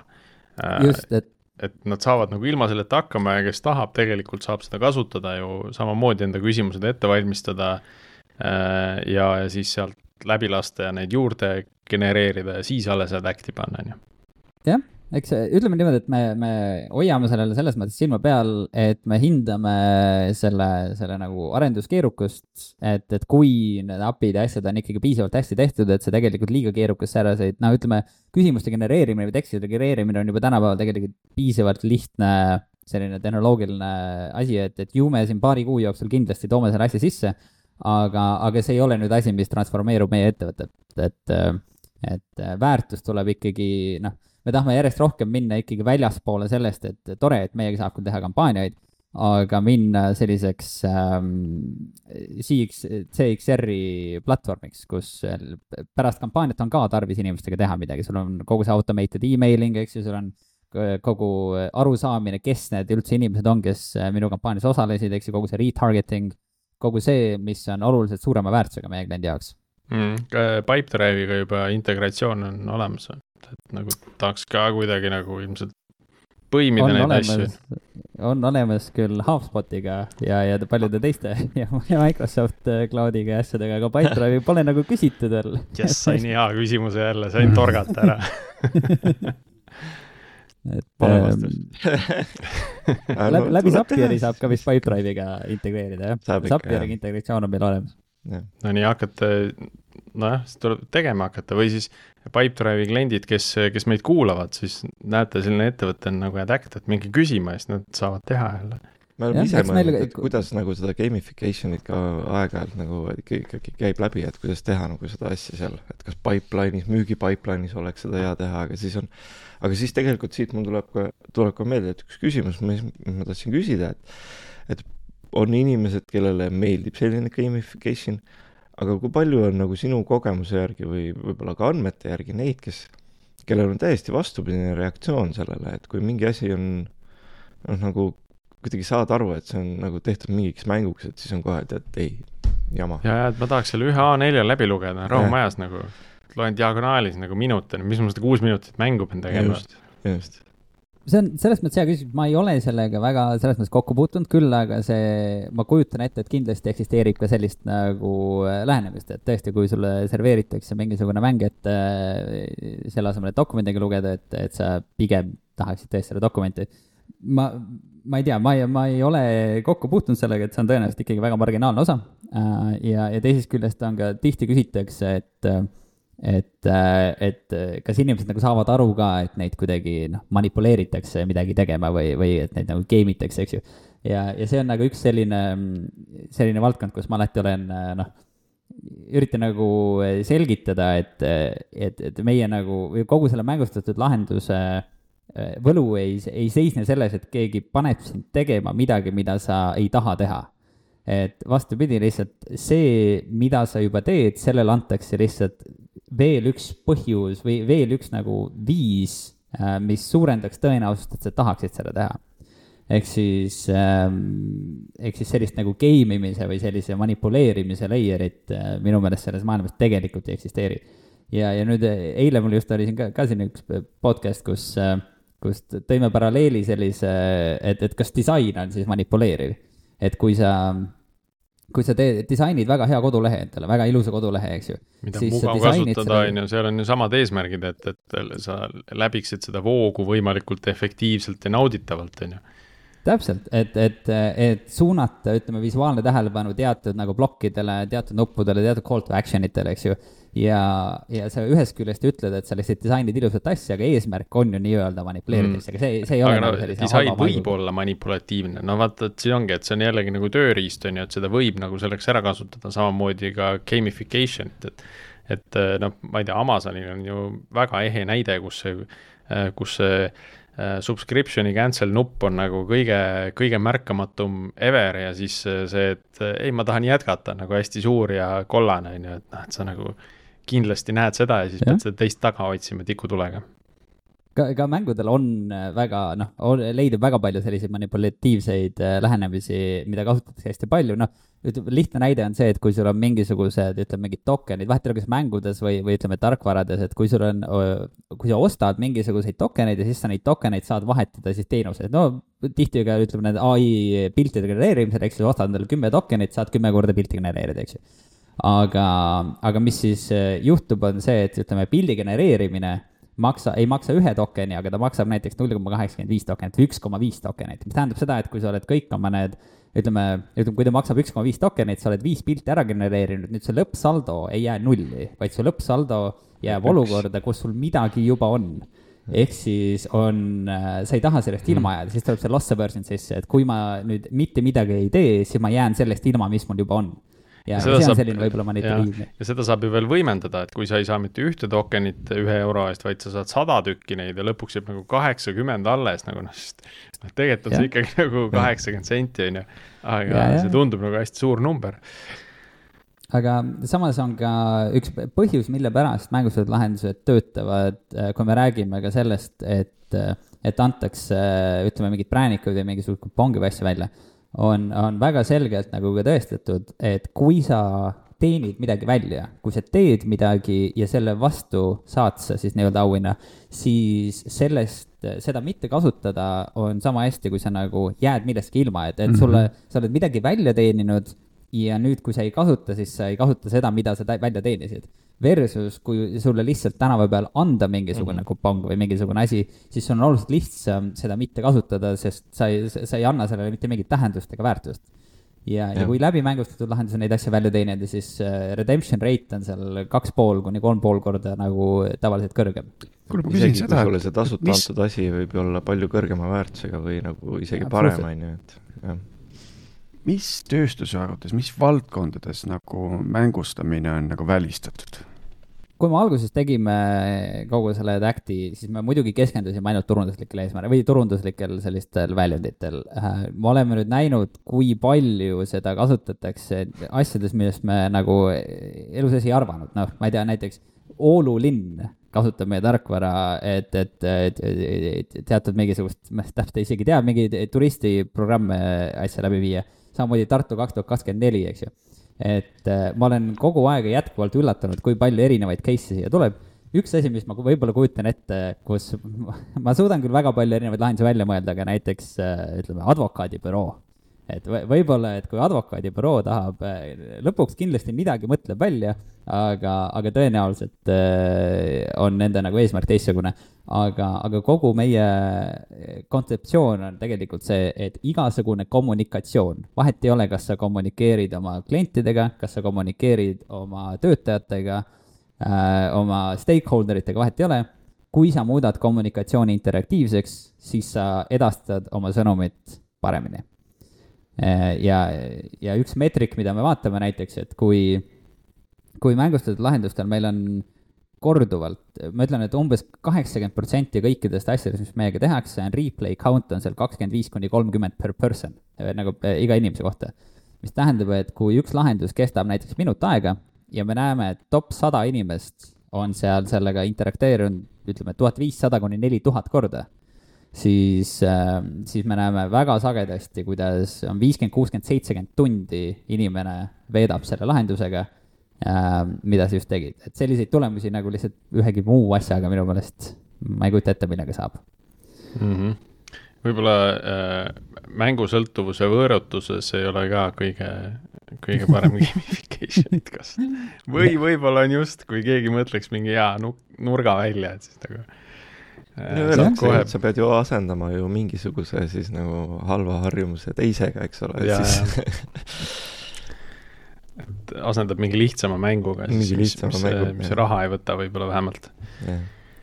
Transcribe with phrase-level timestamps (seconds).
[0.58, 1.32] Äh, just, et
[1.64, 5.70] et nad saavad nagu ilma selleta hakkama ja kes tahab, tegelikult saab seda kasutada ju
[5.76, 9.96] samamoodi enda küsimused ette valmistada äh, ja, ja siis sealt
[10.28, 11.54] läbi lasta ja neid juurde
[11.88, 14.02] genereerida ja siis alles Adacti panna, on ju.
[14.74, 16.52] jah eks ütleme niimoodi, et me, me
[16.90, 19.74] hoiame sellele selles mõttes silma peal, et me hindame
[20.38, 22.46] selle, selle nagu arenduskeerukust,
[22.82, 26.54] et, et kui need API-d ja asjad on ikkagi piisavalt hästi tehtud, et see tegelikult
[26.54, 28.02] liiga keerukas säraseid, no ütleme,
[28.36, 32.32] küsimuste genereerimine või tekstide genereerimine on juba tänapäeval tegelikult piisavalt lihtne
[32.86, 33.94] selline tehnoloogiline
[34.38, 37.34] asi, et, et ju me siin paari kuu jooksul kindlasti toome selle asja sisse,
[37.86, 41.36] aga, aga see ei ole nüüd asi, mis transformeerub meie ettevõtet, et,
[42.10, 43.68] et väärtus tuleb ikkagi,
[44.02, 48.06] noh me tahame järjest rohkem minna ikkagi väljaspoole sellest, et tore, et meiega saab küll
[48.08, 48.78] teha kampaaniaid,
[49.26, 51.30] aga minna selliseks ähm,
[52.44, 52.82] CX,
[53.16, 55.12] CXR-i platvormiks, kus
[55.96, 59.98] pärast kampaaniat on ka tarvis inimestega teha midagi, sul on kogu see automated emailing, eks
[59.98, 60.30] ju, sul on
[61.02, 61.30] kogu
[61.72, 66.34] arusaamine, kes need üldse inimesed on, kes minu kampaanias osalesid, eks ju, kogu see retargeting,
[66.82, 69.54] kogu see, mis on oluliselt suurema väärtusega meie kliendi jaoks
[69.94, 70.26] mm,.
[70.68, 73.22] Pipedrive'iga juba integratsioon on olemas või?
[73.52, 75.76] Et nagu tahaks ka kuidagi nagu ilmselt
[76.56, 77.80] põimida on neid olemas, asju.
[78.30, 83.80] on olemas küll HubSpotiga ja, ja paljude teiste ja, ja Microsoft äh, Cloudiga ja asjadega,
[83.82, 85.60] aga Pipedrive'i pole nagu küsitud veel.
[85.78, 88.18] jess, sain hea küsimuse jälle, sain torgata ära
[90.76, 91.46] et ähm,
[93.36, 96.42] läbi, läbi Zapieri saab ka vist Pipedrive'iga integreerida, jah?
[96.50, 97.98] Zapieriga integratsioon on meil olemas.
[98.64, 99.32] no nii hakkate,
[100.18, 101.92] nojah, siis tuleb tegema hakata või siis
[102.34, 107.12] Pipedrive'i kliendid, kes, kes meid kuulavad, siis näete, selline ettevõte on nagu Adact, et minge
[107.14, 108.80] küsima ja siis nad saavad teha jälle.
[109.18, 112.00] me oleme ise mõelnud, et kuidas nagu seda gamification'it ka
[112.42, 116.90] aeg-ajalt nagu ikkagi käib läbi, et kuidas teha nagu seda asja seal, et kas pipeline'is,
[116.92, 119.08] müügi pipeline'is oleks seda hea teha, aga siis on,
[119.62, 123.30] aga siis tegelikult siit mul tuleb ka, tuleb ka meelde, et üks küsimus, mis ma
[123.30, 124.20] tahtsin küsida, et,
[124.76, 124.84] et
[125.36, 128.20] on inimesed, kellele meeldib selline gamification
[128.82, 132.86] aga kui palju on nagu sinu kogemuse järgi või võib-olla ka andmete järgi neid, kes,
[133.48, 138.10] kellel on täiesti vastupidine reaktsioon sellele, et kui mingi asi on noh, nagu
[138.66, 141.76] kuidagi saad aru, et see on nagu tehtud mingiks mänguks, et siis on kohe, et,
[141.78, 142.16] et ei,
[142.76, 143.00] jama.
[143.06, 145.84] ja, ja et ma tahaks selle ühe A4 läbi lugeda rahumajas nagu,
[146.36, 149.78] loen diagonaalis nagu minut, mis ma seda kuus minutit mängu pean tegema Just..
[150.04, 150.42] just,
[151.06, 154.28] see on selles mõttes hea küsimus, ma ei ole sellega väga selles mõttes kokku puutunud,
[154.32, 158.14] küll aga see, ma kujutan ette, et kindlasti eksisteerib ka sellist nagu
[158.50, 163.82] äh, lähenemist, et tõesti, kui sulle serveeritakse mingisugune mäng, et äh, selle asemel, et dokumendiga
[163.82, 166.68] lugeda, et, et sa pigem tahaksid tõesti seda dokumenti.
[167.38, 167.52] ma,
[168.06, 169.24] ma ei tea, ma ei, ma ei ole
[169.66, 172.00] kokku puutunud sellega, et see on tõenäoliselt ikkagi väga marginaalne osa.
[172.82, 175.66] ja, ja teisest küljest on ka tihti küsitakse, et äh,
[176.24, 177.56] et, et
[177.86, 182.38] kas inimesed nagu saavad aru ka, et neid kuidagi noh, manipuleeritakse midagi tegema või, või
[182.46, 183.64] et neid nagu game itakse, eks ju.
[184.08, 185.42] ja, ja see on nagu üks selline,
[186.36, 187.68] selline valdkond, kus ma alati olen
[188.00, 188.14] noh,
[189.16, 189.70] üritan nagu
[190.28, 196.86] selgitada, et, et, et meie nagu kogu selle mängustatud lahenduse äh, võlu ei, ei seisne
[196.88, 200.42] selles, et keegi paneb sind tegema midagi, mida sa ei taha teha
[201.06, 205.62] et vastupidi, lihtsalt see, mida sa juba teed, sellele antakse lihtsalt
[206.18, 209.36] veel üks põhjus või veel üks nagu viis,
[209.86, 212.18] mis suurendaks tõenäosust, et sa tahaksid seda teha.
[212.90, 214.18] ehk siis ähm,,
[215.00, 219.74] ehk siis sellist nagu game imise või sellise manipuleerimise layer'it äh, minu meelest selles maailmas
[219.80, 220.82] tegelikult ei eksisteeri.
[221.32, 223.64] ja, ja nüüd äh, eile mul just oli siin ka, ka siin üks
[224.02, 224.98] podcast, kus äh,,
[225.42, 227.10] kus tõime paralleeli sellise,
[227.62, 229.56] et, et kas disain on siis manipuleeriv
[230.02, 230.52] et kui sa,
[231.76, 234.80] kui sa teed, disainid väga hea kodulehe endale, väga ilusa kodulehe, eks ju.
[235.06, 238.60] mida on mugav kasutada, on ju, seal on ju samad eesmärgid, et, et sa
[239.04, 242.44] läbiksid seda voogu võimalikult efektiivselt ja nauditavalt, on ju.
[243.06, 244.12] täpselt, et, et,
[244.50, 249.76] et suunata, ütleme, visuaalne tähelepanu teatud nagu plokkidele, teatud nuppudele, teatud call to action itele,
[249.76, 249.98] eks ju.
[250.36, 250.60] ja,
[251.12, 254.62] ja sa ühest küljest ütled, et sa lihtsalt disainid ilusat asja, aga eesmärk on ju
[254.66, 258.64] nii-öelda manipuleerimine, aga see, see ei ole aga no nagu sellise disain võib olla manipulatiivne,
[258.68, 261.32] no vaata, et siin ongi, et see on jällegi nagu tööriist, on ju, et seda
[261.32, 264.88] võib nagu selleks ära kasutada, samamoodi ka gamification'it, et
[265.26, 267.22] et noh, ma ei tea, Amazonil on ju
[267.58, 268.76] väga ehe näide, kus see,
[269.58, 273.00] kus see äh, subscription'i cancel nupp on nagu kõige,
[273.38, 277.82] kõige märkamatum ever ja siis äh, see, et äh, ei, ma tahan jätkata nagu hästi
[277.82, 279.96] suur ja kollane on ju, et noh, et sa nagu
[280.50, 281.74] kindlasti näed seda ja siis Jah.
[281.74, 283.44] pead seda teist taga otsima tikutulega.
[284.36, 286.34] ka, ka mängudel on äh, väga noh,
[286.76, 291.14] leidub väga palju selliseid manipulatiivseid äh, lähenemisi, mida kasutatakse hästi palju, noh.
[291.46, 294.92] ütleme, lihtne näide on see, et kui sul on mingisugused, ütleme mingid tokenid, vahet ei
[294.92, 297.46] ole, kas mängudes või, või ütleme tarkvarades, et kui sul on,
[298.18, 302.26] kui sa ostad mingisuguseid tokeneid ja siis sa neid tokeneid saad vahetada siis teenuseid, no
[302.44, 306.74] tihti ka ütleme need ai piltide genereerimisel, eks ju, ostad endale kümme tokenit, saad kümme
[306.76, 308.14] korda pilti genereerida, eks ju
[308.44, 308.88] aga,
[309.46, 312.76] aga mis siis äh, juhtub, on see, et ütleme, pildi genereerimine
[313.22, 316.68] maksa, ei maksa ühe tokeni, aga ta maksab näiteks null koma kaheksakümmend viis tokenit või
[316.68, 319.38] üks koma viis tokenit, mis tähendab seda, et kui sa oled kõik oma need
[319.76, 320.06] ütleme,
[320.36, 323.44] ütleme, kui ta maksab üks koma viis tokenit, sa oled viis pilti ära genereerinud, nüüd
[323.46, 326.00] see lõppsaldo ei jää nulli, vaid su lõppsaldo
[326.46, 326.72] jääb Üks.
[326.72, 328.58] olukorda, kus sul midagi juba on.
[329.06, 333.20] ehk siis on, sa ei taha sellest ilma jääda, siis tuleb see loss aversion sisse,
[333.20, 336.64] et kui ma nüüd mitte midagi ei tee, siis ma jään sellest ilma, mis mul
[336.64, 336.90] juba on.
[337.46, 339.08] Ja Seda see on saab- selline võib-olla manipulatiivne.
[339.20, 342.38] ja seda saab ju veel võimendada, et kui sa ei saa mitte ühte tokenit ühe
[342.42, 346.24] euro eest, vaid sa saad sada tükki neid ja lõpuks jääb nagu kaheksakümmend alles nagu
[346.26, 346.66] noh, sest
[347.04, 349.46] noh, tegelikult on see ikkagi nagu kaheksakümmend senti on ju,
[349.86, 350.40] aga Ja, ja.
[350.46, 351.78] see tundub nagu hästi suur number.
[353.16, 353.36] aga
[353.70, 354.32] samas on ka
[354.76, 357.78] üks põhjus, mille pärast mängustatud lahendused töötavad,
[358.18, 359.94] kui me räägime ka sellest, et,
[360.46, 361.20] et antakse,
[361.70, 363.88] ütleme, mingeid präänikuid või mingisuguseid kuponge või asju välja,
[364.38, 369.62] on, on väga selgelt nagu ka tõestatud, et kui sa teenid midagi välja, kui sa
[369.62, 373.16] teed midagi ja selle vastu saad sa siis nii-öelda auhinna,
[373.52, 379.04] siis sellest, seda mitte kasutada on sama hästi, kui sa nagu jääd millestki ilma, et,
[379.04, 381.12] et sulle, sa oled midagi välja teeninud
[381.56, 384.88] ja nüüd, kui sa ei kasuta, siis sa ei kasuta seda, mida sa välja teenisid.
[385.24, 388.28] Versus, kui sulle lihtsalt tänava peal anda mingisugune mm -hmm.
[388.28, 392.98] kupong või mingisugune asi, siis on oluliselt lihtsam seda mitte kasutada, sest sa ei, sa
[392.98, 394.82] ei anna sellele mitte mingit tähendust ega väärtust.
[395.46, 399.44] ja, ja kui läbi mängustatud lahenduse neid asju välja teenida, siis äh, redemption rate on
[399.46, 402.66] seal kaks pool kuni kolm pool korda nagu tavaliselt kõrgem.
[403.08, 406.78] kuule, ma küsin seda sulle, see tasuta mis- antud asi võib olla palju kõrgema väärtusega
[406.82, 408.02] või nagu isegi Absoluutselt.
[408.02, 408.98] parem, on ju, et jah.
[410.06, 415.04] Mis tööstuse arvates, mis valdkondades nagu mängustamine on nagu välistatud?
[415.76, 416.74] kui me alguses tegime
[417.50, 422.80] kogu selle Adacti, siis me muidugi keskendusime ainult turunduslikele eesmärkidele või turunduslikel sellistel väljunditel.
[423.34, 429.36] me oleme nüüd näinud, kui palju seda kasutatakse asjades, millest me nagu elu sees ei
[429.36, 430.64] arvanud, noh, ma ei tea, näiteks
[430.96, 431.82] Oulu linn
[432.16, 433.12] kasutab meie tarkvara,
[433.44, 438.60] et, et, et, et teatud mingisugust, ma täpselt isegi ei tea, mingeid turistiprogramme
[439.02, 439.66] asja läbi viia.
[439.98, 441.72] Samamoodi Tartu kaks tuhat kakskümmend neli, eks ju
[442.20, 446.38] et äh, ma olen kogu aeg jätkuvalt üllatunud, kui palju erinevaid case'e siia tuleb.
[446.76, 448.94] üks asi, mis ma võib-olla kujutan ette, kus
[449.64, 453.70] ma suudan küll väga palju erinevaid lahendusi välja mõelda, aga näiteks äh, ütleme, advokaadibüroo
[454.32, 458.96] et võib-olla, et kui advokaadibüroo tahab, äh, lõpuks kindlasti midagi mõtleb välja,
[459.26, 463.34] aga, aga tõenäoliselt äh, on nende nagu eesmärk teistsugune.
[463.66, 465.06] aga, aga kogu meie
[466.10, 472.30] kontseptsioon on tegelikult see, et igasugune kommunikatsioon, vahet ei ole, kas sa kommunikeerid oma klientidega,
[472.40, 474.84] kas sa kommunikeerid oma töötajatega
[475.98, 477.58] oma stakeholder itega, vahet ei ole.
[478.16, 480.38] Kui sa muudad kommunikatsiooni interaktiivseks,
[480.70, 483.44] siis sa edastad oma sõnumit paremini
[484.36, 485.00] ja,
[485.64, 488.00] ja üks meetrik, mida me vaatame näiteks, et kui,
[489.04, 490.40] kui mängustatud lahendustel meil on
[491.26, 491.82] korduvalt,
[492.14, 496.62] ma ütlen, et umbes kaheksakümmend protsenti kõikidest asjadest, mis meiega tehakse, on replay count on
[496.64, 500.14] seal kakskümmend viis kuni kolmkümmend per person, äh, nagu äh, iga inimese kohta.
[500.66, 503.36] mis tähendab, et kui üks lahendus kestab näiteks minut aega
[503.76, 508.98] ja me näeme, et top sada inimest on seal sellega interakteerunud, ütleme, tuhat viissada kuni
[508.98, 509.84] neli tuhat korda
[510.56, 515.84] siis, ähm, siis me näeme väga sagedasti, kuidas on viiskümmend, kuuskümmend, seitsekümmend tundi
[516.16, 516.56] inimene
[516.94, 518.06] veedab selle lahendusega,
[518.70, 523.14] ähm, mida sa just tegid, et selliseid tulemusi nagu lihtsalt ühegi muu asjaga minu meelest
[523.44, 524.58] ma ei kujuta ette, millega saab
[525.40, 525.56] mm.
[525.56, 525.74] -hmm.
[526.46, 527.50] võib-olla äh,
[528.04, 530.70] mängusõltuvuse võõrutuses ei ole ka kõige,
[531.46, 533.36] kõige parem gamification, et kas
[533.92, 538.06] või võib-olla on just, kui keegi mõtleks mingi hea nurga välja, et siis nagu
[538.96, 539.82] Kohe...
[539.92, 544.78] sa pead ju asendama ju mingisuguse siis nagu halva harjumuse teisega, eks ole, siis
[547.26, 551.70] et asendab mingi lihtsama mänguga, siis mis, mis, mängu, mis raha ei võta võib-olla vähemalt.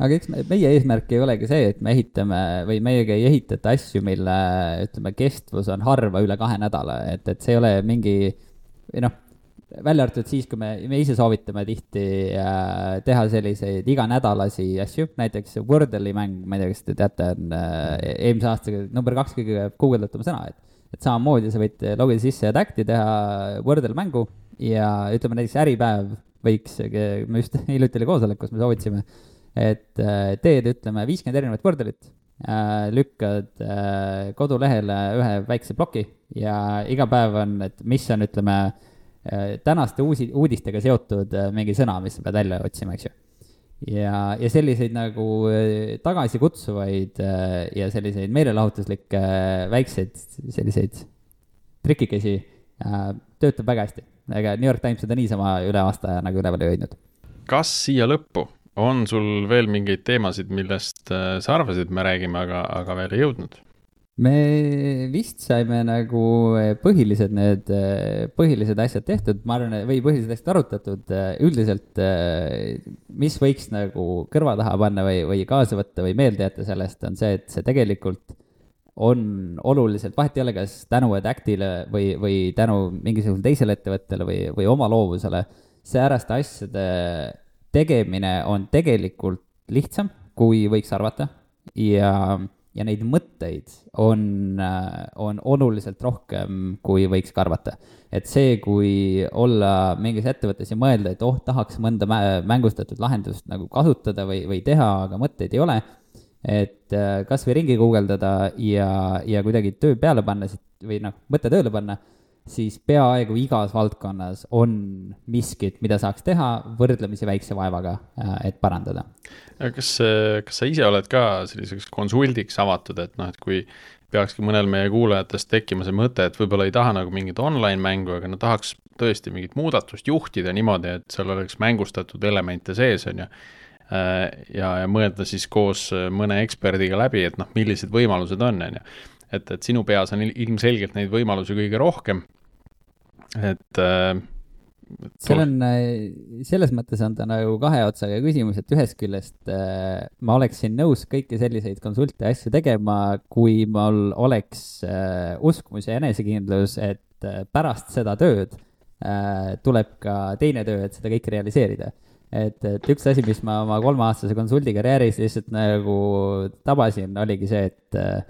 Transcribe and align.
aga 0.02 0.16
eks 0.16 0.30
meie 0.32 0.72
eesmärk 0.76 1.12
ei 1.12 1.22
olegi 1.24 1.48
see, 1.50 1.70
et 1.72 1.84
me 1.84 1.94
ehitame 1.96 2.40
või 2.68 2.80
meiega 2.84 3.16
ei 3.16 3.26
ehitata 3.30 3.76
asju, 3.76 4.02
mille 4.04 4.38
ütleme, 4.86 5.14
kestvus 5.16 5.68
on 5.72 5.84
harva 5.86 6.24
üle 6.24 6.36
kahe 6.40 6.56
nädala, 6.60 7.02
et, 7.12 7.28
et 7.28 7.44
see 7.44 7.56
ei 7.56 7.60
ole 7.60 7.74
mingi 7.86 8.16
või 8.92 9.04
noh, 9.04 9.20
välja 9.84 10.06
arvatud 10.06 10.28
siis, 10.28 10.48
kui 10.50 10.58
me, 10.60 10.72
me 10.90 11.00
ise 11.02 11.16
soovitame 11.18 11.64
tihti 11.68 12.04
äh, 12.38 12.98
teha 13.06 13.22
selliseid 13.32 13.88
iganädalasi 13.88 14.66
asju, 14.84 15.08
näiteks 15.20 15.60
Wordle'i 15.68 16.12
mäng, 16.16 16.42
ma 16.44 16.58
ei 16.58 16.64
tea, 16.64 16.74
kas 16.74 16.84
te 16.86 16.96
teate, 16.98 17.30
on 17.36 17.56
äh, 17.56 17.96
eelmise 18.18 18.50
aasta 18.50 18.84
number 18.92 19.16
kaks 19.22 19.36
kõige 19.38 19.70
guugeldatum 19.80 20.26
sõna, 20.26 20.50
et 20.52 20.60
et 20.92 21.00
samamoodi 21.00 21.48
sa 21.48 21.56
võid 21.56 21.80
logida 21.96 22.20
sisse 22.20 22.44
ja 22.44 22.52
tact'i 22.52 22.84
teha 22.84 23.62
Wordle 23.64 23.94
mängu 23.96 24.26
ja 24.60 24.88
ütleme 25.16 25.38
näiteks 25.38 25.54
Äripäev 25.62 26.10
võiks, 26.44 26.80
me 26.82 27.42
just 27.42 27.56
hiljuti 27.70 28.00
oli 28.00 28.08
koosolek, 28.08 28.40
kus 28.40 28.52
me 28.52 28.60
soovitasime, 28.62 29.04
et 29.56 30.02
äh, 30.02 30.34
teed, 30.42 30.68
ütleme, 30.74 31.06
viiskümmend 31.08 31.40
erinevat 31.40 31.64
Wordle'it 31.64 32.10
äh,, 32.44 32.90
lükkad 32.94 33.64
äh, 33.64 34.32
kodulehele 34.38 34.98
ühe 35.20 35.34
väikse 35.48 35.76
ploki 35.78 36.04
ja 36.38 36.56
iga 36.90 37.06
päev 37.10 37.40
on, 37.42 37.58
et 37.68 37.84
mis 37.88 38.04
on, 38.12 38.26
ütleme 38.26 38.56
tänaste 39.64 40.02
uusi, 40.02 40.30
uudistega 40.34 40.80
seotud 40.82 41.34
äh, 41.36 41.50
mingi 41.54 41.76
sõna, 41.78 41.98
mis 42.02 42.18
sa 42.18 42.24
pead 42.24 42.40
välja 42.40 42.58
otsima, 42.66 42.96
eks 42.96 43.06
ju. 43.06 43.12
ja, 43.94 44.14
ja 44.38 44.50
selliseid 44.50 44.94
nagu 44.94 45.26
äh, 45.50 45.98
tagasikutsuvaid 46.02 47.22
ja 47.78 47.90
selliseid 47.94 48.34
meelelahutuslikke 48.34 49.22
väikseid 49.70 50.16
selliseid 50.50 51.04
trikikesi 51.82 52.40
töötab 53.42 53.66
väga 53.66 53.86
hästi. 53.86 54.02
ega 54.38 54.56
New 54.58 54.66
York 54.66 54.82
Times 54.82 55.02
seda 55.02 55.14
niisama 55.18 55.60
üle 55.66 55.82
aasta 55.82 56.18
nagu 56.22 56.42
üleval 56.42 56.62
ei 56.62 56.74
hoidnud. 56.74 56.98
kas 57.46 57.70
siia 57.86 58.08
lõppu 58.10 58.48
on 58.82 59.04
sul 59.06 59.46
veel 59.50 59.68
mingeid 59.68 60.02
teemasid, 60.06 60.50
millest 60.50 61.10
sa 61.12 61.54
arvasid, 61.54 61.90
me 61.92 62.02
räägime, 62.06 62.38
aga, 62.40 62.62
aga 62.80 62.96
veel 63.02 63.14
ei 63.14 63.22
jõudnud? 63.26 63.58
Me 64.20 65.08
vist 65.12 65.40
saime 65.40 65.80
nagu 65.88 66.22
eh, 66.60 66.74
põhilised 66.80 67.32
need, 67.32 67.70
eh, 67.72 68.26
põhilised 68.36 68.78
asjad 68.84 69.06
tehtud, 69.08 69.40
ma 69.48 69.56
arvan, 69.56 69.86
või 69.88 70.02
põhilised 70.04 70.34
asjad 70.34 70.52
arutatud. 70.52 71.06
Eh, 71.08 71.32
üldiselt, 71.46 72.02
mis 73.22 73.38
võiks 73.40 73.70
nagu 73.72 74.26
kõrva 74.32 74.56
taha 74.60 74.76
panna 74.84 75.06
või, 75.06 75.24
või 75.28 75.46
kaasa 75.48 75.78
võtta 75.80 76.04
või 76.04 76.16
meelde 76.18 76.44
jätta 76.44 76.66
sellest, 76.68 77.00
on 77.08 77.16
see, 77.16 77.38
et 77.40 77.48
see 77.52 77.64
tegelikult 77.66 78.36
on 79.02 79.56
oluliselt, 79.64 80.16
vahet 80.18 80.36
ei 80.36 80.42
ole, 80.44 80.52
kas 80.52 80.82
tänu 80.92 81.14
Adactile 81.16 81.86
või, 81.92 82.12
või 82.20 82.38
tänu 82.56 82.90
mingisugusele 82.92 83.46
teisele 83.46 83.78
ettevõttele 83.78 84.26
või, 84.28 84.40
või 84.52 84.66
oma 84.68 84.90
loovusele, 84.92 85.46
sääraste 85.88 86.36
asjade 86.36 86.84
tegemine 87.72 88.42
on 88.44 88.68
tegelikult 88.70 89.40
lihtsam, 89.72 90.12
kui 90.36 90.66
võiks 90.68 90.92
arvata 90.92 91.30
ja 91.78 92.36
ja 92.76 92.84
neid 92.88 93.02
mõtteid 93.04 93.72
on, 94.00 94.22
äh, 94.60 95.06
on 95.20 95.40
oluliselt 95.44 96.00
rohkem, 96.02 96.78
kui 96.84 97.06
võiks 97.10 97.34
ka 97.34 97.44
arvata. 97.44 97.76
et 98.12 98.28
see, 98.28 98.58
kui 98.60 99.24
olla 99.32 99.96
mingis 99.96 100.26
ettevõttes 100.28 100.68
ja 100.68 100.76
mõelda, 100.76 101.14
et 101.14 101.22
oh, 101.24 101.38
tahaks 101.40 101.78
mõnda 101.80 102.04
mängustatud 102.44 103.00
lahendust 103.00 103.46
nagu 103.48 103.68
kasutada 103.72 104.26
või, 104.28 104.42
või 104.48 104.60
teha, 104.64 104.88
aga 105.06 105.16
mõtteid 105.20 105.54
ei 105.56 105.62
ole, 105.64 105.78
et 106.44 106.92
äh, 106.92 107.22
kas 107.28 107.46
või 107.46 107.60
ringi 107.60 107.78
guugeldada 107.80 108.52
ja, 108.60 109.22
ja 109.24 109.42
kuidagi 109.44 109.76
töö 109.80 109.96
peale 109.96 110.24
panna 110.26 110.50
või 110.82 111.00
noh, 111.00 111.16
mõte 111.32 111.52
tööle 111.52 111.72
panna 111.72 111.96
siis 112.48 112.78
peaaegu 112.86 113.36
igas 113.38 113.74
valdkonnas 113.74 114.46
on 114.50 114.74
miskit, 115.30 115.78
mida 115.84 115.98
saaks 116.02 116.24
teha 116.26 116.48
võrdlemisi 116.78 117.26
väikse 117.28 117.56
vaevaga, 117.58 117.96
äh, 118.18 118.36
et 118.50 118.60
parandada. 118.60 119.04
kas, 119.58 119.94
kas 120.44 120.58
sa 120.58 120.66
ise 120.66 120.84
oled 120.86 121.06
ka 121.10 121.44
selliseks 121.46 121.86
konsuldiks 121.92 122.58
avatud, 122.58 122.98
et 122.98 123.14
noh, 123.20 123.30
et 123.30 123.38
kui 123.42 123.62
peakski 124.12 124.44
mõnel 124.44 124.68
meie 124.68 124.90
kuulajatest 124.92 125.48
tekkima 125.52 125.86
see 125.86 125.94
mõte, 125.96 126.26
et 126.26 126.36
võib-olla 126.36 126.66
ei 126.68 126.74
taha 126.74 126.92
nagu 126.98 127.14
mingit 127.14 127.38
online 127.40 127.80
mängu, 127.80 128.18
aga 128.18 128.28
no 128.28 128.40
tahaks 128.40 128.74
tõesti 129.00 129.32
mingit 129.32 129.54
muudatust 129.56 130.08
juhtida 130.10 130.52
niimoodi, 130.52 130.98
et 130.98 131.14
seal 131.14 131.30
oleks 131.32 131.58
mängustatud 131.62 132.24
elemente 132.24 132.74
sees, 132.76 133.06
on 133.10 133.24
ju. 133.24 133.28
Äh, 133.92 134.26
ja, 134.56 134.74
ja 134.82 134.90
mõelda 134.90 135.24
siis 135.28 135.46
koos 135.52 135.90
mõne 135.92 136.42
eksperdiga 136.42 136.98
läbi, 136.98 137.24
et 137.28 137.38
noh, 137.40 137.48
millised 137.54 137.92
võimalused 137.92 138.40
on, 138.42 138.62
on 138.66 138.78
ju 138.80 138.84
et, 139.32 139.50
et 139.56 139.64
sinu 139.64 139.84
peas 139.88 140.12
on 140.14 140.22
ilmselgelt 140.26 140.96
neid 140.98 141.10
võimalusi 141.12 141.56
kõige 141.56 141.80
rohkem, 141.80 142.22
et 143.40 143.80
äh, 143.80 144.20
seal 145.22 145.42
on, 145.44 145.54
äh, 145.64 146.42
selles 146.46 146.72
mõttes 146.74 147.00
on 147.04 147.14
ta 147.16 147.26
nagu 147.28 147.56
kahe 147.62 147.82
otsaga 147.86 148.18
küsimus, 148.24 148.58
et 148.60 148.74
ühest 148.74 148.96
küljest 149.00 149.52
äh, 149.52 150.04
ma 150.24 150.36
oleksin 150.40 150.76
nõus 150.78 151.04
kõiki 151.10 151.38
selliseid 151.40 151.80
konsulte 151.84 152.26
ja 152.26 152.34
asju 152.34 152.52
tegema, 152.54 153.16
kui 153.32 153.64
mul 153.70 154.12
oleks 154.20 154.82
äh, 154.86 155.38
uskumus 155.40 155.88
ja 155.88 155.98
enesekindlus, 156.00 156.78
et 156.82 157.28
äh, 157.28 157.42
pärast 157.52 157.92
seda 157.94 158.16
tööd 158.20 158.54
äh, 158.56 159.56
tuleb 159.64 159.96
ka 160.02 160.36
teine 160.40 160.66
töö, 160.68 160.84
et 160.86 160.98
seda 160.98 161.12
kõike 161.12 161.36
realiseerida. 161.36 161.92
et, 162.32 162.60
et 162.64 162.92
üks 162.92 163.06
asi, 163.08 163.24
mis 163.26 163.42
ma 163.44 163.62
oma 163.66 163.80
kolmeaastase 163.84 164.36
konsuldikarjääris 164.36 165.18
lihtsalt 165.20 165.50
nagu 165.52 165.96
tabasin, 166.64 167.16
oligi 167.20 167.50
see, 167.50 167.66
et 167.72 168.00
äh, 168.00 168.22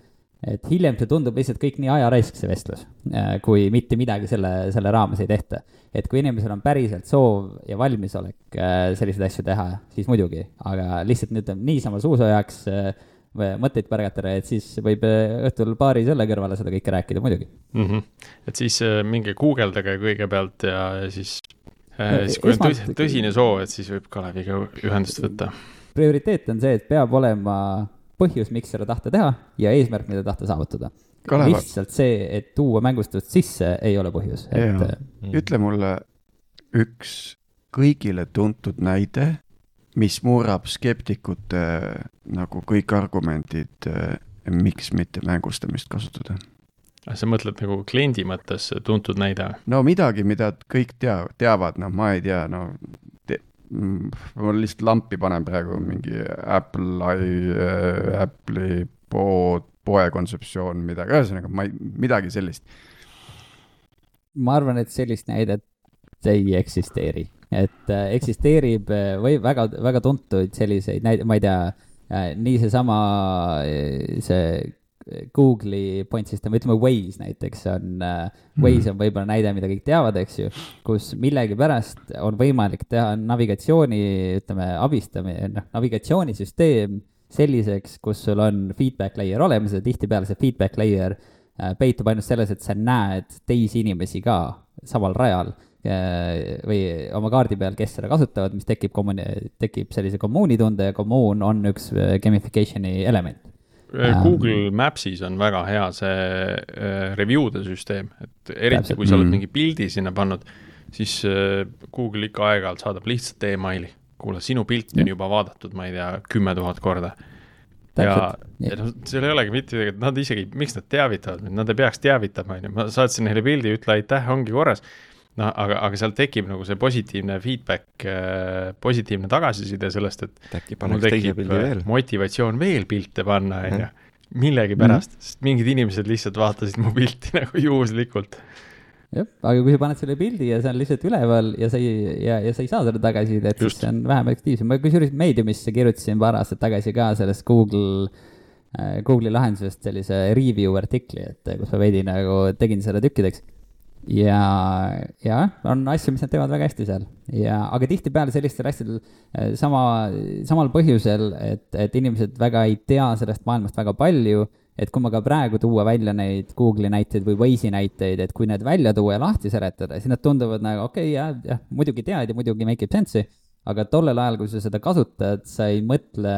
et 0.42 0.64
hiljem 0.70 0.96
see 0.98 1.08
tundub 1.10 1.36
lihtsalt 1.38 1.60
kõik 1.62 1.78
nii 1.82 1.90
ajaraisk, 1.94 2.38
see 2.38 2.50
vestlus, 2.50 2.82
äh, 3.14 3.36
kui 3.44 3.68
mitte 3.74 3.98
midagi 3.98 4.26
selle, 4.30 4.50
selle 4.74 4.90
raames 4.94 5.22
ei 5.22 5.30
tehta. 5.30 5.62
et 5.92 6.06
kui 6.08 6.22
inimesel 6.22 6.54
on 6.54 6.62
päriselt 6.64 7.04
soov 7.06 7.50
ja 7.68 7.76
valmisolek 7.78 8.56
äh, 8.56 8.94
selliseid 8.98 9.26
asju 9.28 9.44
teha, 9.46 9.66
siis 9.94 10.08
muidugi, 10.08 10.46
aga 10.64 11.02
lihtsalt 11.06 11.34
nüüd 11.36 11.50
niisama 11.60 12.00
suusoojaks 12.02 12.62
äh, 12.72 12.90
mõtteid 13.32 13.86
pärgatada, 13.88 14.34
et 14.36 14.48
siis 14.48 14.66
võib 14.84 15.04
õhtul 15.06 15.76
baaris 15.80 16.10
õlle 16.12 16.26
kõrvale 16.28 16.58
seda 16.58 16.72
kõike 16.74 16.92
rääkida 16.96 17.22
muidugi. 17.24 17.48
mm. 17.72 17.86
-hmm. 17.86 18.02
et 18.48 18.64
siis 18.64 18.80
minge 19.08 19.36
guugeldage 19.38 19.96
kõigepealt 20.02 20.68
ja 20.68 20.82
ja 21.04 21.10
siis 21.10 21.38
siis 21.96 22.38
kui 22.42 22.52
on 22.56 22.96
tõsine 22.98 23.30
soov, 23.32 23.62
et 23.62 23.70
siis 23.70 23.88
võib 23.92 24.10
Kaleviga 24.10 24.58
ühendust 24.82 25.22
võtta. 25.22 25.52
prioriteet 25.94 26.48
on 26.48 26.60
see, 26.60 26.80
et 26.80 26.88
peab 26.88 27.12
olema 27.14 27.56
põhjus, 28.22 28.52
miks 28.54 28.70
seda 28.74 28.86
tahta 28.88 29.10
teha 29.12 29.32
ja 29.60 29.74
eesmärk, 29.74 30.08
mida 30.10 30.22
tahta 30.26 30.48
saavutada. 30.50 30.90
Lihtsalt 31.30 31.92
see, 31.94 32.16
et 32.38 32.48
tuua 32.58 32.80
mängustust 32.82 33.30
sisse, 33.30 33.76
ei 33.82 33.94
ole 33.98 34.10
põhjus, 34.14 34.48
et 34.50 34.80
äh, 34.82 34.96
Mm. 35.22 35.36
ütle 35.38 35.58
mulle 35.62 35.90
üks 36.74 37.36
kõigile 37.72 38.24
tuntud 38.26 38.80
näide, 38.82 39.36
mis 39.96 40.16
murrab 40.24 40.66
skeptikute 40.66 41.60
nagu 42.32 42.62
kõik 42.66 42.94
argumendid, 42.96 43.86
miks 44.50 44.90
mitte 44.96 45.20
mängustamist 45.26 45.88
kasutada. 45.92 46.38
sa 47.14 47.26
mõtled 47.26 47.60
nagu 47.60 47.84
kliendi 47.84 48.24
mõttes 48.24 48.70
tuntud 48.84 49.18
näide? 49.18 49.52
no 49.66 49.82
midagi, 49.82 50.24
mida 50.24 50.52
kõik 50.72 50.94
tea, 50.98 51.26
teavad, 51.38 51.78
noh, 51.78 51.90
ma 51.90 52.12
ei 52.16 52.22
tea, 52.22 52.46
no 52.48 52.74
ma 53.72 54.54
lihtsalt 54.56 54.84
lampi 54.86 55.18
panen 55.20 55.44
praegu 55.46 55.78
mingi 55.80 56.18
Apple, 56.44 57.12
Apple'i 58.20 58.82
pood, 59.12 59.68
poe 59.86 60.06
kontseptsioon, 60.14 60.82
midagi, 60.86 61.14
ühesõnaga 61.16 61.50
ma 61.50 61.66
ei, 61.66 61.72
midagi 62.04 62.32
sellist. 62.32 62.64
ma 64.34 64.56
arvan, 64.56 64.80
et 64.80 64.92
sellist 64.92 65.28
näidet 65.28 65.64
ei 66.28 66.54
eksisteeri, 66.56 67.26
et 67.50 67.90
äh, 67.90 68.12
eksisteerib 68.16 68.92
äh, 68.94 69.16
või 69.20 69.40
väga, 69.42 69.66
väga 69.82 70.00
tuntuid 70.04 70.54
selliseid 70.56 71.04
näide, 71.04 71.26
ma 71.28 71.36
ei 71.36 71.42
tea 71.44 71.56
äh,, 71.66 72.30
nii 72.38 72.60
seesama 72.62 73.00
äh, 73.66 74.22
see 74.24 74.72
Google'i 75.34 76.04
point 76.10 76.28
system, 76.30 76.54
ütleme 76.56 76.76
Waze 76.80 77.22
näiteks 77.22 77.64
on 77.72 78.02
äh,, 78.06 78.28
Waze 78.62 78.92
on 78.92 78.98
võib-olla 79.00 79.26
näide, 79.28 79.52
mida 79.56 79.70
kõik 79.70 79.84
teavad, 79.86 80.18
eks 80.20 80.38
ju, 80.38 80.50
kus 80.86 81.12
millegipärast 81.18 82.14
on 82.22 82.38
võimalik 82.38 82.84
teha 82.90 83.16
navigatsiooni, 83.18 84.02
ütleme, 84.42 84.68
abistamine, 84.78 85.48
noh, 85.56 85.66
navigatsioonisüsteem 85.74 87.00
selliseks, 87.32 87.98
kus 88.04 88.22
sul 88.26 88.40
on 88.44 88.70
feedback 88.76 89.16
layer 89.20 89.42
olemas 89.42 89.74
ja 89.76 89.82
tihtipeale 89.84 90.28
see 90.28 90.38
feedback 90.40 90.78
layer 90.80 91.16
äh, 91.16 91.74
peitub 91.78 92.10
ainult 92.10 92.26
selles, 92.26 92.52
et 92.52 92.64
sa 92.64 92.76
näed 92.76 93.40
teisi 93.48 93.82
inimesi 93.82 94.22
ka 94.24 94.38
samal 94.88 95.16
rajal 95.16 95.52
äh, 95.52 96.60
või 96.68 96.82
oma 97.16 97.32
kaardi 97.32 97.58
peal, 97.60 97.76
kes 97.78 97.96
seda 97.98 98.10
kasutavad, 98.12 98.54
mis 98.56 98.68
tekib 98.68 98.92
kommuni-, 98.94 99.54
tekib 99.62 99.94
sellise 99.96 100.20
kommuunitunde 100.22 100.90
ja 100.90 100.96
kommuun 100.96 101.44
on 101.46 101.64
üks 101.72 101.90
äh, 101.96 102.18
gamification'i 102.22 103.00
element. 103.08 103.40
Ähm. 103.92 104.22
Google 104.24 104.70
Maps'is 104.72 105.20
on 105.26 105.34
väga 105.40 105.64
hea 105.68 105.86
see 105.92 106.12
äh, 106.12 107.12
review'de 107.18 107.60
süsteem, 107.66 108.08
et 108.24 108.52
eriti 108.56 108.96
kui 108.96 109.04
sa 109.08 109.18
oled 109.18 109.26
Mm. 109.26 109.34
mingi 109.36 109.50
pildi 109.52 109.90
sinna 109.92 110.12
pannud, 110.16 110.46
siis 110.92 111.18
äh, 111.28 111.66
Google 111.92 112.30
ikka 112.30 112.46
aeg-ajalt 112.48 112.86
saadab 112.86 113.06
lihtsalt 113.10 113.44
emaili. 113.50 113.90
kuule, 114.22 114.38
sinu 114.40 114.62
pilti 114.64 115.00
on 115.02 115.08
juba 115.08 115.26
vaadatud, 115.26 115.72
ma 115.74 115.88
ei 115.88 115.92
tea, 115.96 116.08
kümme 116.30 116.54
tuhat 116.54 116.78
korda. 116.80 117.08
ja, 117.98 118.34
ja 118.62 118.76
noh, 118.78 118.92
seal 119.04 119.24
ei 119.26 119.32
olegi 119.34 119.50
mitte 119.50 119.76
midagi, 119.76 119.98
nad 120.00 120.18
isegi, 120.22 120.44
miks 120.54 120.76
nad 120.76 120.86
teavitavad 120.88 121.42
mind, 121.42 121.56
nad 121.58 121.68
ei 121.68 121.74
peaks 121.80 121.98
teavitama, 121.98 122.54
on 122.60 122.68
ju, 122.68 122.70
ma 122.76 122.86
saatsin 122.94 123.26
neile 123.26 123.42
pildi, 123.42 123.74
ütle 123.76 123.96
aitäh, 123.96 124.30
ongi 124.30 124.54
korras. 124.54 124.80
noh, 125.40 125.48
aga, 125.48 125.78
aga 125.86 126.00
seal 126.00 126.14
tekib 126.16 126.48
nagu 126.50 126.64
see 126.68 126.78
positiivne 126.80 127.38
feedback, 127.42 128.06
positiivne 128.84 129.30
tagasiside 129.32 129.92
sellest, 129.94 130.26
et 130.26 130.58
äkki 130.60 130.76
mul 130.76 130.82
paneks 130.84 131.06
teise 131.08 131.36
pildi 131.38 131.60
veel. 131.62 131.84
motivatsioon 131.88 132.58
veel 132.60 132.88
pilte 132.90 133.24
panna, 133.26 133.62
on 133.68 133.84
ju. 133.84 133.92
millegipärast, 134.42 135.16
sest 135.20 135.40
mingid 135.44 135.68
inimesed 135.74 136.08
lihtsalt 136.08 136.40
vaatasid 136.40 136.80
mu 136.82 136.92
pilti 136.96 137.32
nagu 137.38 137.64
juhuslikult. 137.64 138.36
jah, 139.12 139.28
aga 139.44 139.64
kui 139.64 139.74
sa 139.74 139.80
paned 139.80 140.02
selle 140.02 140.18
pildi 140.20 140.50
ja 140.50 140.60
see 140.60 140.72
on 140.72 140.80
lihtsalt 140.80 141.08
üleval 141.08 141.54
ja 141.60 141.70
sa 141.72 141.80
ei, 141.80 141.96
ja, 142.26 142.38
ja 142.44 142.52
sa 142.56 142.64
ei 142.64 142.70
saa 142.70 142.84
seda 142.88 143.00
tagasisidet, 143.00 143.60
siis 143.60 143.80
see 143.80 143.88
on 143.92 144.04
vähem 144.08 144.32
efektiivsem. 144.32 144.68
ma 144.68 144.80
kusjuures 144.84 145.16
Mediumisse 145.24 145.72
kirjutasin 145.72 146.20
paar 146.20 146.40
aastat 146.40 146.60
tagasi 146.60 146.92
ka 146.96 147.12
sellest 147.16 147.44
Google, 147.48 148.08
Google'i 149.04 149.32
lahendusest 149.32 149.84
sellise 149.84 150.20
review 150.36 150.76
artikli, 150.80 151.24
et 151.28 151.48
äh, 151.48 151.58
kus 151.60 151.72
ma 151.74 151.80
veidi 151.82 152.00
nagu 152.06 152.36
tegin 152.56 152.80
selle 152.84 153.02
tükkideks. 153.04 153.44
ja, 154.08 154.40
ja 155.24 155.42
on 155.68 155.84
asju, 155.92 156.14
mis 156.14 156.24
nad 156.24 156.32
teevad 156.32 156.50
väga 156.52 156.70
hästi 156.70 156.86
seal. 156.88 157.04
Ja, 157.32 157.60
aga 157.74 157.88
tihtipeale 157.90 158.34
sellistel 158.34 158.68
asjadel 158.70 158.98
äh, 158.98 159.52
sama, 159.58 159.84
samal 160.48 160.72
põhjusel, 160.74 161.30
et, 161.52 161.68
et 161.86 161.94
inimesed 162.00 162.34
väga 162.40 162.66
ei 162.70 162.80
tea 162.88 163.12
sellest 163.20 163.46
maailmast 163.48 163.78
väga 163.78 163.94
palju 163.98 164.48
et 164.80 164.90
kui 164.90 165.02
ma 165.04 165.10
ka 165.12 165.20
praegu 165.24 165.60
tuua 165.60 165.84
välja 165.84 166.14
neid 166.16 166.54
Google'i 166.56 166.90
näiteid 166.92 167.26
või 167.26 167.36
Waze'i 167.42 167.70
näiteid, 167.72 168.22
et 168.24 168.32
kui 168.32 168.48
need 168.48 168.64
välja 168.64 168.94
tuua 168.96 169.18
ja 169.18 169.22
lahti 169.22 169.52
seletada, 169.52 169.98
siis 170.00 170.10
nad 170.10 170.22
tunduvad 170.24 170.64
nagu 170.64 170.86
okei 170.86 171.10
okay,, 171.10 171.12
jah, 171.12 171.34
jah, 171.44 171.60
muidugi 171.70 172.04
tead 172.06 172.32
ja 172.32 172.36
muidugi 172.36 172.68
make 172.68 172.88
ib 172.88 172.94
sense'i, 172.96 173.26
aga 173.70 173.84
tollel 173.90 174.18
ajal, 174.18 174.38
kui 174.40 174.50
sa 174.50 174.60
seda 174.62 174.80
kasutad, 174.82 175.44
sa 175.46 175.68
ei 175.70 175.82
mõtle, 175.86 176.32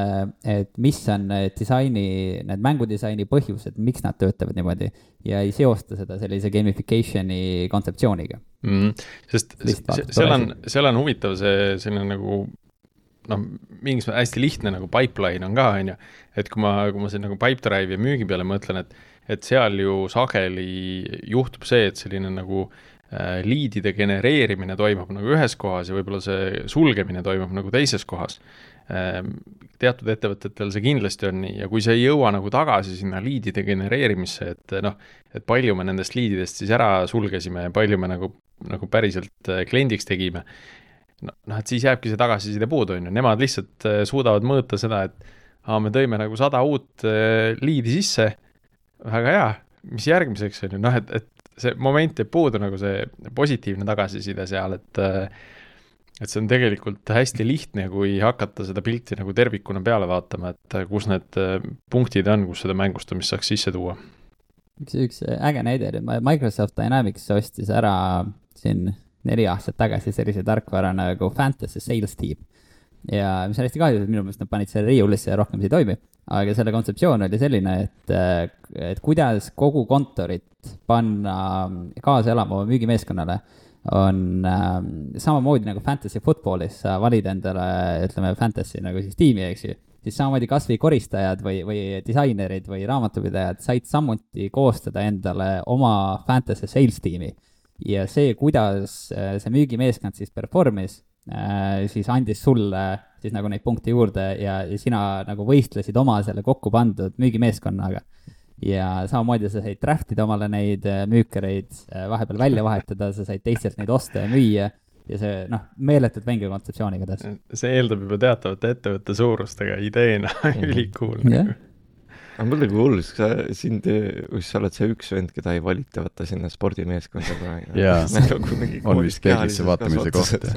et 0.44 0.72
mis 0.82 0.98
on 1.12 1.30
disaini, 1.56 2.08
need 2.44 2.64
mängudisaini 2.64 3.24
põhjused, 3.30 3.78
miks 3.80 4.04
nad 4.04 4.18
töötavad 4.20 4.56
niimoodi 4.58 4.90
ja 5.28 5.40
ei 5.44 5.54
seosta 5.56 5.96
seda 5.96 6.18
sellise 6.20 6.52
gamification'i 6.52 7.70
kontseptsiooniga. 7.72 8.40
mm,. 8.66 8.92
sest 9.30 9.56
Lihtsalt 9.64 10.12
seal 10.12 10.36
on 10.36 10.50
seal 10.68 10.90
on 10.90 11.00
huvitav 11.00 11.38
see 11.40 11.74
selline 11.80 12.04
nagu 12.12 12.44
noh, 13.32 13.48
mingis 13.84 14.10
hästi 14.12 14.44
lihtne 14.44 14.74
nagu 14.76 14.90
pipeline 14.92 15.48
on 15.48 15.56
ka, 15.56 15.70
on 15.80 15.94
ju, 15.94 15.98
et 16.36 16.52
kui 16.52 16.60
ma, 16.60 16.76
kui 16.92 17.00
ma 17.00 17.12
siin 17.12 17.24
nagu 17.24 17.40
Pipedrive'i 17.40 17.96
ja 17.96 18.04
müügi 18.10 18.28
peale 18.28 18.46
mõtlen, 18.48 18.84
et 18.84 18.96
et 19.24 19.40
seal 19.40 19.78
ju 19.80 20.02
sageli 20.12 21.00
juhtub 21.32 21.62
see, 21.64 21.86
et 21.88 21.96
selline 21.96 22.28
nagu 22.28 22.66
äh, 22.66 22.93
liidide 23.44 23.92
genereerimine 23.96 24.76
toimub 24.78 25.10
nagu 25.14 25.34
ühes 25.36 25.56
kohas 25.60 25.90
ja 25.90 25.96
võib-olla 25.96 26.20
see 26.24 26.64
sulgemine 26.70 27.22
toimub 27.26 27.52
nagu 27.54 27.72
teises 27.74 28.06
kohas. 28.08 28.40
Ähm, 28.92 29.36
teatud 29.80 30.08
ettevõtetel 30.12 30.70
see 30.72 30.84
kindlasti 30.84 31.28
on 31.28 31.40
nii 31.44 31.58
ja 31.62 31.68
kui 31.70 31.82
sa 31.84 31.94
ei 31.94 32.04
jõua 32.04 32.30
nagu 32.34 32.50
tagasi 32.52 32.96
sinna 32.98 33.20
liidide 33.24 33.64
genereerimisse, 33.66 34.50
et 34.54 34.74
noh, 34.84 34.96
et 35.34 35.44
palju 35.46 35.76
me 35.78 35.86
nendest 35.88 36.16
liididest 36.16 36.60
siis 36.60 36.72
ära 36.74 37.06
sulgesime 37.10 37.66
ja 37.66 37.72
palju 37.74 37.98
me 38.00 38.10
nagu, 38.12 38.30
nagu 38.70 38.88
päriselt 38.92 39.50
äh, 39.52 39.64
kliendiks 39.68 40.08
tegime, 40.08 40.44
noh, 41.24 41.58
et 41.58 41.70
siis 41.70 41.86
jääbki 41.86 42.12
see 42.12 42.20
tagasiside 42.20 42.68
puudu, 42.70 42.98
on 42.98 43.08
ju, 43.08 43.14
nemad 43.14 43.42
lihtsalt 43.42 43.88
äh, 43.88 44.02
suudavad 44.08 44.46
mõõta 44.46 44.78
seda, 44.80 45.04
et 45.08 45.34
aa, 45.64 45.80
me 45.82 45.92
tõime 45.94 46.20
nagu 46.20 46.36
sada 46.40 46.62
uut 46.66 47.06
äh, 47.08 47.54
liidi 47.64 47.98
sisse, 47.98 48.30
väga 49.04 49.36
hea, 49.38 49.48
mis 49.96 50.08
järgmiseks 50.08 50.66
on 50.68 50.76
ju, 50.76 50.84
noh, 50.84 51.00
et, 51.00 51.10
et 51.20 51.30
see 51.60 51.74
moment 51.78 52.18
jääb 52.18 52.30
puudu 52.34 52.60
nagu 52.62 52.78
see 52.80 53.04
positiivne 53.34 53.86
tagasiside 53.88 54.46
seal, 54.50 54.78
et 54.78 55.02
äh, 55.02 55.44
et 56.22 56.30
see 56.30 56.38
on 56.38 56.48
tegelikult 56.50 57.10
hästi 57.10 57.46
lihtne, 57.46 57.88
kui 57.90 58.18
hakata 58.22 58.66
seda 58.68 58.82
pilti 58.86 59.16
nagu 59.18 59.34
tervikuna 59.34 59.82
peale 59.84 60.06
vaatama, 60.10 60.52
et 60.54 60.76
äh, 60.78 60.86
kus 60.90 61.08
need 61.10 61.38
äh, 61.40 61.56
punktid 61.90 62.28
on, 62.30 62.46
kus 62.50 62.62
seda 62.64 62.76
mängustamist 62.78 63.34
saaks 63.34 63.50
sisse 63.50 63.74
tuua. 63.74 63.96
üks, 64.82 64.94
üks 65.06 65.22
äge 65.24 65.64
näide 65.66 65.90
oli, 65.90 66.02
Microsoft 66.22 66.76
Dynamics 66.78 67.26
ostis 67.34 67.70
ära 67.70 67.94
siin 68.58 68.92
neli 69.24 69.46
aastat 69.48 69.76
tagasi 69.80 70.12
sellise 70.14 70.44
tarkvara 70.46 70.92
nagu 70.94 71.30
Fantasy 71.34 71.80
Sales 71.80 72.16
Team. 72.16 72.38
ja 73.10 73.44
mis 73.48 73.58
on 73.58 73.66
hästi 73.66 73.82
kahju, 73.82 74.04
minu 74.06 74.22
meelest 74.22 74.42
nad 74.42 74.50
panid 74.50 74.70
selle 74.70 74.88
riiulisse 74.92 75.32
ja 75.32 75.38
rohkem 75.40 75.60
see 75.60 75.68
ei 75.68 75.74
toimi. 75.74 75.98
Aga 76.32 76.54
selle 76.56 76.72
kontseptsioon 76.72 77.26
oli 77.26 77.38
selline, 77.40 77.76
et, 77.84 78.14
et 78.92 79.00
kuidas 79.04 79.50
kogu 79.56 79.84
kontorit 79.86 80.76
panna 80.88 81.36
kaasa 82.02 82.32
elama 82.32 82.60
oma 82.60 82.68
müügimeeskonnale, 82.70 83.38
on 83.92 84.44
äh, 84.48 84.76
samamoodi 85.20 85.68
nagu 85.68 85.82
fantasy 85.84 86.22
football'is 86.24 86.78
sa 86.86 86.96
valid 87.02 87.26
endale, 87.28 87.66
ütleme, 88.06 88.32
fantasy 88.38 88.80
nagu 88.84 89.02
siis 89.04 89.18
tiimi, 89.18 89.44
eks 89.50 89.66
ju 89.66 89.74
siis 90.04 90.18
samamoodi 90.18 90.48
kasvõi 90.48 90.78
koristajad 90.80 91.42
või, 91.44 91.62
või 91.66 91.80
disainerid 92.04 92.68
või 92.68 92.84
raamatupidajad 92.88 93.62
said 93.64 93.88
samuti 93.88 94.50
koostada 94.52 95.04
endale 95.08 95.48
oma 95.72 95.94
fantasy 96.26 96.68
sales 96.68 97.00
tiimi. 97.04 97.34
ja 97.84 98.06
see, 98.06 98.34
kuidas 98.38 99.12
äh, 99.12 99.36
see 99.42 99.52
müügimeeskond 99.52 100.16
siis 100.16 100.30
perform'is, 100.30 101.02
siis 101.88 102.08
andis 102.12 102.42
sulle 102.44 102.82
siis 103.24 103.32
nagu 103.32 103.48
neid 103.48 103.64
punkte 103.64 103.92
juurde 103.94 104.26
ja, 104.36 104.58
ja 104.68 104.78
sina 104.80 105.00
nagu 105.24 105.46
võistlesid 105.48 105.96
oma 105.96 106.18
selle 106.26 106.44
kokku 106.44 106.72
pandud 106.74 107.16
müügimeeskonnaga. 107.20 108.02
ja 108.64 108.88
samamoodi 109.10 109.48
sa 109.50 109.62
said 109.64 109.80
draft 109.82 110.12
ida 110.14 110.24
omale 110.24 110.48
neid 110.52 110.84
äh, 110.86 111.04
müükereid, 111.10 111.72
vahepeal 112.10 112.38
välja 112.38 112.64
vahetada, 112.64 113.10
sa 113.12 113.24
said 113.26 113.42
teistelt 113.44 113.78
neid 113.80 113.90
osta 113.90 114.24
ja 114.24 114.30
müüa 114.30 114.70
ja 115.04 115.20
see 115.20 115.40
noh, 115.52 115.66
meeletult 115.76 116.24
venge 116.26 116.48
kontseptsioon 116.48 116.96
igatahes. 116.96 117.40
see 117.52 117.72
eeldab 117.78 118.04
juba 118.06 118.20
teatavate 118.20 118.74
ettevõtte 118.76 119.16
suurustega 119.16 119.80
ideena 119.84 120.32
ülikool 120.54 121.24
Jah. 121.34 121.54
Aga 122.34 122.46
mul 122.50 122.62
nagu 122.64 122.78
hull, 122.82 123.02
sa 123.06 123.28
sind, 123.56 123.86
sa 124.42 124.60
oled 124.60 124.74
see 124.76 124.88
üks 124.92 125.12
vend, 125.14 125.30
keda 125.34 125.54
ei 125.54 125.62
valita 125.64 126.04
vaata 126.04 126.26
sinna 126.28 126.50
spordimeeskonda 126.52 127.36
kunagi. 127.40 127.66
Jaa. 127.78 128.00
Nagu 128.14 128.90
On 128.90 129.02
vist 129.04 129.22
peeglisse 129.24 129.66
vaatamise 129.66 130.10
koht, 130.14 130.32
jah. 130.42 130.56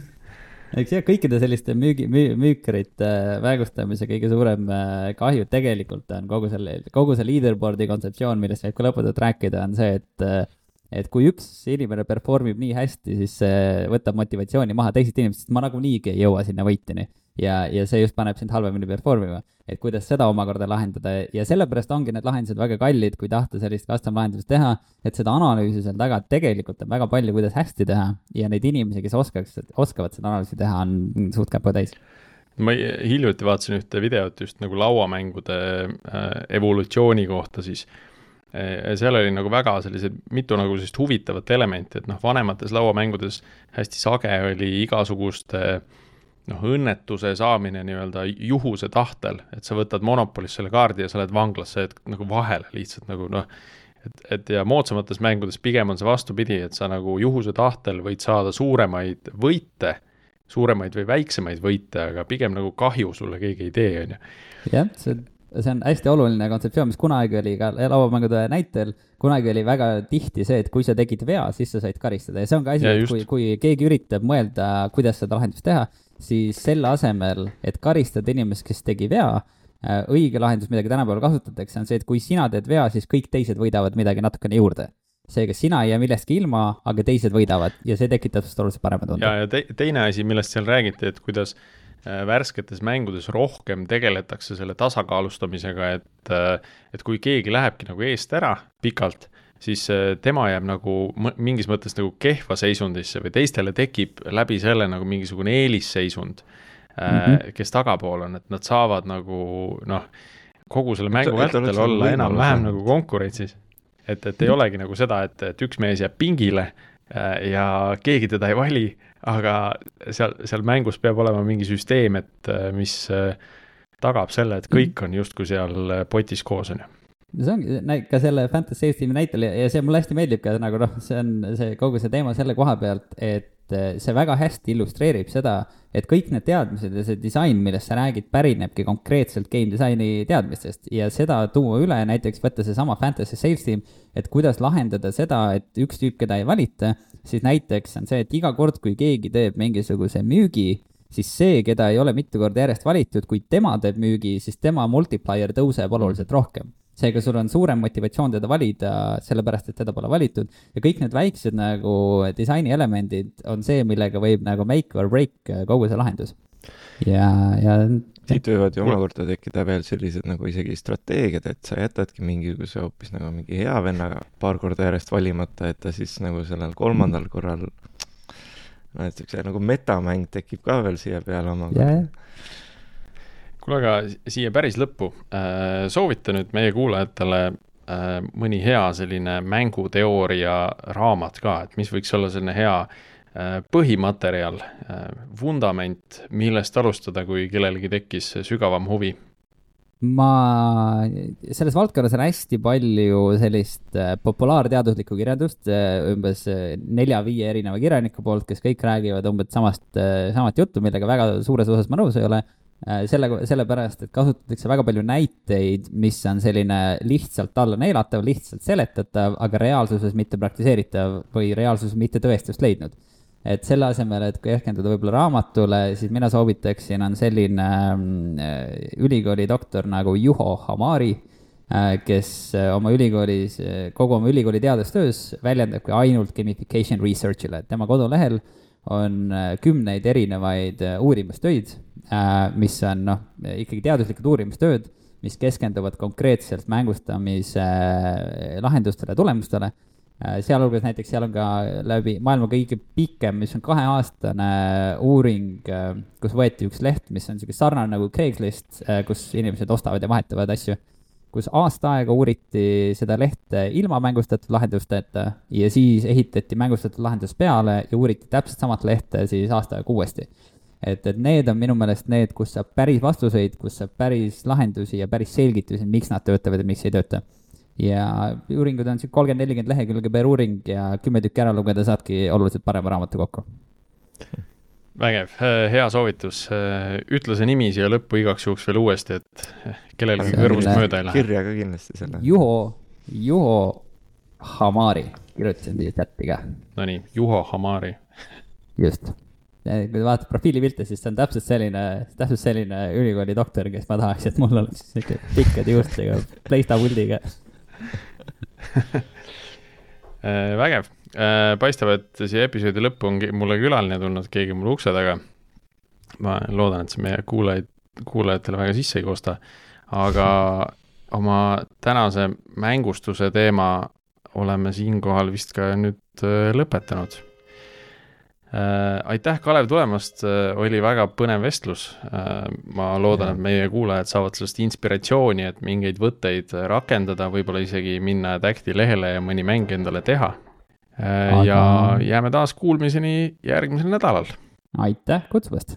eks 0.80 0.94
jah, 0.94 1.02
kõikide 1.02 1.40
selliste 1.42 1.74
müügi 1.74 2.06
müü,, 2.10 2.36
müükrit 2.38 3.02
mängustamise 3.42 4.06
kõige 4.06 4.30
suurem 4.30 4.68
äh, 4.70 5.10
kahju 5.18 5.48
tegelikult 5.50 6.12
on 6.14 6.30
kogu 6.30 6.50
selle, 6.52 6.78
kogu 6.94 7.16
see 7.18 7.26
leaderboard'i 7.26 7.90
kontseptsioon, 7.90 8.38
millest 8.42 8.68
võib 8.68 8.76
ka 8.78 8.86
lõputult 8.86 9.18
rääkida, 9.24 9.64
on 9.66 9.74
see, 9.78 9.98
et 9.98 10.26
äh, 10.26 10.44
et 10.90 11.06
kui 11.10 11.28
üks 11.30 11.46
inimene 11.70 12.02
perform 12.06 12.50
ib 12.50 12.58
nii 12.58 12.74
hästi, 12.74 13.16
siis 13.22 13.36
see 13.42 13.58
võtab 13.92 14.16
motivatsiooni 14.18 14.74
maha 14.74 14.90
teisest 14.96 15.20
inimesest, 15.22 15.46
sest 15.46 15.54
ma 15.54 15.62
nagunii 15.62 16.00
ei 16.10 16.22
jõua 16.24 16.42
sinna 16.46 16.66
võitjani 16.66 17.06
ja, 17.40 17.62
ja 17.72 17.86
see 17.88 18.02
just 18.02 18.16
paneb 18.18 18.38
sind 18.38 18.52
halvemini 18.54 18.88
perform 18.88 19.24
ima. 19.28 19.40
et 19.70 19.78
kuidas 19.78 20.08
seda 20.10 20.26
omakorda 20.26 20.66
lahendada. 20.66 21.12
Ja 21.30 21.44
sellepärast 21.46 21.92
ongi 21.94 22.10
need 22.10 22.24
lahendused 22.26 22.58
väga 22.58 22.74
kallid, 22.80 23.14
kui 23.20 23.28
tahta 23.30 23.60
sellist 23.62 23.86
custom 23.86 24.16
lahendust 24.18 24.48
teha, 24.50 24.72
et 25.06 25.14
seda 25.14 25.30
analüüsi 25.38 25.84
seal 25.84 25.98
taga 26.00 26.18
tegelikult 26.26 26.82
on 26.82 26.90
väga 26.90 27.06
palju, 27.12 27.34
kuidas 27.36 27.54
hästi 27.54 27.86
teha. 27.86 28.08
Ja 28.34 28.50
neid 28.50 28.66
inimesi, 28.66 29.02
kes 29.04 29.14
oskaks, 29.14 29.60
oskavad 29.78 30.16
seda 30.16 30.32
analüüsi 30.32 30.58
teha, 30.58 30.82
on 30.82 31.30
suht 31.36 31.52
käputäis 31.54 31.94
ma 32.60 32.74
hiljuti 32.74 33.46
vaatasin 33.46 33.78
ühte 33.78 34.02
videot 34.02 34.40
just 34.42 34.58
nagu 34.60 34.76
lauamängude 34.76 35.56
äh, 35.86 36.26
evolutsiooni 36.58 37.24
kohta 37.30 37.62
siis. 37.64 37.86
Ja 38.50 38.96
seal 38.98 39.14
oli 39.14 39.30
nagu 39.30 39.46
väga 39.46 39.76
sellised 39.84 40.16
mitu 40.34 40.56
nagu 40.58 40.74
sellist 40.74 40.96
huvitavat 40.98 41.52
elementi, 41.54 42.00
et 42.00 42.08
noh, 42.10 42.18
vanemates 42.18 42.74
lauamängudes 42.74 43.38
hästi 43.76 44.00
sage 44.02 44.32
oli 44.48 44.72
igasuguste 44.82 45.60
äh, 45.76 46.00
noh, 46.50 46.62
õnnetuse 46.74 47.34
saamine 47.38 47.82
nii-öelda 47.86 48.24
juhuse 48.28 48.88
tahtel, 48.92 49.42
et 49.56 49.66
sa 49.66 49.76
võtad 49.78 50.04
Monopolis 50.06 50.56
selle 50.58 50.72
kaardi 50.72 51.04
ja 51.04 51.10
sa 51.10 51.20
oled 51.20 51.34
vanglas, 51.34 51.74
sa 51.74 51.84
jääd 51.84 51.96
nagu 52.10 52.26
vahele 52.30 52.70
lihtsalt 52.76 53.10
nagu 53.10 53.28
noh, 53.32 53.48
et, 54.06 54.22
et 54.36 54.54
ja 54.56 54.64
moodsamates 54.68 55.20
mängudes 55.24 55.60
pigem 55.62 55.92
on 55.92 56.00
see 56.00 56.08
vastupidi, 56.08 56.60
et 56.66 56.76
sa 56.76 56.88
nagu 56.90 57.18
juhuse 57.22 57.54
tahtel 57.56 58.00
võid 58.06 58.24
saada 58.24 58.54
suuremaid 58.56 59.32
võite, 59.40 59.98
suuremaid 60.50 60.96
või 60.98 61.06
väiksemaid 61.14 61.60
võite, 61.62 62.08
aga 62.12 62.24
pigem 62.28 62.56
nagu 62.56 62.72
kahju 62.78 63.12
sulle 63.14 63.38
keegi 63.42 63.68
ei 63.68 63.76
tee, 63.76 63.92
on 64.04 64.16
ju. 64.16 64.24
jah, 64.72 64.90
see 64.98 65.20
see 65.50 65.72
on 65.72 65.80
hästi 65.82 66.08
oluline 66.08 66.48
kontseptsioon, 66.50 66.90
mis 66.90 66.98
kunagi 67.00 67.38
oli 67.40 67.56
ka 67.58 67.72
lauamängude 67.74 68.44
näitel, 68.52 68.92
kunagi 69.18 69.50
oli 69.50 69.64
väga 69.66 69.88
tihti 70.10 70.44
see, 70.46 70.60
et 70.62 70.70
kui 70.70 70.84
sa 70.86 70.94
tegid 70.98 71.24
vea, 71.26 71.42
siis 71.56 71.72
sa 71.74 71.82
said 71.82 71.98
karistada. 71.98 72.44
Ja 72.44 72.50
see 72.50 72.58
on 72.60 72.66
ka 72.66 72.76
asi, 72.78 72.86
et 72.86 73.10
kui, 73.10 73.24
kui 73.28 73.48
keegi 73.62 73.88
üritab 73.88 74.26
mõelda, 74.26 74.68
kuidas 74.94 75.18
seda 75.22 75.40
lahendust 75.40 75.66
teha, 75.66 75.88
siis 76.20 76.60
selle 76.60 76.92
asemel, 76.94 77.48
et 77.66 77.80
karistada 77.82 78.32
inimest, 78.32 78.64
kes 78.66 78.84
tegi 78.86 79.08
vea, 79.10 79.40
äh, 79.84 80.02
õige 80.12 80.42
lahendus, 80.42 80.70
mida 80.72 80.84
ka 80.84 80.92
tänapäeval 80.92 81.22
kasutatakse, 81.24 81.80
on 81.80 81.88
see, 81.88 82.00
et 82.00 82.06
kui 82.08 82.20
sina 82.22 82.48
teed 82.52 82.68
vea, 82.70 82.86
siis 82.92 83.08
kõik 83.10 83.30
teised 83.32 83.60
võidavad 83.60 83.98
midagi 83.98 84.24
natukene 84.24 84.60
juurde. 84.60 84.90
seega 85.30 85.54
sina 85.54 85.84
ei 85.84 85.92
jää 85.92 85.98
millestki 86.02 86.40
ilma, 86.40 86.80
aga 86.90 87.04
teised 87.06 87.30
võidavad 87.30 87.76
ja 87.86 87.94
see 87.94 88.08
tekitab 88.10 88.42
sinust 88.42 88.60
oluliselt 88.64 88.82
parema 88.82 89.06
tunde. 89.06 89.22
ja, 89.22 89.44
ja 89.44 89.46
te, 89.46 89.60
teine 89.78 90.02
asi, 90.08 90.24
millest 90.26 90.50
seal 90.50 90.66
räägiti, 90.66 91.06
et 91.06 91.20
kuidas 91.22 91.54
äh, 91.54 92.24
värsketes 92.26 92.82
mängudes 92.82 93.28
rohkem 93.30 93.86
tegeletakse 93.86 94.56
selle 94.58 94.74
tasakaalustamisega, 94.74 95.92
et, 96.00 96.32
äh, 96.34 96.74
et 96.92 97.06
kui 97.06 97.22
keegi 97.22 97.54
lähebki 97.54 97.86
nagu 97.92 98.02
eest 98.10 98.34
ära 98.34 98.56
pikalt 98.82 99.28
siis 99.60 99.90
äh, 99.90 100.16
tema 100.22 100.48
jääb 100.50 100.66
nagu 100.68 100.96
mingis 101.36 101.68
mõttes 101.70 101.96
nagu 101.98 102.14
kehva 102.22 102.56
seisundisse 102.58 103.20
või 103.22 103.32
teistele 103.34 103.74
tekib 103.76 104.22
läbi 104.32 104.58
selle 104.62 104.88
nagu 104.88 105.06
mingisugune 105.08 105.52
eelisseisund 105.62 106.42
mm, 106.42 107.06
-hmm. 107.06 107.52
kes 107.56 107.74
tagapool 107.74 108.26
on, 108.28 108.36
et 108.40 108.46
nad 108.52 108.64
saavad 108.66 109.08
nagu 109.08 109.40
noh, 109.86 110.06
kogu 110.68 110.96
selle 110.96 111.12
mängu 111.12 111.36
vältel 111.36 111.66
nagu 111.66 111.84
olla 111.84 112.12
enam-vähem 112.16 112.64
nagu 112.70 112.84
konkurentsis. 112.84 113.56
et, 114.08 114.26
et 114.26 114.42
ei 114.42 114.48
olegi 114.48 114.78
nagu 114.80 114.96
seda, 114.96 115.22
et, 115.28 115.42
et 115.42 115.62
üks 115.62 115.78
mees 115.78 116.00
jääb 116.00 116.16
pingile 116.18 116.70
äh, 117.14 117.50
ja 117.52 117.96
keegi 118.02 118.28
teda 118.28 118.48
ei 118.48 118.56
vali, 118.56 118.86
aga 119.26 119.74
seal, 120.10 120.38
seal 120.44 120.62
mängus 120.64 120.98
peab 120.98 121.18
olema 121.18 121.44
mingi 121.44 121.68
süsteem, 121.68 122.16
et 122.16 122.48
mis 122.72 122.94
tagab 124.00 124.30
selle, 124.32 124.56
et 124.56 124.70
kõik 124.72 124.94
mhm. 124.96 125.04
on 125.04 125.14
justkui 125.20 125.46
seal 125.46 125.92
potis 126.08 126.42
koos, 126.42 126.72
on 126.72 126.80
ju 126.80 126.88
see 127.38 127.52
ongi, 127.52 128.02
ka 128.10 128.20
selle 128.22 128.46
Fantasy 128.50 128.80
Sales 128.80 128.98
tiimi 128.98 129.16
näitel 129.16 129.46
ja, 129.46 129.52
ja 129.62 129.70
see 129.72 129.82
mulle 129.84 130.00
hästi 130.02 130.16
meeldib 130.18 130.42
ka 130.44 130.56
nagu 130.62 130.80
noh, 130.82 130.96
see 131.04 131.18
on 131.20 131.32
see 131.58 131.76
kogu 131.80 132.00
see 132.02 132.12
teema 132.12 132.34
selle 132.36 132.56
koha 132.58 132.74
pealt, 132.80 133.06
et 133.16 133.74
eh, 133.76 134.00
see 134.02 134.14
väga 134.16 134.36
hästi 134.40 134.74
illustreerib 134.74 135.30
seda, 135.30 135.60
et 135.94 136.08
kõik 136.10 136.32
need 136.34 136.46
teadmised 136.46 136.96
ja 136.96 137.04
see 137.06 137.20
disain, 137.22 137.60
millest 137.62 137.90
sa 137.90 137.98
räägid, 138.00 138.28
pärinebki 138.34 138.86
konkreetselt 138.88 139.50
game 139.52 139.70
disaini 139.70 140.26
teadmistest. 140.28 140.90
Ja 140.94 141.06
seda 141.14 141.40
tuua 141.54 141.78
üle, 141.84 142.00
näiteks 142.10 142.42
võtta 142.42 142.66
seesama 142.66 142.98
Fantasy 143.00 143.38
Sales 143.38 143.64
tiim, 143.66 143.84
et 144.14 144.30
kuidas 144.32 144.58
lahendada 144.62 145.14
seda, 145.14 145.44
et 145.58 145.82
üks 145.82 146.02
tüüp, 146.02 146.18
keda 146.20 146.40
ei 146.40 146.46
valita, 146.48 146.96
siis 147.26 147.46
näiteks 147.46 147.98
on 148.00 148.10
see, 148.10 148.24
et 148.26 148.38
iga 148.38 148.52
kord, 148.58 148.82
kui 148.82 148.96
keegi 148.98 149.30
teeb 149.34 149.58
mingisuguse 149.60 150.24
müügi, 150.26 150.80
siis 151.10 151.30
see, 151.30 151.62
keda 151.66 151.90
ei 151.90 151.98
ole 152.02 152.14
mitu 152.14 152.42
korda 152.42 152.66
järjest 152.66 152.86
valitud, 152.86 153.26
kui 153.30 153.42
tema 153.50 153.76
teeb 153.82 153.98
müügi, 154.02 154.38
siis 154.42 154.58
tema 154.62 154.86
multiplier 154.90 155.54
tõuseb 155.54 155.98
oluliselt 155.98 156.30
rohkem 156.34 156.70
seega 157.00 157.22
sul 157.24 157.38
on 157.40 157.48
suurem 157.52 157.80
motivatsioon 157.82 158.36
teda 158.36 158.50
valida, 158.50 158.92
sellepärast 159.24 159.72
et 159.72 159.80
teda 159.80 159.94
pole 159.96 160.10
valitud. 160.12 160.50
Ja 160.76 160.84
kõik 160.84 161.02
need 161.02 161.16
väiksed 161.16 161.56
nagu 161.56 161.94
disaini 162.36 162.74
elemendid 162.76 163.32
on 163.50 163.64
see, 163.66 163.84
millega 163.88 164.22
võib 164.22 164.44
nagu 164.46 164.66
make 164.68 164.96
or 164.98 165.10
break 165.12 165.52
kogu 165.68 165.88
see 165.90 166.00
lahendus. 166.00 166.36
ja, 167.08 167.26
ja 167.56 167.76
siit 168.28 168.48
võivad 168.50 168.76
ju 168.76 168.84
omakorda 168.84 169.24
tekkida 169.30 169.64
veel 169.66 169.84
sellised 169.86 170.26
nagu 170.28 170.46
isegi 170.46 170.76
strateegiad, 170.76 171.46
et 171.48 171.60
sa 171.66 171.78
jätadki 171.80 172.24
mingisuguse 172.26 172.82
hoopis 172.84 173.14
nagu 173.14 173.32
mingi 173.32 173.62
hea 173.62 173.76
vennaga 173.84 174.20
paar 174.42 174.60
korda 174.62 174.90
järjest 174.90 175.12
valimata, 175.14 175.72
et 175.72 175.80
ta 175.80 175.92
siis 175.96 176.18
nagu 176.22 176.44
sellel 176.46 176.76
kolmandal 176.78 177.26
korral 177.32 177.64
no 177.64 179.06
et 179.06 179.16
siukse 179.16 179.42
nagu 179.46 179.62
metamäng 179.62 180.28
tekib 180.30 180.62
ka 180.66 180.82
veel 180.84 181.00
siia 181.00 181.22
peale 181.24 181.56
omakorda. 181.56 181.94
Yeah 181.96 182.66
kuule, 183.64 183.80
aga 183.80 184.30
siia 184.30 184.52
päris 184.54 184.78
lõppu. 184.80 185.12
Äh, 185.34 185.86
soovita 185.92 186.34
nüüd 186.36 186.52
meie 186.56 186.72
kuulajatele 186.76 187.40
äh, 187.46 188.18
mõni 188.32 188.60
hea 188.64 188.82
selline 188.96 189.40
mänguteooria 189.44 190.58
raamat 190.96 191.40
ka, 191.42 191.62
et 191.66 191.80
mis 191.80 191.92
võiks 191.92 192.12
olla 192.16 192.30
selline 192.32 192.56
hea 192.56 192.76
äh, 192.82 193.58
põhimaterjal, 193.72 194.62
vundament, 195.40 196.22
millest 196.30 196.76
alustada, 196.80 197.26
kui 197.28 197.48
kellelgi 197.52 197.92
tekkis 197.92 198.38
sügavam 198.48 198.88
huvi. 198.90 199.14
Ma, 200.00 201.04
selles 201.52 201.74
valdkonnas 201.76 202.14
on 202.16 202.22
hästi 202.24 202.56
palju 202.64 203.18
sellist 203.36 203.98
populaarteaduslikku 204.24 205.12
kirjandust, 205.18 205.68
umbes 206.08 206.46
nelja-viie 206.48 207.50
erineva 207.52 207.76
kirjaniku 207.82 208.24
poolt, 208.24 208.46
kes 208.48 208.64
kõik 208.64 208.80
räägivad 208.80 209.28
umbes 209.28 209.52
samast, 209.52 209.84
samat 209.92 210.62
juttu, 210.62 210.80
millega 210.80 211.04
väga 211.04 211.28
suures 211.44 211.68
osas 211.68 211.92
ma 211.92 212.00
nõus 212.00 212.16
ei 212.16 212.24
ole 212.24 212.40
selle, 212.80 213.28
sellepärast, 213.48 214.06
et 214.06 214.12
kasutatakse 214.14 214.68
väga 214.70 214.84
palju 214.86 215.02
näiteid, 215.04 215.90
mis 215.92 216.16
on 216.30 216.40
selline 216.40 216.80
lihtsalt 217.04 217.58
alla 217.60 217.76
neelatav, 217.80 218.24
lihtsalt 218.24 218.64
seletatav, 218.64 219.36
aga 219.44 219.60
reaalsuses 219.60 220.16
mitte 220.16 220.40
praktiseeritav 220.40 221.20
või 221.36 221.52
reaalsuses 221.56 221.96
mitte 222.00 222.22
tõestust 222.24 222.64
leidnud. 222.64 222.96
et 223.40 223.64
selle 223.64 223.86
asemel, 223.88 224.26
et 224.28 224.36
keskenduda 224.44 224.90
võib-olla 224.92 225.14
raamatule, 225.14 225.94
siis 225.96 226.10
mina 226.12 226.28
soovitaksin, 226.28 227.00
on 227.00 227.14
selline 227.16 227.66
äh, 227.66 228.56
ülikooli 229.00 229.46
doktor 229.48 229.88
nagu 229.88 230.12
Juho 230.12 230.58
Hamari 230.66 231.14
äh,, 231.16 231.94
kes 232.04 232.52
äh, 232.54 232.68
oma 232.76 232.92
ülikoolis, 232.92 233.56
äh, 233.64 233.78
kogu 233.96 234.18
oma 234.18 234.28
ülikooli 234.28 234.60
teadustöös 234.60 235.38
väljendabki 235.44 235.92
ainult 235.96 236.34
gamification 236.36 237.00
research'ile, 237.00 237.62
et 237.62 237.68
tema 237.72 237.88
kodulehel 237.88 238.42
on 238.90 239.32
kümneid 239.60 240.06
erinevaid 240.08 240.80
uurimustöid 240.98 241.74
Äh, 242.10 242.50
mis 242.58 242.74
on 242.82 243.04
noh, 243.06 243.20
ikkagi 243.38 243.84
teaduslikud 243.84 244.26
uurimistööd, 244.32 244.88
mis 245.22 245.36
keskenduvad 245.38 245.94
konkreetselt 246.00 246.66
mängustamise 246.70 247.62
äh, 247.62 248.56
lahendustele, 248.64 249.14
tulemustele. 249.14 249.68
Äh, 250.18 250.40
sealhulgas 250.42 250.82
näiteks 250.82 251.12
seal 251.12 251.28
on 251.28 251.36
ka 251.36 251.44
läbi 251.86 252.16
maailma 252.18 252.48
kõige 252.50 252.80
pikem, 252.98 253.38
mis 253.44 253.54
on 253.54 253.62
kaheaastane 253.62 254.50
uuring, 255.06 255.70
kus 256.18 256.34
võeti 256.34 256.66
üks 256.66 256.82
leht, 256.82 257.06
mis 257.14 257.30
on 257.30 257.38
sihuke 257.38 257.54
sarnane 257.54 257.94
nagu 257.94 258.10
Craigslist, 258.10 258.82
kus 259.06 259.28
inimesed 259.38 259.70
ostavad 259.70 260.02
ja 260.02 260.10
vahetavad 260.10 260.50
asju 260.50 260.74
kus 261.30 261.48
aasta 261.52 261.96
aega 261.98 262.12
uuriti 262.12 262.94
seda 262.98 263.16
lehte 263.18 263.68
ilma 263.78 264.00
mängustatud 264.02 264.50
lahendusteta 264.50 265.26
ja 265.50 265.70
siis 265.70 266.04
ehitati 266.04 266.58
mängustatud 266.58 267.02
lahendus 267.02 267.34
peale 267.34 267.84
ja 267.90 267.98
uuriti 267.98 268.26
täpselt 268.30 268.58
samat 268.58 268.84
lehte 268.84 269.26
siis 269.30 269.50
aasta 269.54 269.78
aega 269.78 269.94
uuesti 269.94 270.26
et, 270.86 271.06
et 271.06 271.18
need 271.20 271.48
on 271.52 271.58
minu 271.60 271.76
meelest 271.78 272.08
need, 272.12 272.32
kus 272.36 272.54
saab 272.56 272.72
päris 272.76 273.00
vastuseid, 273.02 273.56
kus 273.60 273.80
saab 273.82 273.92
päris 274.00 274.42
lahendusi 274.48 275.00
ja 275.00 275.08
päris 275.10 275.34
selgitusi, 275.36 275.86
miks 275.86 276.10
nad 276.12 276.24
töötavad 276.26 276.62
ja 276.62 276.68
miks 276.72 276.84
ei 276.86 276.94
tööta. 276.94 277.22
ja 277.80 278.04
uuringud 278.52 278.88
on 278.92 278.98
sihuke 279.00 279.14
kolmkümmend, 279.14 279.44
nelikümmend 279.44 279.70
lehekülge 279.72 280.12
per 280.12 280.28
uuring 280.28 280.60
ja 280.68 280.90
kümme 281.02 281.22
tükki 281.24 281.44
ära 281.44 281.52
lugeda, 281.56 281.84
saadki 281.84 282.26
oluliselt 282.32 282.64
parema 282.64 282.96
raamatu 282.96 283.20
kokku. 283.22 283.44
vägev, 284.98 285.32
hea 285.72 285.86
soovitus, 285.92 286.42
ütle 287.12 287.36
see 287.38 287.48
nimi 287.48 287.70
siia 287.74 287.88
lõppu 287.90 288.20
igaks 288.20 288.46
juhuks 288.48 288.66
veel 288.68 288.80
uuesti, 288.82 289.20
et 289.20 289.46
kellelgi 290.00 290.34
kõrvust 290.34 290.70
mööda 290.72 291.00
ei 291.00 291.08
lähe. 291.08 291.22
kirja 291.22 291.44
ka 291.46 291.54
kindlasti 291.56 291.98
selle. 292.00 292.20
Juho, 292.26 292.52
Juho 293.14 293.56
Hamari, 294.58 295.06
kirjutasin 295.36 295.78
siia 295.80 295.96
chati 295.96 296.30
ka. 296.30 296.40
Nonii, 296.80 297.02
Juho 297.16 297.42
Hamari. 297.52 297.94
Just. 298.80 299.12
Kui 299.60 299.92
ta 299.92 300.04
vaatab 300.06 300.30
profiilipilte, 300.32 300.86
siis 300.88 301.02
see 301.02 301.10
on 301.10 301.18
täpselt 301.18 301.44
selline, 301.44 301.82
täpselt 302.16 302.40
selline 302.40 302.78
ülikooli 302.96 303.34
doktor, 303.36 303.68
kes 303.72 303.84
ma 303.90 303.98
tahaks, 304.00 304.30
et 304.30 304.38
mul 304.40 304.62
oleks 304.62 304.86
sihuke 304.94 305.18
pikkade 305.36 305.74
juustega 305.74 306.16
pleista 306.48 306.78
puldiga 306.80 307.18
äh, 310.24 310.56
vägev, 310.56 310.88
äh, 310.88 310.99
paistab, 311.60 311.90
et 311.96 312.20
siia 312.22 312.44
episoodi 312.46 312.82
lõppu 312.84 313.08
on 313.08 313.16
mulle 313.34 313.56
külaline 313.58 313.98
tulnud, 313.98 314.28
keegi 314.30 314.54
mul 314.54 314.76
ukse 314.76 314.92
taga. 314.94 315.16
ma 316.22 316.36
loodan, 316.48 316.84
et 316.84 316.92
see 316.92 317.02
meie 317.02 317.22
kuulajaid, 317.26 317.66
kuulajatele 318.06 318.58
väga 318.60 318.74
sisse 318.76 318.98
ei 319.00 319.06
kosta, 319.06 319.36
aga 319.90 320.28
oma 321.18 321.40
tänase 321.82 322.28
mängustuse 322.56 323.30
teema 323.34 323.88
oleme 324.34 324.72
siinkohal 324.72 325.32
vist 325.32 325.54
ka 325.56 325.72
nüüd 325.74 326.22
äh, 326.22 326.52
lõpetanud 326.54 327.18
Äh, 328.54 329.00
aitäh, 329.04 329.40
Kalev, 329.40 329.68
tulemast, 329.70 330.24
äh, 330.26 330.58
oli 330.58 330.80
väga 330.82 331.04
põnev 331.14 331.44
vestlus. 331.46 331.84
Äh, 332.10 332.48
ma 332.74 332.96
loodan, 332.98 333.36
et 333.36 333.42
meie 333.44 333.68
kuulajad 333.70 334.10
saavad 334.10 334.34
sellest 334.34 334.58
inspiratsiooni, 334.64 335.44
et 335.46 335.60
mingeid 335.62 336.00
võtteid 336.02 336.50
rakendada, 336.72 337.28
võib-olla 337.30 337.62
isegi 337.62 338.00
minna 338.02 338.40
Tacti 338.42 338.74
lehele 338.74 339.14
ja 339.14 339.22
mõni 339.22 339.46
mäng 339.46 339.70
endale 339.70 340.02
teha. 340.02 340.32
Äh, 341.00 341.32
Aga... 341.34 341.44
ja 341.44 341.98
jääme 342.00 342.30
taas 342.30 342.54
kuulmiseni 342.54 343.36
järgmisel 343.42 343.90
nädalal. 343.90 344.24
aitäh 344.78 345.22
kutsumast. 345.32 345.76